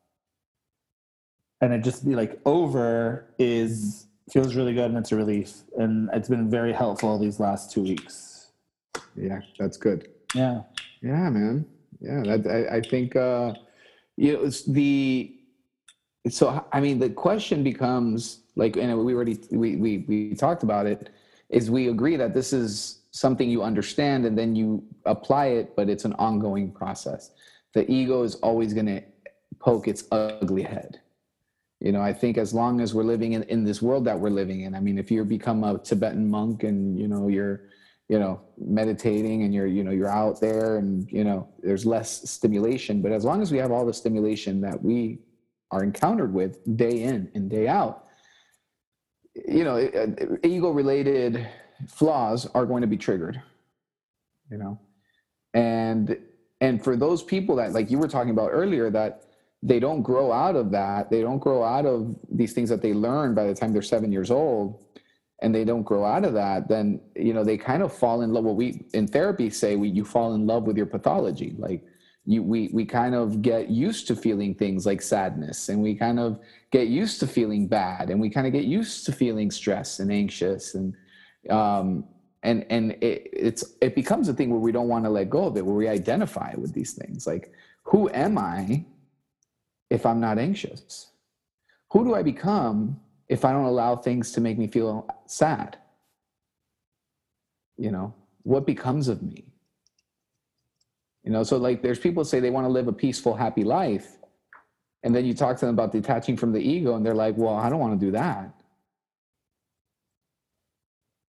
and 1.62 1.74
it 1.74 1.84
just 1.84 2.06
be 2.06 2.14
like 2.14 2.40
over 2.46 3.34
is 3.40 4.06
feels 4.32 4.56
really 4.56 4.76
good 4.76 4.92
and 4.92 4.98
it's 4.98 5.12
a 5.12 5.16
relief, 5.16 5.64
and 5.78 6.08
it's 6.14 6.30
been 6.30 6.52
very 6.52 6.74
helpful 6.74 7.18
these 7.18 7.40
last 7.40 7.72
two 7.72 7.82
weeks. 7.82 8.52
Yeah. 9.16 9.42
That's 9.58 9.78
good. 9.78 10.10
Yeah, 10.36 10.62
Yeah, 11.02 11.30
man. 11.30 11.66
Yeah, 12.00 12.22
that, 12.24 12.48
I, 12.48 12.78
I 12.78 12.82
think 12.82 13.16
uh, 13.16 13.54
you 14.16 14.34
know 14.34 14.44
it's 14.44 14.64
the 14.64 15.36
so 16.30 16.66
I 16.72 16.80
mean 16.80 17.00
the 17.00 17.10
question 17.10 17.64
becomes 17.64 18.42
like, 18.60 18.76
and 18.76 19.06
we 19.06 19.14
already 19.14 19.40
we 19.52 19.78
we 19.78 20.06
we 20.08 20.36
talked 20.36 20.64
about 20.64 20.86
it. 20.86 21.10
Is 21.50 21.72
we 21.72 21.88
agree 21.88 22.18
that 22.18 22.34
this 22.34 22.54
is 22.54 23.00
something 23.12 23.50
you 23.50 23.64
understand 23.64 24.26
and 24.26 24.38
then 24.38 24.56
you 24.56 24.84
apply 25.06 25.48
it, 25.60 25.76
but 25.76 25.90
it's 25.90 26.06
an 26.06 26.14
ongoing 26.14 26.72
process. 26.72 27.32
The 27.74 27.90
ego 27.90 28.22
is 28.24 28.36
always 28.36 28.74
going 28.74 28.86
to 28.86 29.02
poke 29.60 29.88
its 29.88 30.04
ugly 30.12 30.62
head. 30.62 31.00
You 31.80 31.92
know, 31.94 32.02
I 32.02 32.14
think 32.14 32.38
as 32.38 32.54
long 32.54 32.82
as 32.82 32.94
we're 32.94 33.04
living 33.04 33.34
in, 33.34 33.44
in 33.44 33.64
this 33.64 33.82
world 33.82 34.04
that 34.06 34.20
we're 34.20 34.30
living 34.30 34.62
in, 34.62 34.76
I 34.76 34.82
mean, 34.82 35.00
if 35.00 35.10
you 35.10 35.24
become 35.24 35.64
a 35.64 35.80
Tibetan 35.80 36.30
monk 36.30 36.64
and 36.64 37.00
you 37.00 37.08
know 37.08 37.30
you're 37.30 37.70
you 38.10 38.20
know 38.20 38.42
meditating 38.58 39.44
and 39.44 39.54
you're 39.54 39.68
you 39.68 39.84
know 39.84 39.92
you're 39.92 40.10
out 40.24 40.42
there 40.42 40.78
and 40.78 41.10
you 41.12 41.24
know 41.24 41.48
there's 41.62 41.86
less 41.86 42.28
stimulation 42.28 43.04
but 43.04 43.12
as 43.12 43.24
long 43.24 43.40
as 43.40 43.52
we 43.52 43.60
have 43.60 43.72
all 43.72 43.86
the 43.86 43.94
stimulation 43.94 44.60
that 44.60 44.82
we 44.82 45.20
are 45.70 45.84
encountered 45.84 46.34
with 46.34 46.58
day 46.76 47.04
in 47.04 47.30
and 47.36 47.52
day 47.52 47.68
out 47.68 48.09
you 49.48 49.64
know 49.64 49.78
uh, 49.78 50.36
ego 50.44 50.70
related 50.70 51.48
flaws 51.88 52.46
are 52.54 52.66
going 52.66 52.82
to 52.82 52.88
be 52.88 52.98
triggered 52.98 53.42
you 54.50 54.58
know? 54.58 54.80
And 55.54 56.18
and 56.62 56.84
for 56.84 56.96
those 56.96 57.24
people 57.24 57.56
that 57.56 57.74
like 57.74 57.90
you 57.90 57.98
were 57.98 58.08
talking 58.08 58.32
about 58.32 58.50
earlier 58.52 58.90
that 58.90 59.24
they 59.64 59.80
don't 59.80 60.02
grow 60.02 60.32
out 60.32 60.56
of 60.56 60.72
that 60.72 61.10
they 61.10 61.22
don't 61.22 61.40
grow 61.40 61.64
out 61.64 61.86
of 61.86 62.16
these 62.32 62.54
things 62.54 62.70
that 62.70 62.82
they 62.82 62.94
learn 62.94 63.34
by 63.34 63.46
the 63.46 63.54
time 63.54 63.74
they're 63.74 63.82
seven 63.82 64.12
years 64.12 64.30
old 64.32 64.86
and 65.42 65.54
they 65.54 65.64
don't 65.66 65.84
grow 65.84 66.06
out 66.06 66.24
of 66.24 66.34
that 66.34 66.68
then 66.68 67.02
you 67.16 67.34
know 67.34 67.44
they 67.44 67.58
kind 67.58 67.82
of 67.82 67.94
fall 67.94 68.22
in 68.22 68.34
love. 68.34 68.44
What 68.44 68.56
we 68.56 68.86
in 68.94 69.08
therapy 69.08 69.50
say 69.50 69.76
we 69.76 69.90
you 69.90 70.06
fall 70.06 70.34
in 70.36 70.46
love 70.46 70.64
with 70.64 70.78
your 70.78 70.86
pathology. 70.86 71.56
Like 71.58 71.84
you 72.30 72.44
we 72.44 72.70
we 72.72 72.86
kind 72.86 73.16
of 73.16 73.42
get 73.42 73.70
used 73.70 74.08
to 74.08 74.16
feeling 74.16 74.54
things 74.54 74.86
like 74.86 75.02
sadness 75.02 75.70
and 75.70 75.82
we 75.82 75.96
kind 75.96 76.20
of 76.20 76.40
get 76.72 76.88
used 76.88 77.20
to 77.20 77.28
feeling 77.28 77.68
bad 77.68 78.10
and 78.10 78.20
we 78.20 78.30
kind 78.30 78.48
of 78.48 78.54
get 78.54 78.66
used 78.66 79.06
to 79.06 79.12
feeling 79.12 79.50
stressed 79.50 80.00
and 80.00 80.12
anxious 80.12 80.76
and 80.76 80.94
um 81.50 82.06
and 82.44 82.66
and 82.70 82.92
it, 83.02 83.30
it's 83.34 83.64
it 83.82 83.96
becomes 83.96 84.30
a 84.30 84.34
thing 84.34 84.50
where 84.50 84.60
we 84.60 84.72
don't 84.72 84.88
want 84.88 85.04
to 85.04 85.10
let 85.10 85.30
go 85.30 85.46
of 85.46 85.58
it 85.58 85.66
where 85.66 85.76
we 85.76 85.88
identify 85.88 86.54
with 86.56 86.74
these 86.74 86.94
things 86.94 87.26
like 87.26 87.52
who 87.84 88.10
am 88.10 88.38
i 88.38 88.84
if 89.90 90.06
i'm 90.06 90.20
not 90.20 90.38
anxious 90.38 91.12
who 91.92 92.06
do 92.06 92.14
i 92.16 92.22
become 92.22 93.00
if 93.30 93.46
I 93.46 93.52
don't 93.52 93.66
allow 93.66 93.96
things 93.96 94.32
to 94.34 94.42
make 94.42 94.58
me 94.58 94.68
feel 94.68 95.08
sad? 95.28 95.78
You 97.78 97.92
know, 97.92 98.14
what 98.44 98.66
becomes 98.66 99.08
of 99.08 99.22
me? 99.22 99.46
You 101.30 101.34
know, 101.34 101.44
so 101.44 101.58
like 101.58 101.84
there's 101.84 102.00
people 102.00 102.26
say 102.26 102.40
they 102.40 102.50
want 102.50 102.66
to 102.66 102.70
live 102.70 102.88
a 102.88 102.92
peaceful, 102.92 103.36
happy 103.36 103.64
life. 103.64 104.18
And 105.04 105.16
then 105.16 105.26
you 105.26 105.36
talk 105.36 105.58
to 105.58 105.66
them 105.68 105.76
about 105.76 105.92
detaching 105.92 106.36
from 106.36 106.52
the 106.52 106.60
ego, 106.60 106.96
and 106.96 107.06
they're 107.06 107.14
like, 107.14 107.38
well, 107.38 107.54
I 107.54 107.70
don't 107.70 107.78
want 107.78 108.00
to 108.00 108.04
do 108.04 108.12
that. 108.14 108.52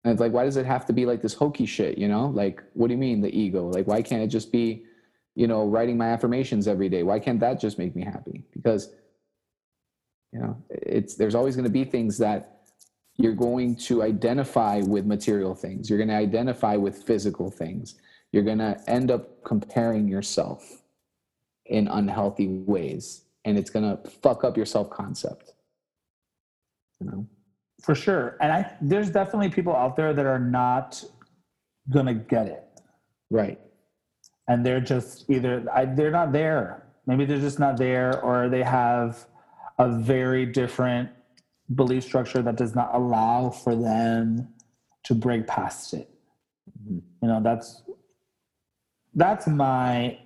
And 0.02 0.10
it's 0.10 0.20
like, 0.20 0.32
why 0.32 0.46
does 0.46 0.56
it 0.56 0.66
have 0.66 0.84
to 0.86 0.92
be 0.92 1.06
like 1.06 1.22
this 1.22 1.32
hokey 1.32 1.64
shit? 1.64 1.96
You 1.96 2.08
know, 2.08 2.26
like, 2.26 2.60
what 2.72 2.88
do 2.88 2.94
you 2.94 2.98
mean 2.98 3.20
the 3.20 3.32
ego? 3.32 3.68
Like, 3.68 3.86
why 3.86 4.02
can't 4.02 4.20
it 4.20 4.26
just 4.26 4.50
be, 4.50 4.82
you 5.36 5.46
know, 5.46 5.64
writing 5.64 5.96
my 5.96 6.08
affirmations 6.08 6.66
every 6.66 6.88
day? 6.88 7.04
Why 7.04 7.20
can't 7.20 7.38
that 7.38 7.60
just 7.60 7.78
make 7.78 7.94
me 7.94 8.02
happy? 8.02 8.42
Because 8.52 8.90
you 10.32 10.40
know 10.40 10.60
it's 10.70 11.14
there's 11.14 11.36
always 11.36 11.54
going 11.54 11.66
to 11.66 11.70
be 11.70 11.84
things 11.84 12.18
that 12.18 12.62
you're 13.16 13.32
going 13.32 13.76
to 13.76 14.02
identify 14.02 14.80
with 14.80 15.06
material 15.06 15.54
things 15.54 15.88
you're 15.88 15.98
going 15.98 16.08
to 16.08 16.16
identify 16.16 16.74
with 16.74 17.04
physical 17.04 17.48
things 17.48 17.94
you're 18.34 18.42
going 18.42 18.58
to 18.58 18.78
end 18.86 19.10
up 19.10 19.44
comparing 19.44 20.08
yourself 20.08 20.82
in 21.66 21.88
unhealthy 21.88 22.48
ways 22.48 23.24
and 23.44 23.56
it's 23.56 23.70
going 23.70 23.84
to 23.84 24.10
fuck 24.10 24.44
up 24.44 24.56
your 24.56 24.66
self 24.66 24.90
concept 24.90 25.52
you 27.00 27.06
know 27.06 27.26
for 27.82 27.94
sure. 27.94 28.38
And 28.40 28.50
I 28.50 28.72
there's 28.80 29.10
definitely 29.10 29.50
people 29.50 29.76
out 29.76 29.94
there 29.94 30.14
that 30.14 30.24
are 30.24 30.38
not 30.38 31.04
gonna 31.90 32.14
get 32.14 32.46
it, 32.46 32.64
right 33.30 33.60
and 34.48 34.64
they're 34.64 34.80
just 34.80 35.28
either 35.30 35.66
I, 35.72 35.84
they're 35.84 36.10
not 36.10 36.32
there. 36.32 36.86
Maybe 37.06 37.24
they're 37.24 37.38
just 37.40 37.58
not 37.58 37.76
there, 37.76 38.20
or 38.22 38.48
they 38.48 38.62
have 38.62 39.26
a 39.78 39.90
very 39.90 40.46
different 40.46 41.10
belief 41.74 42.04
structure 42.04 42.40
that 42.42 42.56
does 42.56 42.74
not 42.74 42.94
allow 42.94 43.50
for 43.50 43.74
them 43.74 44.48
to 45.04 45.14
break 45.14 45.46
past 45.46 45.92
it. 45.92 46.08
Mhm. 46.82 47.02
You 47.22 47.28
know, 47.28 47.42
that's 47.42 47.82
that's 49.14 49.46
my 49.46 50.18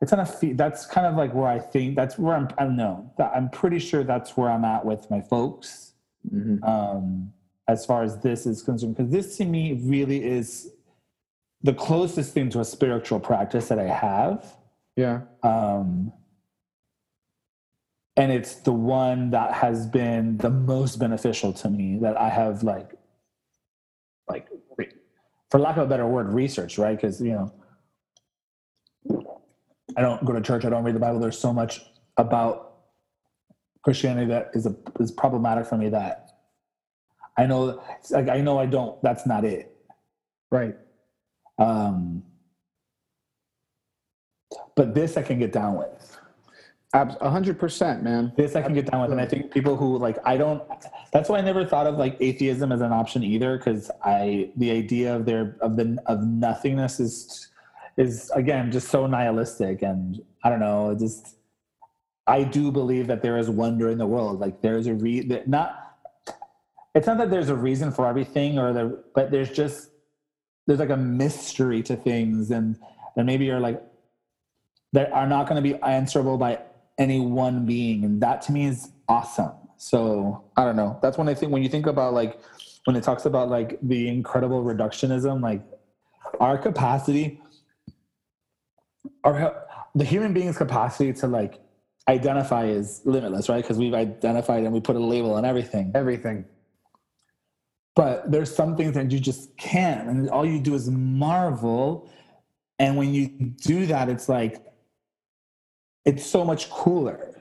it's 0.00 0.10
kind 0.10 0.20
of 0.20 0.38
fe- 0.38 0.52
that's 0.52 0.86
kind 0.86 1.06
of 1.06 1.14
like 1.14 1.32
where 1.32 1.46
I 1.48 1.58
think 1.58 1.96
that's 1.96 2.18
where 2.18 2.34
I'm 2.36 2.48
I 2.58 2.64
don't 2.64 2.76
know. 2.76 3.10
That- 3.18 3.32
I'm 3.34 3.48
pretty 3.50 3.78
sure 3.78 4.04
that's 4.04 4.36
where 4.36 4.50
I'm 4.50 4.64
at 4.64 4.84
with 4.84 5.10
my 5.10 5.20
folks 5.20 5.92
Mhm. 6.32 6.62
um, 6.66 7.32
as 7.68 7.84
far 7.86 8.02
as 8.02 8.18
this 8.20 8.46
is 8.46 8.62
concerned, 8.62 8.96
because 8.96 9.10
this 9.12 9.36
to 9.38 9.44
me 9.44 9.74
really 9.84 10.24
is 10.24 10.70
the 11.62 11.72
closest 11.74 12.32
thing 12.34 12.48
to 12.50 12.60
a 12.60 12.64
spiritual 12.64 13.20
practice 13.20 13.68
that 13.68 13.78
I 13.78 13.86
have. 13.88 14.56
yeah 14.96 15.22
Um, 15.42 16.12
and 18.16 18.30
it's 18.32 18.54
the 18.56 18.72
one 18.72 19.30
that 19.30 19.52
has 19.54 19.86
been 19.86 20.36
the 20.38 20.50
most 20.50 20.96
beneficial 20.98 21.52
to 21.54 21.68
me 21.70 21.98
that 21.98 22.16
I 22.18 22.28
have 22.28 22.62
like, 22.62 22.94
like, 24.28 24.48
for 25.50 25.58
lack 25.58 25.76
of 25.76 25.84
a 25.84 25.86
better 25.86 26.06
word, 26.06 26.28
research, 26.32 26.78
right? 26.78 26.96
Because, 26.96 27.20
you 27.20 27.32
know, 27.32 27.52
I 29.96 30.02
don't 30.02 30.24
go 30.24 30.32
to 30.32 30.40
church, 30.40 30.64
I 30.64 30.70
don't 30.70 30.84
read 30.84 30.94
the 30.94 31.00
Bible. 31.00 31.20
There's 31.20 31.38
so 31.38 31.52
much 31.52 31.82
about 32.16 32.74
Christianity 33.82 34.26
that 34.28 34.50
is 34.54 34.66
a, 34.66 34.74
is 35.00 35.10
problematic 35.12 35.66
for 35.66 35.76
me 35.76 35.88
that 35.90 36.30
I 37.36 37.46
know, 37.46 37.82
like, 38.10 38.28
I 38.28 38.40
know 38.40 38.58
I 38.58 38.66
don't, 38.66 39.02
that's 39.02 39.26
not 39.26 39.44
it. 39.44 39.76
right 40.50 40.76
Um, 41.58 42.22
but 44.76 44.94
this 44.94 45.16
I 45.16 45.22
can 45.22 45.38
get 45.38 45.52
down 45.52 45.76
with. 45.76 46.18
A 46.96 47.28
hundred 47.28 47.58
percent 47.58 48.04
man 48.04 48.32
This 48.36 48.54
I 48.54 48.62
can 48.62 48.72
get 48.72 48.88
down 48.88 49.02
with, 49.02 49.10
and 49.10 49.20
I 49.20 49.26
think 49.26 49.50
people 49.50 49.76
who 49.76 49.98
like 49.98 50.16
I 50.24 50.36
don't. 50.36 50.62
That's 51.12 51.28
why 51.28 51.38
I 51.38 51.40
never 51.40 51.64
thought 51.64 51.88
of 51.88 51.96
like 51.96 52.16
atheism 52.20 52.70
as 52.70 52.80
an 52.82 52.92
option 52.92 53.24
either, 53.24 53.58
because 53.58 53.90
I 54.04 54.52
the 54.56 54.70
idea 54.70 55.16
of 55.16 55.26
their 55.26 55.56
of 55.60 55.74
the 55.74 55.98
of 56.06 56.24
nothingness 56.24 57.00
is 57.00 57.48
is 57.96 58.30
again 58.34 58.72
just 58.72 58.88
so 58.88 59.06
nihilistic, 59.06 59.82
and 59.82 60.20
I 60.42 60.50
don't 60.50 60.60
know, 60.60 60.96
just 60.98 61.36
I 62.26 62.42
do 62.42 62.70
believe 62.70 63.06
that 63.08 63.22
there 63.22 63.36
is 63.38 63.50
wonder 63.50 63.90
in 63.90 63.98
the 63.98 64.06
world. 64.06 64.40
Like 64.40 64.60
there 64.62 64.76
is 64.76 64.86
a 64.86 64.94
re 64.94 65.42
not 65.46 65.80
it's 66.94 67.06
not 67.06 67.18
that 67.18 67.30
there's 67.30 67.48
a 67.48 67.54
reason 67.54 67.90
for 67.90 68.06
everything 68.06 68.58
or 68.58 68.72
the 68.72 69.04
but 69.14 69.30
there's 69.30 69.50
just 69.50 69.90
there's 70.66 70.78
like 70.78 70.90
a 70.90 70.96
mystery 70.96 71.82
to 71.82 71.96
things 71.96 72.50
and 72.50 72.78
and 73.16 73.26
maybe 73.26 73.44
you're 73.44 73.60
like 73.60 73.82
that 74.92 75.12
are 75.12 75.26
not 75.26 75.48
going 75.48 75.62
to 75.62 75.68
be 75.68 75.80
answerable 75.82 76.38
by 76.38 76.60
any 76.98 77.20
one 77.20 77.66
being. 77.66 78.04
And 78.04 78.22
that 78.22 78.42
to 78.42 78.52
me 78.52 78.66
is 78.66 78.90
awesome. 79.08 79.52
So 79.76 80.44
i 80.56 80.64
don't 80.64 80.76
know. 80.76 80.98
That's 81.02 81.18
when 81.18 81.28
i 81.28 81.34
think 81.34 81.52
when 81.52 81.62
you 81.62 81.68
think 81.68 81.86
about 81.86 82.14
like 82.14 82.40
when 82.84 82.96
it 82.96 83.02
talks 83.02 83.26
about 83.26 83.50
like 83.50 83.78
the 83.82 84.08
incredible 84.08 84.62
reductionism 84.64 85.42
like 85.42 85.62
our 86.40 86.58
capacity 86.58 87.40
our 89.24 89.66
the 89.94 90.04
human 90.04 90.32
being's 90.32 90.56
capacity 90.56 91.12
to 91.12 91.26
like 91.26 91.60
identify 92.08 92.64
is 92.66 93.00
limitless 93.04 93.48
right 93.48 93.62
because 93.62 93.78
we've 93.78 93.94
identified 93.94 94.62
and 94.64 94.72
we 94.72 94.80
put 94.80 94.96
a 94.96 94.98
label 94.98 95.32
on 95.34 95.44
everything 95.44 95.90
Everything. 95.94 96.44
but 97.94 98.30
there's 98.30 98.54
some 98.54 98.76
things 98.76 98.94
that 98.94 99.10
you 99.10 99.18
just 99.20 99.56
can't 99.56 100.08
and 100.08 100.28
all 100.30 100.44
you 100.44 100.60
do 100.60 100.74
is 100.74 100.90
marvel 100.90 102.10
and 102.78 102.96
when 102.96 103.14
you 103.14 103.28
do 103.28 103.86
that 103.86 104.08
it's 104.08 104.28
like 104.28 104.62
it's 106.04 106.26
so 106.26 106.44
much 106.44 106.68
cooler 106.70 107.40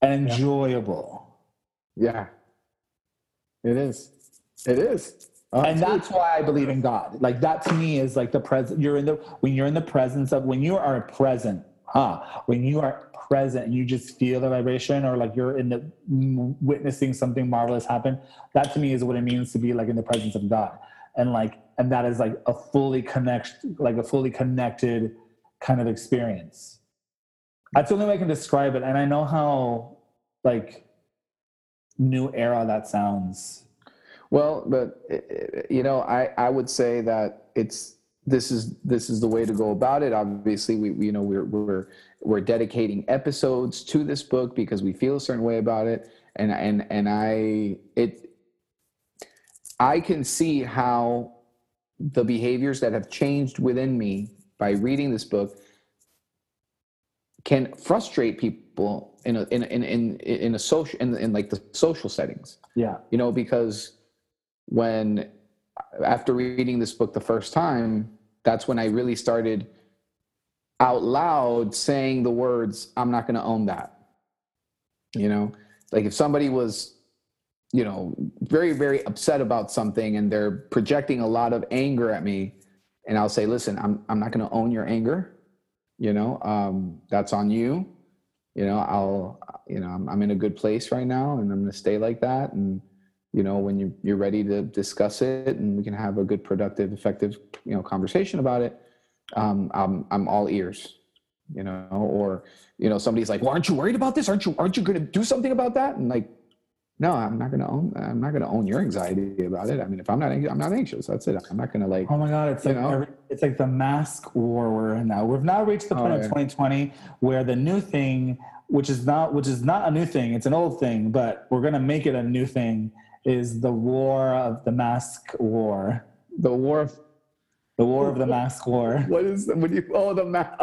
and 0.00 0.28
Yeah. 0.28 0.34
enjoyable 0.34 1.36
Yeah. 1.96 2.26
It 3.62 3.76
is. 3.76 4.10
It 4.66 4.78
is. 4.78 5.29
Oh, 5.52 5.62
and 5.62 5.80
that's 5.80 6.10
why 6.10 6.36
i 6.38 6.42
believe 6.42 6.68
in 6.68 6.80
god. 6.80 7.20
Like 7.20 7.40
that 7.40 7.62
to 7.62 7.72
me 7.74 7.98
is 7.98 8.16
like 8.16 8.30
the 8.30 8.40
present 8.40 8.80
you're 8.80 8.96
in 8.96 9.04
the 9.04 9.14
when 9.40 9.52
you're 9.52 9.66
in 9.66 9.74
the 9.74 9.80
presence 9.80 10.32
of 10.32 10.44
when 10.44 10.62
you 10.62 10.76
are 10.76 11.00
present 11.02 11.64
huh 11.86 12.22
when 12.46 12.62
you 12.62 12.80
are 12.80 13.10
present 13.28 13.64
and 13.64 13.74
you 13.74 13.84
just 13.84 14.16
feel 14.18 14.38
the 14.40 14.48
vibration 14.48 15.04
or 15.04 15.16
like 15.16 15.34
you're 15.34 15.58
in 15.58 15.68
the 15.68 15.90
witnessing 16.60 17.12
something 17.12 17.50
marvelous 17.50 17.84
happen 17.84 18.18
that 18.54 18.72
to 18.74 18.78
me 18.78 18.92
is 18.92 19.02
what 19.02 19.16
it 19.16 19.22
means 19.22 19.52
to 19.52 19.58
be 19.58 19.72
like 19.72 19.88
in 19.88 19.96
the 19.96 20.02
presence 20.02 20.34
of 20.36 20.48
god. 20.48 20.78
And 21.16 21.32
like 21.32 21.58
and 21.78 21.90
that 21.90 22.04
is 22.04 22.20
like 22.20 22.40
a 22.46 22.54
fully 22.54 23.02
connect 23.02 23.56
like 23.78 23.96
a 23.96 24.04
fully 24.04 24.30
connected 24.30 25.16
kind 25.60 25.80
of 25.80 25.88
experience. 25.88 26.78
That's 27.72 27.88
the 27.88 27.94
only 27.94 28.06
way 28.06 28.14
i 28.14 28.18
can 28.18 28.28
describe 28.28 28.76
it. 28.76 28.84
And 28.84 28.96
i 28.96 29.04
know 29.04 29.24
how 29.24 29.96
like 30.44 30.86
new 31.98 32.32
era 32.34 32.64
that 32.66 32.86
sounds 32.86 33.64
Well, 34.30 34.64
but 34.66 35.02
uh, 35.10 35.14
uh, 35.16 35.62
you 35.68 35.82
know, 35.82 36.00
I 36.02 36.30
I 36.38 36.48
would 36.48 36.70
say 36.70 37.00
that 37.02 37.50
it's 37.54 37.96
this 38.26 38.50
is 38.50 38.76
this 38.84 39.10
is 39.10 39.20
the 39.20 39.26
way 39.26 39.44
to 39.44 39.52
go 39.52 39.70
about 39.70 40.02
it. 40.02 40.12
Obviously, 40.12 40.76
we, 40.76 40.90
we 40.90 41.06
you 41.06 41.12
know 41.12 41.22
we're 41.22 41.44
we're 41.44 41.88
we're 42.20 42.40
dedicating 42.40 43.04
episodes 43.08 43.82
to 43.84 44.04
this 44.04 44.22
book 44.22 44.54
because 44.54 44.82
we 44.82 44.92
feel 44.92 45.16
a 45.16 45.20
certain 45.20 45.42
way 45.42 45.58
about 45.58 45.86
it, 45.86 46.10
and 46.36 46.52
and 46.52 46.86
and 46.90 47.08
I 47.08 47.76
it 47.96 48.30
I 49.80 50.00
can 50.00 50.22
see 50.22 50.62
how 50.62 51.32
the 51.98 52.24
behaviors 52.24 52.80
that 52.80 52.92
have 52.92 53.10
changed 53.10 53.58
within 53.58 53.98
me 53.98 54.30
by 54.58 54.70
reading 54.70 55.10
this 55.10 55.24
book 55.24 55.58
can 57.44 57.72
frustrate 57.74 58.38
people 58.38 59.18
in 59.24 59.36
a 59.36 59.42
in 59.50 59.64
in 59.64 59.82
in, 59.82 60.16
in 60.20 60.54
a 60.54 60.58
social 60.58 61.00
in, 61.00 61.16
in 61.16 61.32
like 61.32 61.50
the 61.50 61.60
social 61.72 62.08
settings. 62.08 62.58
Yeah. 62.76 62.98
You 63.10 63.18
know 63.18 63.32
because 63.32 63.96
when 64.70 65.30
after 66.02 66.32
reading 66.32 66.78
this 66.78 66.92
book 66.92 67.12
the 67.12 67.20
first 67.20 67.52
time 67.52 68.10
that's 68.44 68.66
when 68.66 68.78
i 68.78 68.86
really 68.86 69.14
started 69.14 69.66
out 70.80 71.02
loud 71.02 71.74
saying 71.74 72.22
the 72.22 72.30
words 72.30 72.88
i'm 72.96 73.10
not 73.10 73.26
going 73.26 73.36
to 73.36 73.42
own 73.42 73.66
that. 73.66 73.98
You 75.14 75.28
know? 75.28 75.52
Like 75.92 76.04
if 76.06 76.14
somebody 76.14 76.48
was 76.48 76.96
you 77.72 77.84
know 77.84 78.14
very 78.40 78.72
very 78.72 79.04
upset 79.06 79.40
about 79.40 79.70
something 79.70 80.16
and 80.16 80.32
they're 80.32 80.50
projecting 80.50 81.20
a 81.20 81.26
lot 81.26 81.52
of 81.52 81.64
anger 81.70 82.10
at 82.10 82.24
me 82.24 82.52
and 83.06 83.16
i'll 83.16 83.28
say 83.28 83.46
listen 83.46 83.78
i'm, 83.78 84.04
I'm 84.08 84.18
not 84.18 84.32
going 84.32 84.44
to 84.44 84.52
own 84.52 84.72
your 84.72 84.88
anger. 84.88 85.36
You 85.98 86.14
know 86.14 86.40
um, 86.42 87.00
that's 87.10 87.32
on 87.32 87.50
you. 87.50 87.86
You 88.54 88.66
know 88.66 88.78
i'll 88.78 89.38
you 89.68 89.78
know 89.78 89.88
I'm, 89.88 90.08
I'm 90.08 90.22
in 90.22 90.30
a 90.32 90.34
good 90.34 90.56
place 90.56 90.90
right 90.90 91.06
now 91.06 91.38
and 91.38 91.52
i'm 91.52 91.60
going 91.60 91.70
to 91.70 91.76
stay 91.76 91.98
like 91.98 92.20
that 92.22 92.52
and 92.52 92.80
you 93.32 93.42
know 93.42 93.58
when 93.58 93.78
you, 93.78 93.94
you're 94.02 94.16
ready 94.16 94.42
to 94.44 94.62
discuss 94.62 95.22
it 95.22 95.56
and 95.56 95.76
we 95.76 95.84
can 95.84 95.94
have 95.94 96.18
a 96.18 96.24
good 96.24 96.42
productive 96.42 96.92
effective 96.92 97.38
you 97.64 97.74
know 97.74 97.82
conversation 97.82 98.38
about 98.40 98.62
it 98.62 98.80
um, 99.36 99.70
I'm, 99.74 100.04
I'm 100.10 100.28
all 100.28 100.48
ears 100.48 100.96
you 101.54 101.62
know 101.62 101.86
or 101.90 102.44
you 102.78 102.88
know 102.88 102.98
somebody's 102.98 103.28
like 103.28 103.40
well 103.42 103.50
aren't 103.50 103.68
you 103.68 103.74
worried 103.74 103.94
about 103.94 104.14
this 104.14 104.28
aren't 104.28 104.46
you 104.46 104.54
aren't 104.58 104.76
you 104.76 104.82
going 104.82 104.98
to 104.98 105.04
do 105.04 105.24
something 105.24 105.52
about 105.52 105.74
that 105.74 105.96
and 105.96 106.08
like 106.08 106.28
no 106.98 107.12
i'm 107.12 107.38
not 107.38 107.50
going 107.50 107.60
to 107.60 107.66
own 107.68 107.92
i'm 107.96 108.20
not 108.20 108.30
going 108.30 108.42
to 108.42 108.48
own 108.48 108.66
your 108.66 108.80
anxiety 108.80 109.44
about 109.44 109.68
it 109.68 109.80
i 109.80 109.86
mean 109.86 109.98
if 110.00 110.08
i'm 110.10 110.18
not 110.18 110.30
i'm 110.32 110.58
not 110.58 110.72
anxious 110.72 111.06
that's 111.06 111.26
it 111.26 111.36
i'm 111.50 111.56
not 111.56 111.72
going 111.72 111.82
to 111.82 111.88
like 111.88 112.06
Oh 112.10 112.16
my 112.16 112.28
God! 112.28 112.50
It's 112.50 112.64
like 112.64 112.76
know? 112.76 112.90
every, 112.90 113.06
it's 113.30 113.42
like 113.42 113.56
the 113.58 113.66
mask 113.66 114.34
war 114.34 114.72
we're 114.72 114.94
in 114.96 115.08
now. 115.08 115.24
We've 115.24 115.42
now 115.44 115.62
reached 115.62 115.88
the 115.88 115.94
point 115.94 116.12
Oh, 116.12 116.16
of 116.16 116.22
yeah. 116.22 116.28
2020 116.28 116.92
where 117.20 117.44
the 117.44 117.56
new 117.56 117.80
thing, 117.80 118.38
which 118.68 118.90
is 118.90 119.06
not 119.06 119.32
which 119.32 119.46
is 119.46 119.62
not 119.62 119.88
a 119.88 119.90
new 119.90 120.06
thing, 120.06 120.34
it's 120.34 120.46
an 120.46 120.54
old 120.54 120.80
thing, 120.80 121.10
but 121.10 121.46
we're 121.50 121.60
gonna 121.60 121.80
make 121.80 122.06
it 122.06 122.14
a 122.14 122.22
new 122.22 122.46
thing. 122.46 122.92
Is 123.24 123.60
the 123.60 123.72
war 123.72 124.34
of 124.34 124.64
the 124.64 124.72
mask 124.72 125.34
war? 125.38 126.04
the 126.38 126.52
war 126.52 126.80
of 126.80 126.98
The 127.76 127.84
war 127.84 128.08
of 128.08 128.18
the 128.18 128.26
mask 128.26 128.66
war. 128.66 128.98
what 129.08 129.24
is 129.24 129.46
the 129.46 129.54
do 129.54 129.74
you 129.74 129.84
oh 129.94 130.14
the 130.14 130.24
mask? 130.24 130.58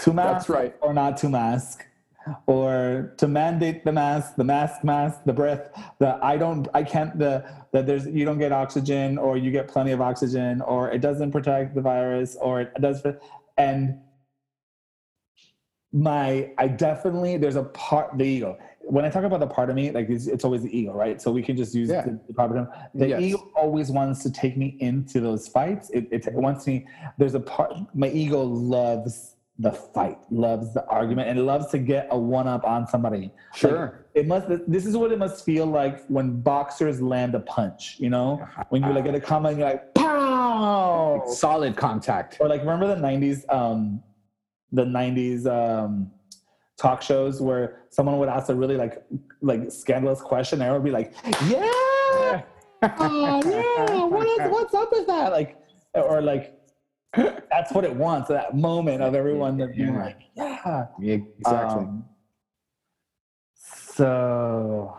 To 0.00 0.12
mask 0.12 0.32
That's 0.32 0.48
right. 0.48 0.74
or 0.80 0.94
not 0.94 1.16
to 1.18 1.28
mask, 1.28 1.84
or 2.46 3.12
to 3.18 3.28
mandate 3.28 3.84
the 3.84 3.92
mask, 3.92 4.36
the 4.36 4.44
mask 4.44 4.82
mask, 4.82 5.20
the 5.26 5.32
breath. 5.32 5.70
The 5.98 6.18
I 6.22 6.38
don't, 6.38 6.68
I 6.72 6.82
can't. 6.84 7.18
The 7.18 7.44
that 7.72 7.86
there's 7.86 8.06
you 8.06 8.24
don't 8.24 8.38
get 8.38 8.50
oxygen, 8.52 9.18
or 9.18 9.36
you 9.36 9.50
get 9.50 9.68
plenty 9.68 9.92
of 9.92 10.00
oxygen, 10.00 10.62
or 10.62 10.90
it 10.90 11.00
doesn't 11.00 11.32
protect 11.32 11.74
the 11.74 11.82
virus, 11.82 12.36
or 12.40 12.62
it 12.62 12.72
does. 12.80 13.02
And 13.58 13.98
my, 15.92 16.52
I 16.56 16.68
definitely 16.68 17.36
there's 17.36 17.56
a 17.56 17.64
part 17.64 18.16
the 18.16 18.24
ego. 18.24 18.58
When 18.82 19.04
I 19.04 19.10
talk 19.10 19.24
about 19.24 19.40
the 19.40 19.46
part 19.46 19.70
of 19.70 19.76
me, 19.76 19.90
like 19.90 20.08
it's, 20.08 20.26
it's 20.26 20.44
always 20.44 20.62
the 20.62 20.76
ego, 20.76 20.92
right? 20.92 21.20
So 21.20 21.30
we 21.30 21.42
can 21.42 21.56
just 21.56 21.74
use 21.74 21.90
Yeah. 21.90 22.02
the, 22.02 22.18
the 22.32 22.42
of 22.42 22.50
term. 22.52 22.68
The 22.94 23.08
Yes. 23.08 23.20
ego 23.20 23.50
always 23.54 23.90
wants 23.90 24.22
to 24.22 24.32
take 24.32 24.56
me 24.56 24.76
into 24.80 25.20
those 25.20 25.46
fights. 25.48 25.90
It, 25.90 26.08
it 26.10 26.32
wants 26.32 26.66
me. 26.66 26.86
There's 27.18 27.34
a 27.34 27.40
part. 27.40 27.74
My 27.94 28.08
ego 28.08 28.42
loves 28.42 29.36
the 29.58 29.70
fight, 29.70 30.18
loves 30.30 30.72
the 30.72 30.84
argument, 30.86 31.28
and 31.28 31.44
loves 31.46 31.66
to 31.66 31.78
get 31.78 32.08
a 32.10 32.18
one 32.18 32.48
up 32.48 32.64
on 32.64 32.86
somebody. 32.86 33.30
sure 33.54 34.06
It 34.14 34.26
must. 34.26 34.46
This 34.66 34.86
is 34.86 34.96
what 34.96 35.12
it 35.12 35.18
must 35.18 35.44
feel 35.44 35.66
like 35.66 36.04
when 36.06 36.40
boxers 36.40 37.00
land 37.02 37.34
a 37.34 37.40
punch. 37.40 37.96
You 38.00 38.08
know, 38.08 38.44
when 38.70 38.82
you 38.82 38.92
like 38.92 39.04
get 39.04 39.14
a 39.14 39.20
comment, 39.20 39.58
you're 39.58 39.68
like 39.68 39.94
pow, 39.94 41.22
solid 41.26 41.76
contact 41.76 42.38
or 42.40 42.48
like 42.48 42.60
remember 42.62 42.86
the 42.88 43.00
'90s, 43.00 43.44
um, 43.54 44.02
the 44.72 44.84
'90s 44.84 45.46
um, 45.46 46.10
talk 46.80 47.02
shows 47.02 47.40
where 47.40 47.82
someone 47.90 48.18
would 48.18 48.28
ask 48.28 48.48
a 48.48 48.54
really 48.54 48.76
like 48.76 49.02
like 49.42 49.70
scandalous 49.70 50.20
question, 50.20 50.60
and 50.60 50.68
everyone 50.68 50.82
would 50.82 50.88
be 50.90 50.92
like, 50.92 51.12
yeah, 51.48 52.42
oh, 52.98 53.42
yeah, 53.44 54.04
what 54.04 54.26
is, 54.26 54.50
what's 54.50 54.74
up 54.74 54.90
with 54.92 55.06
that? 55.06 55.30
Like, 55.32 55.56
or 55.94 56.20
like. 56.22 56.56
That's 57.50 57.72
what 57.72 57.82
it 57.82 57.92
wants. 57.92 58.28
That 58.28 58.56
moment 58.56 59.02
of 59.02 59.16
everyone 59.16 59.58
that 59.58 59.74
being 59.74 59.94
Yeah. 59.94 60.04
like, 60.04 60.20
"Yeah, 60.36 60.86
Yeah, 61.00 61.16
exactly 61.40 61.82
um, 61.82 62.04
so 63.56 64.96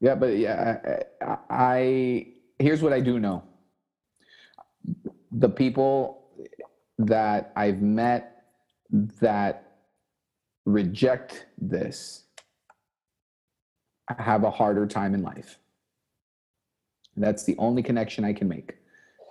Yeah, 0.00 0.16
but 0.16 0.36
yeah, 0.36 0.80
I, 1.22 1.24
I, 1.24 1.38
I 1.48 2.26
here's 2.58 2.82
what 2.82 2.92
I 2.92 2.98
do 3.00 3.20
know. 3.20 3.44
The 5.30 5.48
people 5.48 6.26
that 6.98 7.52
I've 7.54 7.80
met 7.80 8.44
that 9.20 9.71
reject 10.64 11.46
this 11.58 12.24
have 14.18 14.44
a 14.44 14.50
harder 14.50 14.86
time 14.86 15.14
in 15.14 15.22
life. 15.22 15.58
That's 17.16 17.44
the 17.44 17.56
only 17.58 17.82
connection 17.82 18.24
I 18.24 18.32
can 18.32 18.48
make. 18.48 18.76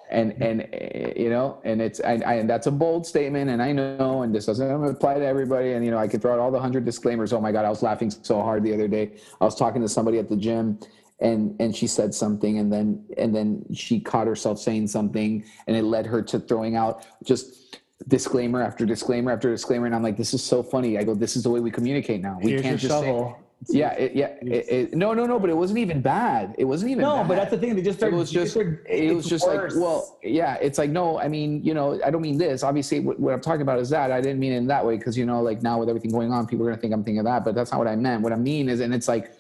And 0.10 0.34
and 0.42 0.68
eh, 0.74 1.14
you 1.16 1.30
know, 1.30 1.62
and 1.64 1.82
it's 1.82 2.02
I, 2.02 2.22
I, 2.26 2.34
and 2.36 2.50
that's 2.50 2.68
a 2.68 2.72
bold 2.72 3.08
statement, 3.08 3.50
and 3.50 3.62
I 3.62 3.72
know, 3.72 4.24
and 4.24 4.36
this 4.36 4.46
doesn't 4.46 4.84
apply 4.84 5.20
to 5.20 5.26
everybody. 5.26 5.72
And 5.72 5.86
you 5.86 5.92
know, 5.92 5.98
I 5.98 6.08
could 6.08 6.22
throw 6.22 6.34
out 6.34 6.40
all 6.40 6.52
the 6.52 6.60
hundred 6.60 6.84
disclaimers. 6.84 7.32
Oh 7.32 7.40
my 7.40 7.52
God, 7.54 7.64
I 7.64 7.70
was 7.70 7.82
laughing 7.82 8.12
so 8.12 8.42
hard 8.42 8.64
the 8.64 8.74
other 8.74 8.90
day. 8.90 9.14
I 9.40 9.46
was 9.46 9.56
talking 9.56 9.82
to 9.82 9.88
somebody 9.88 10.20
at 10.20 10.28
the 10.28 10.36
gym, 10.36 10.80
and 11.22 11.56
and 11.62 11.74
she 11.74 11.88
said 11.88 12.14
something, 12.14 12.58
and 12.58 12.72
then 12.72 13.06
and 13.18 13.34
then 13.34 13.66
she 13.74 14.02
caught 14.02 14.28
herself 14.28 14.60
saying 14.60 14.88
something, 14.88 15.46
and 15.66 15.78
it 15.78 15.84
led 15.84 16.06
her 16.08 16.22
to 16.24 16.40
throwing 16.40 16.76
out 16.76 17.06
just 17.24 17.80
disclaimer 18.08 18.62
after 18.62 18.86
disclaimer 18.86 19.32
after 19.32 19.52
disclaimer. 19.52 19.86
And 19.86 19.96
I'm 19.96 20.04
like, 20.04 20.18
this 20.18 20.34
is 20.34 20.44
so 20.44 20.64
funny. 20.64 20.98
I 20.98 21.04
go, 21.04 21.14
this 21.14 21.36
is 21.36 21.44
the 21.44 21.50
way 21.50 21.60
we 21.60 21.72
communicate 21.72 22.22
now. 22.22 22.40
We 22.42 22.52
here's 22.52 22.62
can't 22.62 22.80
just 22.80 23.00
say, 23.00 23.36
yeah, 23.70 23.92
it, 23.94 24.16
yeah. 24.16 24.28
It, 24.42 24.70
it, 24.70 24.94
no, 24.94 25.14
no, 25.14 25.26
no. 25.26 25.40
But 25.40 25.52
it 25.52 25.58
wasn't 25.58 25.80
even 25.80 26.02
bad. 26.02 26.56
It 26.58 26.66
wasn't 26.66 26.92
even. 26.92 27.04
No, 27.04 27.18
bad 27.18 27.28
but 27.28 27.36
that's 27.36 27.52
the 27.52 27.58
thing. 27.58 27.76
They 27.76 27.82
just 27.84 28.00
started. 28.00 28.16
it 28.16 28.20
was 28.20 28.32
just 28.32 28.58
it 28.58 29.16
was 29.16 29.28
just 29.28 29.46
worse. 29.46 29.74
like 29.74 29.82
well 29.82 30.18
yeah 30.24 30.56
it's 30.56 30.78
like 30.78 30.90
no 30.90 31.20
i 31.20 31.28
mean 31.28 31.64
you 31.64 31.74
know 31.74 32.00
i 32.06 32.10
don't 32.10 32.22
mean 32.22 32.38
this 32.38 32.64
obviously 32.64 33.00
what, 33.00 33.20
what 33.20 33.34
i'm 33.34 33.42
talking 33.42 33.62
about 33.62 33.80
is 33.80 33.90
that 33.90 34.12
i 34.12 34.20
didn't 34.20 34.40
mean 34.40 34.52
it 34.52 34.58
in 34.58 34.68
that 34.68 34.86
way 34.86 34.98
because 34.98 35.18
you 35.18 35.26
know 35.26 35.42
like 35.42 35.62
now 35.62 35.80
with 35.80 35.90
everything 35.90 36.12
going 36.12 36.32
on 36.32 36.46
people 36.46 36.66
are 36.66 36.70
going 36.70 36.78
to 36.78 36.82
think 36.82 36.94
i'm 36.94 37.04
thinking 37.04 37.20
of 37.20 37.26
that 37.26 37.44
but 37.44 37.56
that's 37.56 37.72
not 37.72 37.78
what 37.78 37.88
i 37.88 37.96
meant 37.96 38.22
what 38.22 38.34
i 38.34 38.36
mean 38.36 38.70
is 38.70 38.80
and 38.80 38.94
it's 38.94 39.08
like 39.08 39.34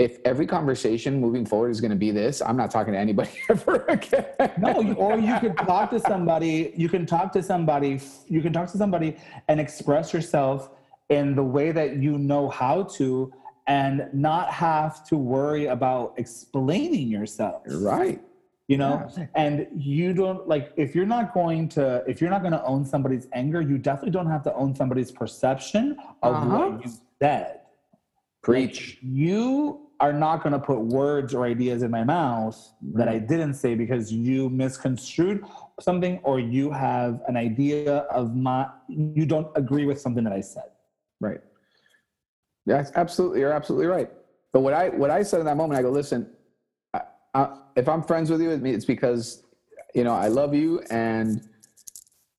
if 0.00 0.18
every 0.24 0.46
conversation 0.46 1.20
moving 1.20 1.44
forward 1.44 1.68
is 1.70 1.78
going 1.80 1.90
to 1.90 1.96
be 2.06 2.10
this, 2.10 2.40
I'm 2.40 2.56
not 2.56 2.70
talking 2.70 2.94
to 2.94 2.98
anybody 2.98 3.30
ever 3.50 3.84
again. 3.86 4.24
no, 4.58 4.94
or 4.94 5.18
you 5.18 5.38
could 5.40 5.56
talk 5.58 5.90
to 5.90 6.00
somebody. 6.00 6.72
You 6.74 6.88
can 6.88 7.04
talk 7.04 7.32
to 7.34 7.42
somebody. 7.42 8.00
You 8.26 8.40
can 8.40 8.52
talk 8.52 8.70
to 8.72 8.78
somebody 8.78 9.18
and 9.48 9.60
express 9.60 10.14
yourself 10.14 10.70
in 11.10 11.34
the 11.34 11.42
way 11.42 11.70
that 11.72 11.96
you 11.96 12.16
know 12.16 12.48
how 12.48 12.84
to, 12.96 13.30
and 13.66 14.08
not 14.14 14.50
have 14.50 15.04
to 15.08 15.16
worry 15.18 15.66
about 15.66 16.14
explaining 16.16 17.08
yourself. 17.08 17.62
right. 17.66 18.20
You 18.68 18.78
know, 18.78 19.08
and 19.34 19.66
you 19.76 20.14
don't 20.14 20.46
like 20.48 20.72
if 20.76 20.94
you're 20.94 21.04
not 21.16 21.34
going 21.34 21.68
to 21.70 22.04
if 22.06 22.20
you're 22.20 22.30
not 22.30 22.40
going 22.40 22.52
to 22.52 22.64
own 22.64 22.84
somebody's 22.86 23.26
anger, 23.34 23.60
you 23.60 23.76
definitely 23.78 24.12
don't 24.12 24.30
have 24.30 24.44
to 24.44 24.54
own 24.54 24.74
somebody's 24.76 25.10
perception 25.10 25.96
of 26.22 26.34
Uh-huh. 26.36 26.58
what 26.58 26.86
you 26.86 26.92
said. 27.20 27.60
Preach. 28.42 28.98
You 29.02 29.89
are 30.00 30.12
not 30.12 30.42
going 30.42 30.54
to 30.54 30.58
put 30.58 30.80
words 30.80 31.34
or 31.34 31.44
ideas 31.44 31.82
in 31.82 31.90
my 31.90 32.02
mouth 32.02 32.56
that 32.94 33.06
I 33.08 33.18
didn't 33.18 33.54
say 33.54 33.74
because 33.74 34.10
you 34.10 34.48
misconstrued 34.48 35.44
something 35.78 36.18
or 36.22 36.40
you 36.40 36.70
have 36.70 37.20
an 37.28 37.36
idea 37.36 37.98
of 37.98 38.34
my 38.34 38.66
you 38.88 39.26
don't 39.26 39.48
agree 39.56 39.84
with 39.84 40.00
something 40.00 40.24
that 40.24 40.32
I 40.32 40.40
said. 40.40 40.70
Right. 41.20 41.40
That's 42.66 42.92
absolutely. 42.94 43.40
You're 43.40 43.52
absolutely 43.52 43.86
right. 43.86 44.10
But 44.52 44.60
what 44.60 44.72
I 44.72 44.88
what 44.88 45.10
I 45.10 45.22
said 45.22 45.40
in 45.40 45.46
that 45.46 45.56
moment, 45.56 45.78
I 45.78 45.82
go, 45.82 45.90
listen. 45.90 46.30
I, 46.94 47.02
I, 47.34 47.56
if 47.76 47.88
I'm 47.88 48.02
friends 48.02 48.30
with 48.30 48.40
you, 48.40 48.50
it's 48.50 48.84
because 48.84 49.44
you 49.94 50.04
know 50.04 50.14
I 50.14 50.28
love 50.28 50.54
you, 50.54 50.80
and 50.90 51.46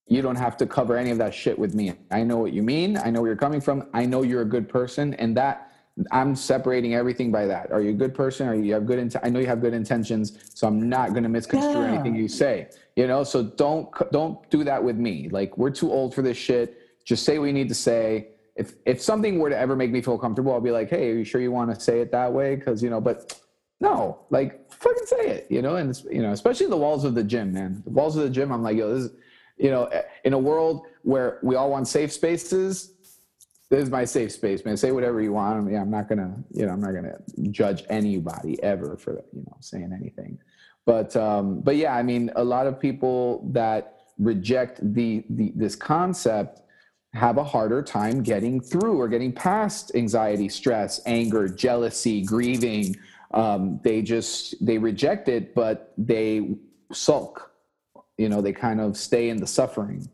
you 0.08 0.22
don't 0.22 0.36
have 0.36 0.58
to 0.58 0.66
cover 0.66 0.98
any 0.98 1.12
of 1.12 1.18
that 1.20 1.34
shit 1.34 1.58
with 1.58 1.74
me. 1.74 1.94
I 2.12 2.24
know 2.24 2.38
what 2.38 2.54
you 2.54 2.64
mean. 2.64 2.98
I 2.98 3.10
know 3.10 3.22
where 3.22 3.30
you're 3.30 3.38
coming 3.38 3.62
from. 3.62 3.88
I 3.94 4.06
know 4.06 4.24
you're 4.24 4.42
a 4.42 4.50
good 4.50 4.68
person, 4.68 5.14
and 5.16 5.36
that 5.38 5.71
I'm 6.12 6.36
separating 6.36 6.94
everything 6.96 7.32
by 7.32 7.46
that. 7.48 7.72
Are 7.72 7.82
you 7.82 7.92
a 7.92 7.94
good 7.94 8.14
person? 8.16 8.48
Are 8.48 8.56
you 8.56 8.74
have 8.74 8.86
good? 8.86 9.00
Int- 9.00 9.16
I 9.24 9.30
know 9.30 9.40
you 9.40 9.48
have 9.48 9.62
good 9.62 9.74
intentions, 9.74 10.38
so 10.54 10.68
I'm 10.68 10.90
not 10.90 11.12
going 11.12 11.24
to 11.24 11.30
misconstrue 11.30 11.82
Yeah. 11.84 11.94
anything 11.94 12.16
you 12.16 12.28
say. 12.28 12.70
You 12.96 13.08
know, 13.08 13.24
so 13.24 13.44
don't 13.44 13.90
don't 14.12 14.50
do 14.50 14.64
that 14.64 14.84
with 14.84 14.98
me. 14.98 15.30
Like 15.30 15.58
we're 15.58 15.70
too 15.72 15.92
old 15.92 16.14
for 16.16 16.22
this 16.22 16.38
shit. 16.38 16.78
Just 17.06 17.24
say 17.24 17.40
what 17.40 17.46
you 17.46 17.54
need 17.54 17.70
to 17.70 17.76
say. 17.76 18.30
If 18.56 18.74
if 18.86 19.02
something 19.02 19.40
were 19.40 19.50
to 19.50 19.58
ever 19.58 19.76
make 19.76 19.92
me 19.92 20.02
feel 20.02 20.18
comfortable, 20.18 20.54
I'll 20.54 20.62
be 20.62 20.72
like, 20.72 20.90
hey, 20.90 21.12
are 21.12 21.16
you 21.16 21.24
sure 21.24 21.42
you 21.42 21.52
want 21.52 21.74
to 21.74 21.80
say 21.80 22.00
it 22.00 22.12
that 22.12 22.32
way? 22.32 22.56
Because 22.56 22.82
you 22.84 22.90
know, 22.90 23.02
but 23.02 23.38
no, 23.80 24.20
like 24.30 24.72
fucking 24.72 25.06
say 25.06 25.28
it. 25.28 25.48
You 25.50 25.62
know, 25.62 25.76
and 25.78 25.90
it's, 25.90 26.04
you 26.06 26.22
know, 26.22 26.32
especially 26.32 26.68
the 26.68 26.78
walls 26.78 27.04
of 27.04 27.16
the 27.16 27.24
gym, 27.24 27.52
man. 27.54 27.82
The 27.86 27.90
walls 27.92 28.16
of 28.18 28.24
the 28.24 28.30
gym. 28.30 28.52
I'm 28.52 28.62
like, 28.62 28.78
yo, 28.78 28.94
this 28.94 29.06
is, 29.06 29.18
you 29.58 29.72
know, 29.72 29.86
eh, 29.86 30.04
in 30.24 30.34
a 30.34 30.38
world 30.38 30.86
where 31.04 31.40
we 31.42 31.56
all 31.56 31.72
want 31.72 31.88
safe 31.88 32.12
spaces, 32.12 32.92
this 33.72 33.84
is 33.84 33.90
my 33.90 34.04
safe 34.04 34.34
space, 34.34 34.66
man. 34.66 34.76
Say 34.76 34.92
whatever 34.92 35.22
you 35.22 35.32
want. 35.32 35.58
I 35.58 35.62
mean, 35.62 35.78
I'm 35.78 35.90
not 35.90 36.10
gonna, 36.10 36.36
you 36.52 36.66
know, 36.66 36.74
I'm 36.74 36.82
not 36.82 36.92
gonna 36.92 37.18
judge 37.52 37.86
anybody 37.90 38.62
ever 38.62 38.98
for, 38.98 39.24
you 39.32 39.44
know, 39.48 39.56
saying 39.62 39.98
anything. 39.98 40.38
But, 40.86 41.16
um, 41.16 41.62
but 41.62 41.78
yeah, 41.78 41.96
I 41.96 42.04
mean, 42.04 42.32
a 42.36 42.44
lot 42.44 42.68
of 42.68 42.82
people 42.82 43.50
that 43.54 44.00
reject 44.18 44.82
the, 44.94 45.24
the 45.30 45.54
this 45.56 45.78
concept 45.78 46.64
have 47.14 47.38
a 47.38 47.44
harder 47.46 47.82
time 47.82 48.22
getting 48.22 48.60
through 48.60 49.00
or 49.00 49.08
getting 49.08 49.32
past 49.32 49.94
anxiety, 49.96 50.50
stress, 50.50 51.00
anger, 51.06 51.48
jealousy, 51.48 52.24
grieving. 52.24 52.98
Um, 53.34 53.80
they 53.84 54.02
just 54.02 54.66
they 54.66 54.78
reject 54.80 55.30
it, 55.30 55.56
but 55.56 55.94
they 55.98 56.56
sulk. 56.92 57.54
You 58.18 58.28
know, 58.28 58.42
they 58.42 58.52
kind 58.52 58.82
of 58.82 58.98
stay 58.98 59.30
in 59.30 59.38
the 59.38 59.48
suffering 59.48 60.10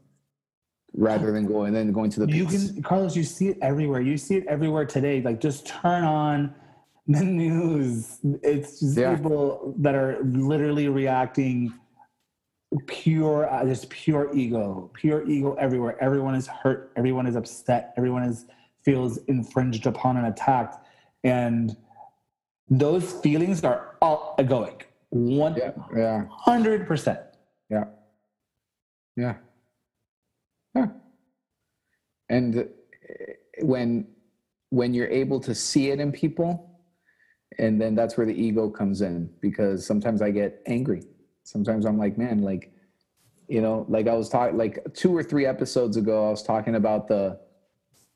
rather 0.97 1.31
than 1.31 1.45
going 1.45 1.71
then 1.73 1.91
going 1.91 2.09
to 2.09 2.25
the 2.25 2.31
You 2.33 2.45
can, 2.45 2.81
Carlos, 2.81 3.15
you 3.15 3.23
see 3.23 3.49
it 3.49 3.57
everywhere. 3.61 4.01
You 4.01 4.17
see 4.17 4.35
it 4.37 4.47
everywhere 4.47 4.85
today. 4.85 5.21
Like, 5.21 5.39
just 5.39 5.65
turn 5.67 6.03
on 6.03 6.53
the 7.07 7.23
news. 7.23 8.19
It's 8.43 8.79
just 8.79 8.97
Yeah. 8.97 9.15
people 9.15 9.75
that 9.77 9.95
are 9.95 10.17
literally 10.23 10.89
reacting 10.89 11.73
pure, 12.87 13.49
uh, 13.49 13.63
just 13.65 13.89
pure 13.89 14.29
ego, 14.35 14.91
pure 14.93 15.25
ego 15.29 15.53
everywhere. 15.53 15.95
Everyone 16.01 16.35
is 16.35 16.47
hurt. 16.47 16.91
Everyone 16.97 17.25
is 17.27 17.35
upset. 17.35 17.93
Everyone 17.95 18.23
is 18.23 18.45
feels 18.83 19.17
infringed 19.27 19.85
upon 19.85 20.15
and 20.17 20.27
attacked, 20.27 20.77
and 21.23 21.75
those 22.69 23.13
feelings 23.13 23.63
are 23.63 23.95
all 24.01 24.35
egoic. 24.39 24.83
One 25.09 25.55
yeah, 25.55 25.71
yeah, 25.95 26.25
hundred 26.29 26.87
percent. 26.87 27.19
Yeah 27.69 27.85
yeah, 29.17 29.35
yeah. 30.77 30.87
And 32.29 32.59
uh, 32.59 32.63
when 33.61 34.07
when 34.69 34.93
you're 34.93 35.07
able 35.07 35.39
to 35.39 35.55
see 35.55 35.91
it 35.91 35.99
in 35.99 36.11
people, 36.11 36.81
and 37.57 37.79
then 37.79 37.95
that's 37.95 38.17
where 38.17 38.25
the 38.25 38.33
ego 38.33 38.69
comes 38.69 39.01
in 39.01 39.29
because 39.41 39.85
sometimes 39.85 40.21
I 40.21 40.31
get 40.31 40.61
angry. 40.65 41.03
Sometimes 41.43 41.85
I'm 41.85 41.97
like, 41.97 42.17
man, 42.17 42.41
like, 42.41 42.73
you 43.47 43.61
know, 43.61 43.85
like 43.87 44.07
I 44.07 44.13
was 44.13 44.27
talking 44.27 44.57
like 44.57 44.79
two 44.93 45.15
or 45.15 45.23
three 45.23 45.45
episodes 45.45 45.95
ago, 45.95 46.27
I 46.27 46.31
was 46.31 46.43
talking 46.43 46.75
about 46.75 47.07
the 47.07 47.39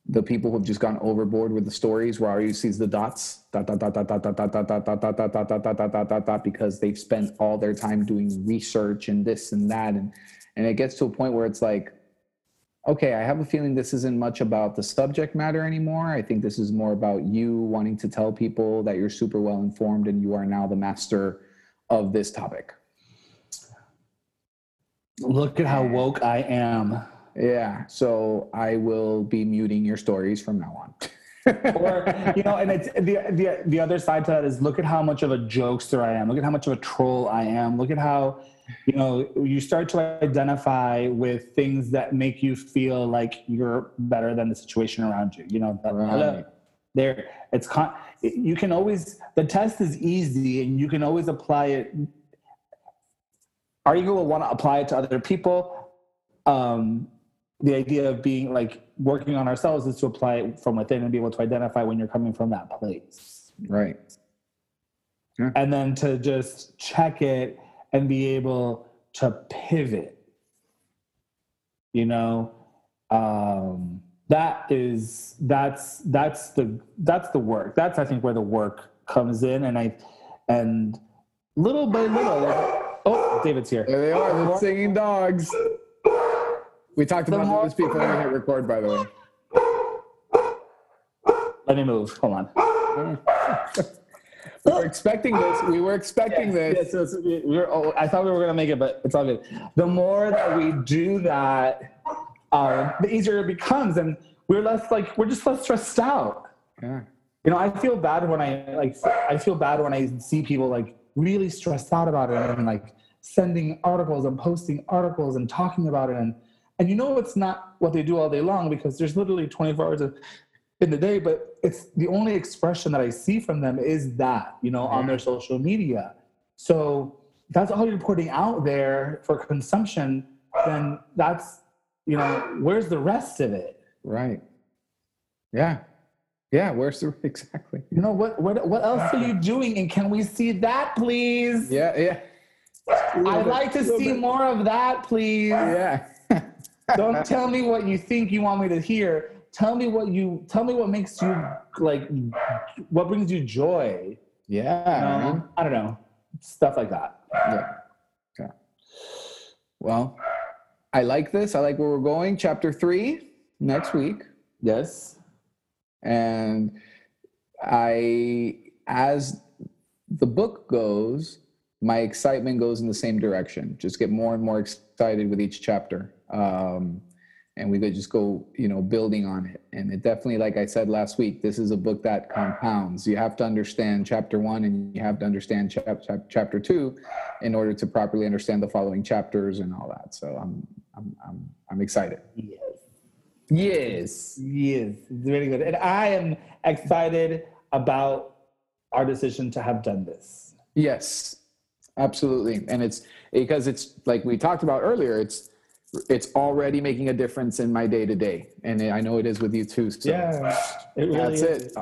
the 0.08 0.22
people 0.22 0.52
who've 0.52 0.66
just 0.66 0.80
gone 0.80 0.98
overboard 1.00 1.54
with 1.54 1.64
the 1.64 1.72
stories 1.72 2.20
where 2.20 2.32
all 2.32 2.42
you 2.42 2.54
see 2.54 2.68
is 2.68 2.78
the 2.78 2.88
dots 2.88 3.44
dot 3.54 3.68
dot 3.68 3.80
dot 3.80 3.94
dot 3.94 4.08
dot 4.08 4.24
dot 4.24 4.36
dot 4.36 4.66
dot 4.66 4.68
dot 4.68 5.00
dot 5.00 5.00
dot 5.00 5.18
dot 5.18 5.38
dot 5.38 5.38
dot 5.38 5.64
dot 5.64 5.78
dot 5.78 5.92
dot 5.92 6.10
dot 6.10 6.26
dot 6.26 6.44
because 6.44 6.80
they've 6.80 6.98
spent 6.98 7.32
all 7.40 7.58
their 7.58 7.74
time 7.74 8.04
doing 8.04 8.46
research 8.46 9.10
and 9.10 9.24
this 9.24 9.52
and 9.52 9.70
that 9.70 9.94
and 9.94 10.12
and 10.56 10.66
it 10.66 10.74
gets 10.74 10.96
to 10.96 11.06
a 11.06 11.10
point 11.10 11.34
where 11.34 11.46
it's 11.46 11.62
like 11.62 11.94
okay 12.88 13.14
i 13.14 13.20
have 13.20 13.40
a 13.40 13.46
feeling 13.46 13.76
this 13.76 13.94
isn't 13.94 14.18
much 14.18 14.42
about 14.42 14.76
the 14.76 14.84
subject 14.84 15.36
matter 15.36 15.64
anymore 15.66 16.08
i 16.08 16.22
think 16.22 16.42
this 16.42 16.58
is 16.58 16.72
more 16.72 16.94
about 16.94 17.24
you 17.24 17.58
wanting 17.58 17.96
to 17.96 18.08
tell 18.08 18.32
people 18.32 18.82
that 18.84 18.96
you're 18.96 19.10
super 19.10 19.40
well 19.40 19.60
informed 19.60 20.08
and 20.08 20.22
you 20.22 20.34
are 20.34 20.46
now 20.46 20.66
the 20.66 20.76
master 20.76 21.42
of 21.90 22.14
this 22.14 22.32
topic 22.32 22.74
Look 25.20 25.60
at 25.60 25.68
how 25.68 25.86
woke 25.86 26.24
I 26.24 26.40
am. 26.40 27.00
yeah 27.36 27.86
so 27.86 28.50
i 28.54 28.76
will 28.76 29.24
be 29.24 29.46
muting 29.46 29.86
your 29.86 29.98
stories 29.98 30.42
from 30.42 30.60
now 30.60 30.76
on 30.84 31.10
or 31.76 32.06
you 32.36 32.44
know, 32.44 32.58
and 32.58 32.70
it's 32.70 32.88
the 32.94 33.18
the 33.32 33.64
the 33.66 33.80
other 33.80 33.98
side 33.98 34.24
to 34.26 34.32
that 34.32 34.46
is 34.46 34.62
look 34.62 34.78
at 34.78 34.86
how 34.86 35.02
much 35.02 35.24
of 35.24 35.32
a 35.32 35.40
jokester 35.40 36.04
I 36.04 36.14
am. 36.14 36.30
Look 36.30 36.38
at 36.38 36.44
how 36.44 36.52
much 36.52 36.68
of 36.68 36.74
a 36.74 36.76
troll 36.76 37.28
I 37.30 37.44
am. 37.44 37.80
Look 37.80 37.90
at 37.90 37.98
how 37.98 38.42
you 38.86 38.94
know 38.94 39.30
you 39.36 39.60
start 39.60 39.90
to 39.90 40.00
identify 40.24 41.08
with 41.08 41.54
things 41.56 41.92
that 41.92 42.14
make 42.14 42.42
you 42.44 42.56
feel 42.56 43.08
like 43.08 43.44
you're 43.48 43.92
better 43.98 44.34
than 44.36 44.50
the 44.50 44.56
situation 44.56 45.04
around 45.04 45.36
you. 45.36 45.46
You 45.50 45.60
know, 45.60 45.80
that, 45.84 45.94
Right. 45.94 46.46
there 46.96 47.30
it's 47.52 47.68
con- 47.68 47.94
you 48.22 48.56
can 48.56 48.72
always 48.72 49.20
the 49.36 49.44
test 49.44 49.82
is 49.82 49.98
easy 49.98 50.62
and 50.62 50.80
you 50.80 50.88
can 50.88 51.04
always 51.04 51.28
apply 51.28 51.66
it. 51.68 51.96
Are 53.86 53.96
you 53.96 54.06
going 54.06 54.18
to 54.18 54.24
want 54.24 54.44
to 54.44 54.50
apply 54.50 54.80
it 54.80 54.88
to 54.90 54.98
other 54.98 55.20
people? 55.20 55.90
Um, 56.46 57.08
the 57.62 57.76
idea 57.76 58.10
of 58.10 58.22
being 58.22 58.54
like 58.54 58.82
working 58.98 59.36
on 59.36 59.48
ourselves 59.48 59.86
is 59.88 59.96
to 59.98 60.06
apply 60.08 60.36
it 60.36 60.60
from 60.60 60.76
within 60.76 61.04
and 61.04 61.12
be 61.12 61.18
able 61.18 61.32
to 61.32 61.42
identify 61.42 61.84
when 61.84 61.98
you're 61.98 62.08
coming 62.08 62.34
from 62.34 62.50
that 62.50 62.70
place 62.80 63.52
right 63.68 64.18
and 65.56 65.72
then 65.72 65.96
to 65.96 66.18
just 66.18 66.78
check 66.78 67.22
it 67.22 67.60
and 67.94 68.08
be 68.08 68.28
able 68.28 68.88
to 69.14 69.32
pivot 69.50 70.18
you 71.94 72.06
know? 72.06 72.52
Um 73.10 74.02
that 74.30 74.72
is 74.72 75.36
that's 75.42 75.98
that's 76.06 76.52
the 76.52 76.80
that's 77.00 77.30
the 77.32 77.40
work. 77.40 77.76
That's 77.76 78.00
i 78.00 78.06
think 78.06 78.24
where 78.24 78.34
the 78.34 78.40
work 78.42 78.90
comes 79.06 79.44
in 79.44 79.66
and 79.66 79.78
i 79.78 79.94
and 80.48 80.98
little 81.58 81.86
by 81.88 82.04
little 82.04 82.46
oh 83.06 83.42
david's 83.44 83.70
here. 83.70 83.84
There 83.86 84.00
they 84.00 84.12
are, 84.14 84.34
the 84.46 84.58
singing 84.58 84.94
dogs. 84.94 85.54
We 86.96 87.06
talked 87.06 87.28
about 87.28 87.46
more- 87.46 87.66
this 87.66 87.74
before 87.74 88.00
we 88.00 88.18
hit 88.24 88.28
record, 88.32 88.68
by 88.68 88.80
the 88.80 88.88
way. 88.88 89.06
let 91.68 91.76
me 91.76 91.84
move. 91.84 92.16
Hold 92.18 92.50
on 92.56 93.20
We 94.66 94.72
were 94.74 94.86
expecting 94.86 95.36
this. 95.36 95.64
We 95.64 95.82
were 95.82 95.96
expecting 95.96 96.54
this. 96.54 96.92
so, 96.92 97.06
so 97.06 97.20
we- 97.20 97.42
we're, 97.44 97.68
oh, 97.70 97.94
I 97.98 98.08
thought 98.08 98.26
we 98.26 98.32
were 98.32 98.40
gonna 98.40 98.54
make 98.54 98.70
it, 98.70 98.78
but 98.78 99.02
it's 99.04 99.16
all 99.16 99.26
good. 99.26 99.44
The 99.76 99.88
more 99.88 100.30
that 100.30 100.56
we 100.56 100.72
do 100.84 101.20
that, 101.22 102.02
um, 102.52 102.92
the 103.02 103.14
easier 103.14 103.40
it 103.40 103.48
becomes, 103.48 103.98
and 103.98 104.18
we're 104.48 104.62
less 104.62 104.92
like 104.92 105.18
we're 105.18 105.26
just 105.26 105.46
less 105.46 105.64
stressed 105.64 105.98
out. 106.00 106.52
Yeah. 106.82 107.02
You 107.44 107.52
know, 107.52 107.58
I 107.58 107.72
feel 107.72 107.96
bad 107.98 108.28
when 108.30 108.40
I 108.42 108.76
like 108.76 108.96
I 109.30 109.38
feel 109.38 109.56
bad 109.56 109.80
when 109.80 109.94
I 109.94 110.08
see 110.20 110.44
people 110.44 110.68
like 110.68 110.96
really 111.16 111.50
stressed 111.50 111.92
out 111.92 112.08
about 112.08 112.30
it 112.30 112.58
and 112.58 112.66
like 112.66 112.94
sending 113.22 113.80
articles 113.84 114.26
and 114.26 114.38
posting 114.38 114.84
articles 114.88 115.36
and 115.38 115.50
talking 115.50 115.88
about 115.88 116.10
it 116.10 116.18
and 116.18 116.36
and 116.80 116.90
you 116.90 116.96
know 116.96 117.18
it's 117.18 117.36
not 117.36 117.76
what 117.80 117.94
they 117.94 118.02
do 118.04 118.18
all 118.18 118.30
day 118.30 118.42
long 118.42 118.70
because 118.70 118.98
there's 118.98 119.16
literally 119.16 119.48
24 119.48 119.86
hours 119.86 120.02
of, 120.02 120.16
in 120.82 120.90
the 120.90 120.98
day 120.98 121.20
but 121.20 121.58
it's 121.64 121.86
the 121.98 122.08
only 122.08 122.34
expression 122.34 122.92
that 122.92 123.02
I 123.02 123.10
see 123.10 123.40
from 123.40 123.62
them 123.62 123.80
is 123.80 124.16
that 124.16 124.58
you 124.62 124.72
know 124.72 124.86
on 124.88 125.08
their 125.08 125.18
mm-hmm. 125.18 125.24
social 125.24 125.60
media 125.60 126.14
so 126.56 127.18
that's 127.50 127.72
all 127.72 127.86
you're 127.86 127.98
putting 127.98 128.30
out 128.30 128.64
there 128.64 129.22
for 129.24 129.38
consumption 129.38 130.26
then 130.66 131.00
that's 131.16 131.62
you 132.06 132.18
know 132.18 132.58
where's 132.62 132.90
the 132.90 132.98
rest 132.98 133.40
of 133.40 133.54
it 133.54 133.82
Right. 134.04 134.42
Yeah. 135.54 135.80
Yeah, 136.52 136.72
where's 136.72 137.00
the 137.00 137.14
exactly? 137.24 137.82
You 137.92 138.02
know 138.02 138.12
what? 138.12 138.42
What 138.42 138.68
what 138.68 138.84
else 138.84 139.14
are 139.14 139.26
you 139.26 139.40
doing? 139.40 139.78
And 139.78 139.90
can 139.90 140.10
we 140.10 140.24
see 140.24 140.52
that, 140.54 140.96
please? 140.96 141.72
Yeah, 141.72 141.98
yeah. 141.98 142.20
I'd 143.16 143.48
like 143.48 143.72
to 143.74 143.84
see 143.84 144.12
more 144.12 144.46
of 144.46 144.66
that, 144.66 145.04
please. 145.04 145.50
Yeah. 145.50 146.08
Don't 146.98 147.26
tell 147.26 147.48
me 147.48 147.62
what 147.62 147.88
you 147.88 147.98
think 147.98 148.32
you 148.32 148.42
want 148.42 148.62
me 148.62 148.68
to 148.68 148.82
hear. 148.82 149.41
Tell 149.54 149.76
me 149.76 149.88
what 149.88 150.08
you 150.08 150.46
tell 150.48 150.64
me 150.64 150.74
what 150.74 150.90
makes 150.90 151.22
you 151.22 151.36
like 151.80 152.10
what 152.90 153.08
brings 153.08 153.32
you 153.32 153.44
joy. 153.44 154.18
Yeah. 154.48 155.30
Um. 155.30 155.50
I 155.58 155.64
don't 155.64 155.74
know. 155.74 155.98
Stuff 156.40 156.78
like 156.78 156.90
that. 156.90 157.20
Yeah. 157.34 157.68
Okay. 158.40 158.52
Well, 159.80 160.18
I 160.94 161.04
like 161.04 161.32
this. 161.32 161.56
I 161.56 161.60
like 161.60 161.80
where 161.80 161.90
we're 161.90 162.00
going. 162.00 162.38
Chapter 162.38 162.72
three 162.72 163.32
next 163.60 163.94
week. 163.94 164.24
Yes. 164.62 165.18
And 166.04 166.80
I, 167.64 168.60
as 168.88 169.42
the 170.10 170.26
book 170.26 170.68
goes, 170.68 171.40
my 171.82 172.00
excitement 172.00 172.60
goes 172.60 172.82
in 172.82 172.88
the 172.88 172.94
same 172.94 173.20
direction. 173.20 173.76
Just 173.78 174.00
get 174.00 174.10
more 174.10 174.34
and 174.34 174.44
more 174.44 174.60
excited 174.60 175.30
with 175.30 175.40
each 175.40 175.62
chapter. 175.62 176.14
Um, 176.32 177.02
and 177.58 177.70
we 177.70 177.80
could 177.80 177.94
just 177.94 178.10
go, 178.10 178.48
you 178.58 178.68
know, 178.68 178.82
building 178.82 179.26
on 179.26 179.46
it. 179.46 179.62
And 179.74 179.92
it 179.92 180.02
definitely, 180.02 180.38
like 180.38 180.56
I 180.56 180.66
said 180.66 180.88
last 180.88 181.18
week, 181.18 181.42
this 181.42 181.60
is 181.60 181.72
a 181.72 181.78
book 181.78 182.02
that 182.04 182.30
compounds. 182.30 183.06
You 183.06 183.18
have 183.18 183.36
to 183.38 183.44
understand 183.44 184.06
chapter 184.06 184.40
one 184.40 184.64
and 184.64 184.96
you 184.96 185.02
have 185.02 185.20
to 185.20 185.26
understand 185.26 185.70
chap- 185.70 186.02
chap- 186.08 186.30
chapter 186.30 186.60
two 186.60 186.98
in 187.42 187.54
order 187.54 187.74
to 187.74 187.86
properly 187.86 188.26
understand 188.26 188.64
the 188.64 188.70
following 188.70 189.04
chapters 189.04 189.60
and 189.60 189.74
all 189.74 189.90
that. 189.90 190.16
So 190.16 190.38
I'm, 190.42 190.66
I'm, 190.96 191.16
I'm, 191.28 191.50
I'm 191.70 191.82
excited. 191.82 192.22
Yes. 192.36 192.60
Yes. 193.50 194.40
Yes. 194.42 194.96
It's 195.10 195.26
really 195.26 195.48
good. 195.48 195.62
And 195.62 195.76
I 195.76 196.08
am 196.08 196.38
excited 196.64 197.44
about 197.74 198.38
our 198.94 199.06
decision 199.06 199.52
to 199.52 199.62
have 199.62 199.84
done 199.84 200.06
this. 200.06 200.56
Yes, 200.74 201.38
absolutely. 201.98 202.66
And 202.70 202.82
it's 202.82 203.04
because 203.34 203.68
it's 203.68 203.96
like 204.06 204.24
we 204.24 204.38
talked 204.38 204.64
about 204.64 204.82
earlier, 204.82 205.20
it's 205.20 205.50
it's 206.10 206.34
already 206.36 206.80
making 206.80 207.10
a 207.10 207.14
difference 207.14 207.60
in 207.60 207.72
my 207.72 207.86
day 207.86 208.06
to 208.06 208.16
day. 208.16 208.48
And 208.64 208.82
I 208.82 209.02
know 209.02 209.18
it 209.18 209.26
is 209.26 209.42
with 209.42 209.54
you 209.54 209.66
too. 209.66 209.92
So 209.92 210.10
Yeah. 210.10 210.58
It 210.96 211.02
really 211.06 211.18
that's 211.18 211.42
is. 211.42 211.64
it. 211.76 211.78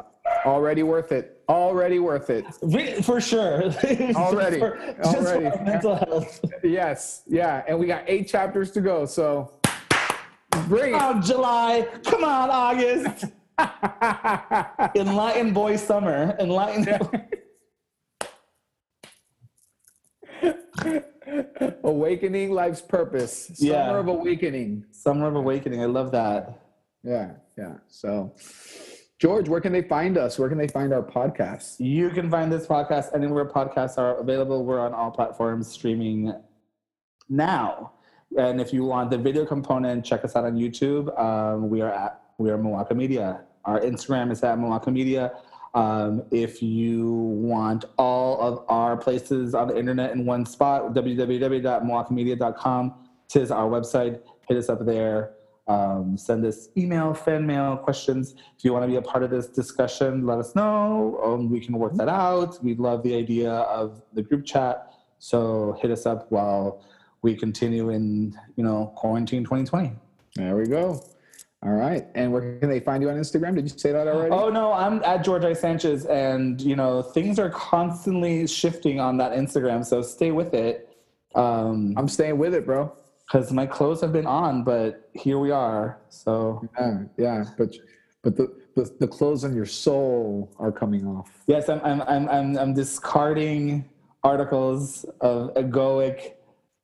Already 0.45 0.84
worth 0.84 1.12
it. 1.12 1.41
Already 1.47 1.99
worth 1.99 2.30
it. 2.30 2.45
For 3.03 3.22
sure. 3.22 3.64
Already. 4.16 4.60
for- 4.60 4.95
just 5.03 5.34
for 5.34 5.64
mental 5.64 5.95
health. 5.95 6.43
Yes. 6.64 7.24
Yeah. 7.28 7.64
And 7.68 7.78
we 7.80 7.86
got 7.88 8.03
eight 8.07 8.28
chapters 8.28 8.72
to 8.72 8.82
go. 8.82 9.05
So 9.05 9.53
bring 10.68 10.93
Come 10.93 11.18
on, 11.18 11.22
July. 11.22 11.88
Come 12.05 12.24
on, 12.24 12.49
August. 12.49 13.26
Enlightened 14.95 15.53
boy 15.53 15.76
summer. 15.76 16.36
Enlightened. 16.39 16.97
Awakening 21.84 22.51
life's 22.51 22.82
purpose. 22.82 23.51
Summer 23.53 23.71
Yeah. 23.71 23.97
of 23.97 24.07
awakening. 24.07 24.86
Summer 24.91 25.27
of 25.27 25.36
awakening. 25.36 25.82
I 25.82 25.86
love 25.86 26.11
that. 26.11 26.59
Yeah. 27.03 27.32
Yeah. 27.57 27.75
So 27.88 28.34
George, 29.19 29.49
where 29.49 29.59
can 29.59 29.73
they 29.73 29.82
find 29.82 30.17
us? 30.17 30.39
Where 30.39 30.47
can 30.47 30.57
they 30.57 30.67
find 30.67 30.93
our 30.93 31.03
podcast? 31.03 31.75
You 31.80 32.09
can 32.09 32.30
find 32.30 32.51
this 32.51 32.65
podcast 32.67 33.13
anywhere 33.13 33.45
podcasts 33.45 33.97
are 33.97 34.17
available. 34.17 34.63
We're 34.63 34.80
on 34.80 34.93
all 34.93 35.11
platforms 35.11 35.67
streaming 35.67 36.34
now. 37.27 37.93
And 38.38 38.61
if 38.61 38.71
you 38.71 38.86
want 38.86 39.09
the 39.09 39.17
video 39.17 39.45
component, 39.45 40.05
check 40.05 40.23
us 40.23 40.36
out 40.36 40.45
on 40.45 40.55
YouTube. 40.55 41.17
Um, 41.19 41.69
we 41.69 41.82
are 41.82 41.91
at 41.91 42.21
we 42.38 42.49
are 42.49 42.57
Moaka 42.57 42.95
Media. 42.95 43.41
Our 43.65 43.82
Instagram 43.82 44.32
is 44.32 44.41
at 44.43 44.57
Moaka 44.57 44.88
Media. 44.93 45.34
Um, 45.74 46.24
if 46.32 46.63
you 46.63 47.11
want 47.11 47.86
all 47.97 48.39
of 48.41 48.63
our 48.70 48.95
places 48.97 49.53
on 49.53 49.67
the 49.67 49.78
internet 49.78 50.11
in 50.11 50.26
one 50.26 50.45
spot, 50.45 50.93
www.moakamedia.com 50.93 52.93
is 53.36 53.51
our 53.51 53.70
website. 53.70 54.22
Hit 54.47 54.57
us 54.57 54.70
up 54.70 54.86
there. 54.86 55.34
Um, 55.67 56.17
send 56.17 56.43
us 56.45 56.70
email, 56.76 57.13
fan 57.13 57.45
mail, 57.45 57.78
questions. 57.78 58.34
If 58.57 58.65
you 58.65 58.74
want 58.74 58.84
to 58.84 58.88
be 58.88 58.95
a 58.95 59.03
part 59.03 59.24
of 59.24 59.30
this 59.30 59.47
discussion, 59.47 60.26
let 60.26 60.39
us 60.39 60.55
know. 60.55 61.22
Um, 61.24 61.51
we 61.51 61.59
can 61.59 61.78
work 61.78 61.93
that 61.95 62.09
out. 62.09 62.63
We 62.63 62.74
love 62.74 63.03
the 63.03 63.15
idea 63.15 63.51
of 63.51 64.01
the 64.13 64.24
group 64.24 64.45
chat. 64.45 64.91
So 65.20 65.78
hit 65.80 65.91
us 65.91 66.07
up 66.07 66.32
while 66.32 66.84
we 67.22 67.36
continue 67.36 67.91
in, 67.91 68.36
you 68.55 68.63
know, 68.63 68.91
quarantine 68.95 69.43
2020. 69.43 69.91
There 70.36 70.55
we 70.55 70.65
go. 70.65 71.03
All 71.62 71.74
right. 71.74 72.05
And 72.16 72.32
where 72.32 72.57
can 72.60 72.70
they 72.70 72.80
find 72.80 73.03
you 73.03 73.10
on 73.10 73.18
Instagram? 73.18 73.55
Did 73.55 73.70
you 73.70 73.78
say 73.78 73.91
that 73.91 74.07
already? 74.07 74.32
Oh 74.32 74.49
no, 74.49 74.72
I'm 74.72 75.03
at 75.03 75.26
George 75.26 75.43
I. 75.43 75.53
Sanchez, 75.53 76.05
and 76.05 76.62
you 76.62 76.76
know 76.76 77.01
things 77.01 77.38
are 77.38 77.49
constantly 77.49 78.47
shifting 78.47 78.99
on 79.01 79.18
that 79.18 79.34
Instagram. 79.34 79.86
So 79.86 80.01
stay 80.01 80.32
with 80.32 80.53
it, 80.53 80.89
um, 81.36 81.93
I'm 81.97 82.07
staying 82.07 82.38
with 82.38 82.53
it, 82.53 82.66
bro. 82.66 82.91
because 83.28 83.51
my 83.51 83.66
clothes 83.66 84.01
have 84.01 84.12
been 84.12 84.26
on, 84.26 84.64
but 84.64 85.10
here 85.14 85.38
we 85.39 85.51
are. 85.51 85.99
So 86.10 86.68
Yeah, 86.80 87.03
yeah. 87.18 87.43
But 87.57 87.76
but 88.24 88.36
the, 88.36 88.55
the 88.76 88.95
the 88.99 89.07
clothes 89.07 89.43
on 89.43 89.55
your 89.55 89.66
soul 89.66 90.51
are 90.60 90.72
coming 90.72 91.05
off. 91.05 91.30
yes, 91.47 91.70
I'm 91.70 91.82
I'm 91.84 92.01
I'm 92.03 92.30
I'm, 92.30 92.57
I'm 92.57 92.74
discarding 92.74 93.86
articles 94.24 95.05
of 95.22 95.53
egoic 95.55 96.34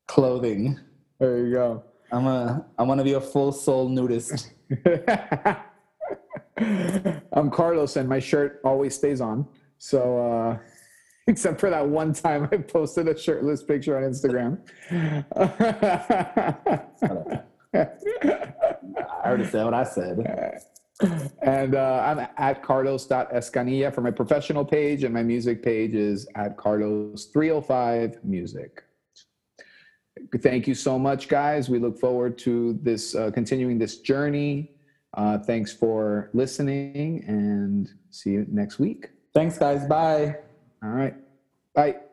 clothing. 0.07 0.79
There 1.19 1.45
you 1.45 1.53
go. 1.53 1.83
I'm 2.11 2.27
a 2.27 2.65
I 2.77 2.83
want 2.83 2.99
to 2.99 3.03
be 3.03 3.13
a 3.13 3.21
full 3.21 3.51
soul 3.51 3.89
nudist. 3.89 4.51
I'm 7.33 7.51
Carlos, 7.51 7.97
and 7.97 8.07
my 8.07 8.19
shirt 8.19 8.61
always 8.63 8.95
stays 8.95 9.19
on. 9.21 9.47
So, 9.77 10.19
uh, 10.19 10.57
except 11.27 11.59
for 11.59 11.69
that 11.69 11.87
one 11.87 12.13
time 12.13 12.47
I 12.51 12.57
posted 12.57 13.07
a 13.07 13.17
shirtless 13.17 13.63
picture 13.63 13.97
on 13.97 14.03
Instagram. 14.03 14.59
I 17.75 17.89
already 19.25 19.45
said 19.45 19.65
what 19.65 19.73
I 19.73 19.83
said. 19.83 20.63
and 21.41 21.75
uh, 21.75 22.03
I'm 22.05 22.27
at 22.37 22.63
carlos.escanilla 22.63 23.93
for 23.93 24.01
my 24.01 24.11
professional 24.11 24.63
page, 24.63 25.03
and 25.03 25.13
my 25.13 25.23
music 25.23 25.61
page 25.61 25.93
is 25.93 26.25
at 26.35 26.57
carlos305 26.57 28.23
music. 28.23 28.83
Thank 30.39 30.67
you 30.67 30.75
so 30.75 30.97
much, 30.97 31.27
guys. 31.27 31.69
We 31.69 31.79
look 31.79 31.99
forward 31.99 32.37
to 32.39 32.79
this 32.81 33.15
uh, 33.15 33.31
continuing 33.31 33.77
this 33.77 33.99
journey. 33.99 34.71
Uh, 35.13 35.37
thanks 35.37 35.71
for 35.71 36.29
listening, 36.33 37.23
and 37.27 37.89
see 38.11 38.31
you 38.31 38.45
next 38.49 38.79
week. 38.79 39.09
Thanks, 39.33 39.57
guys. 39.57 39.85
Bye. 39.87 40.37
All 40.83 40.89
right, 40.89 41.15
bye. 41.73 42.04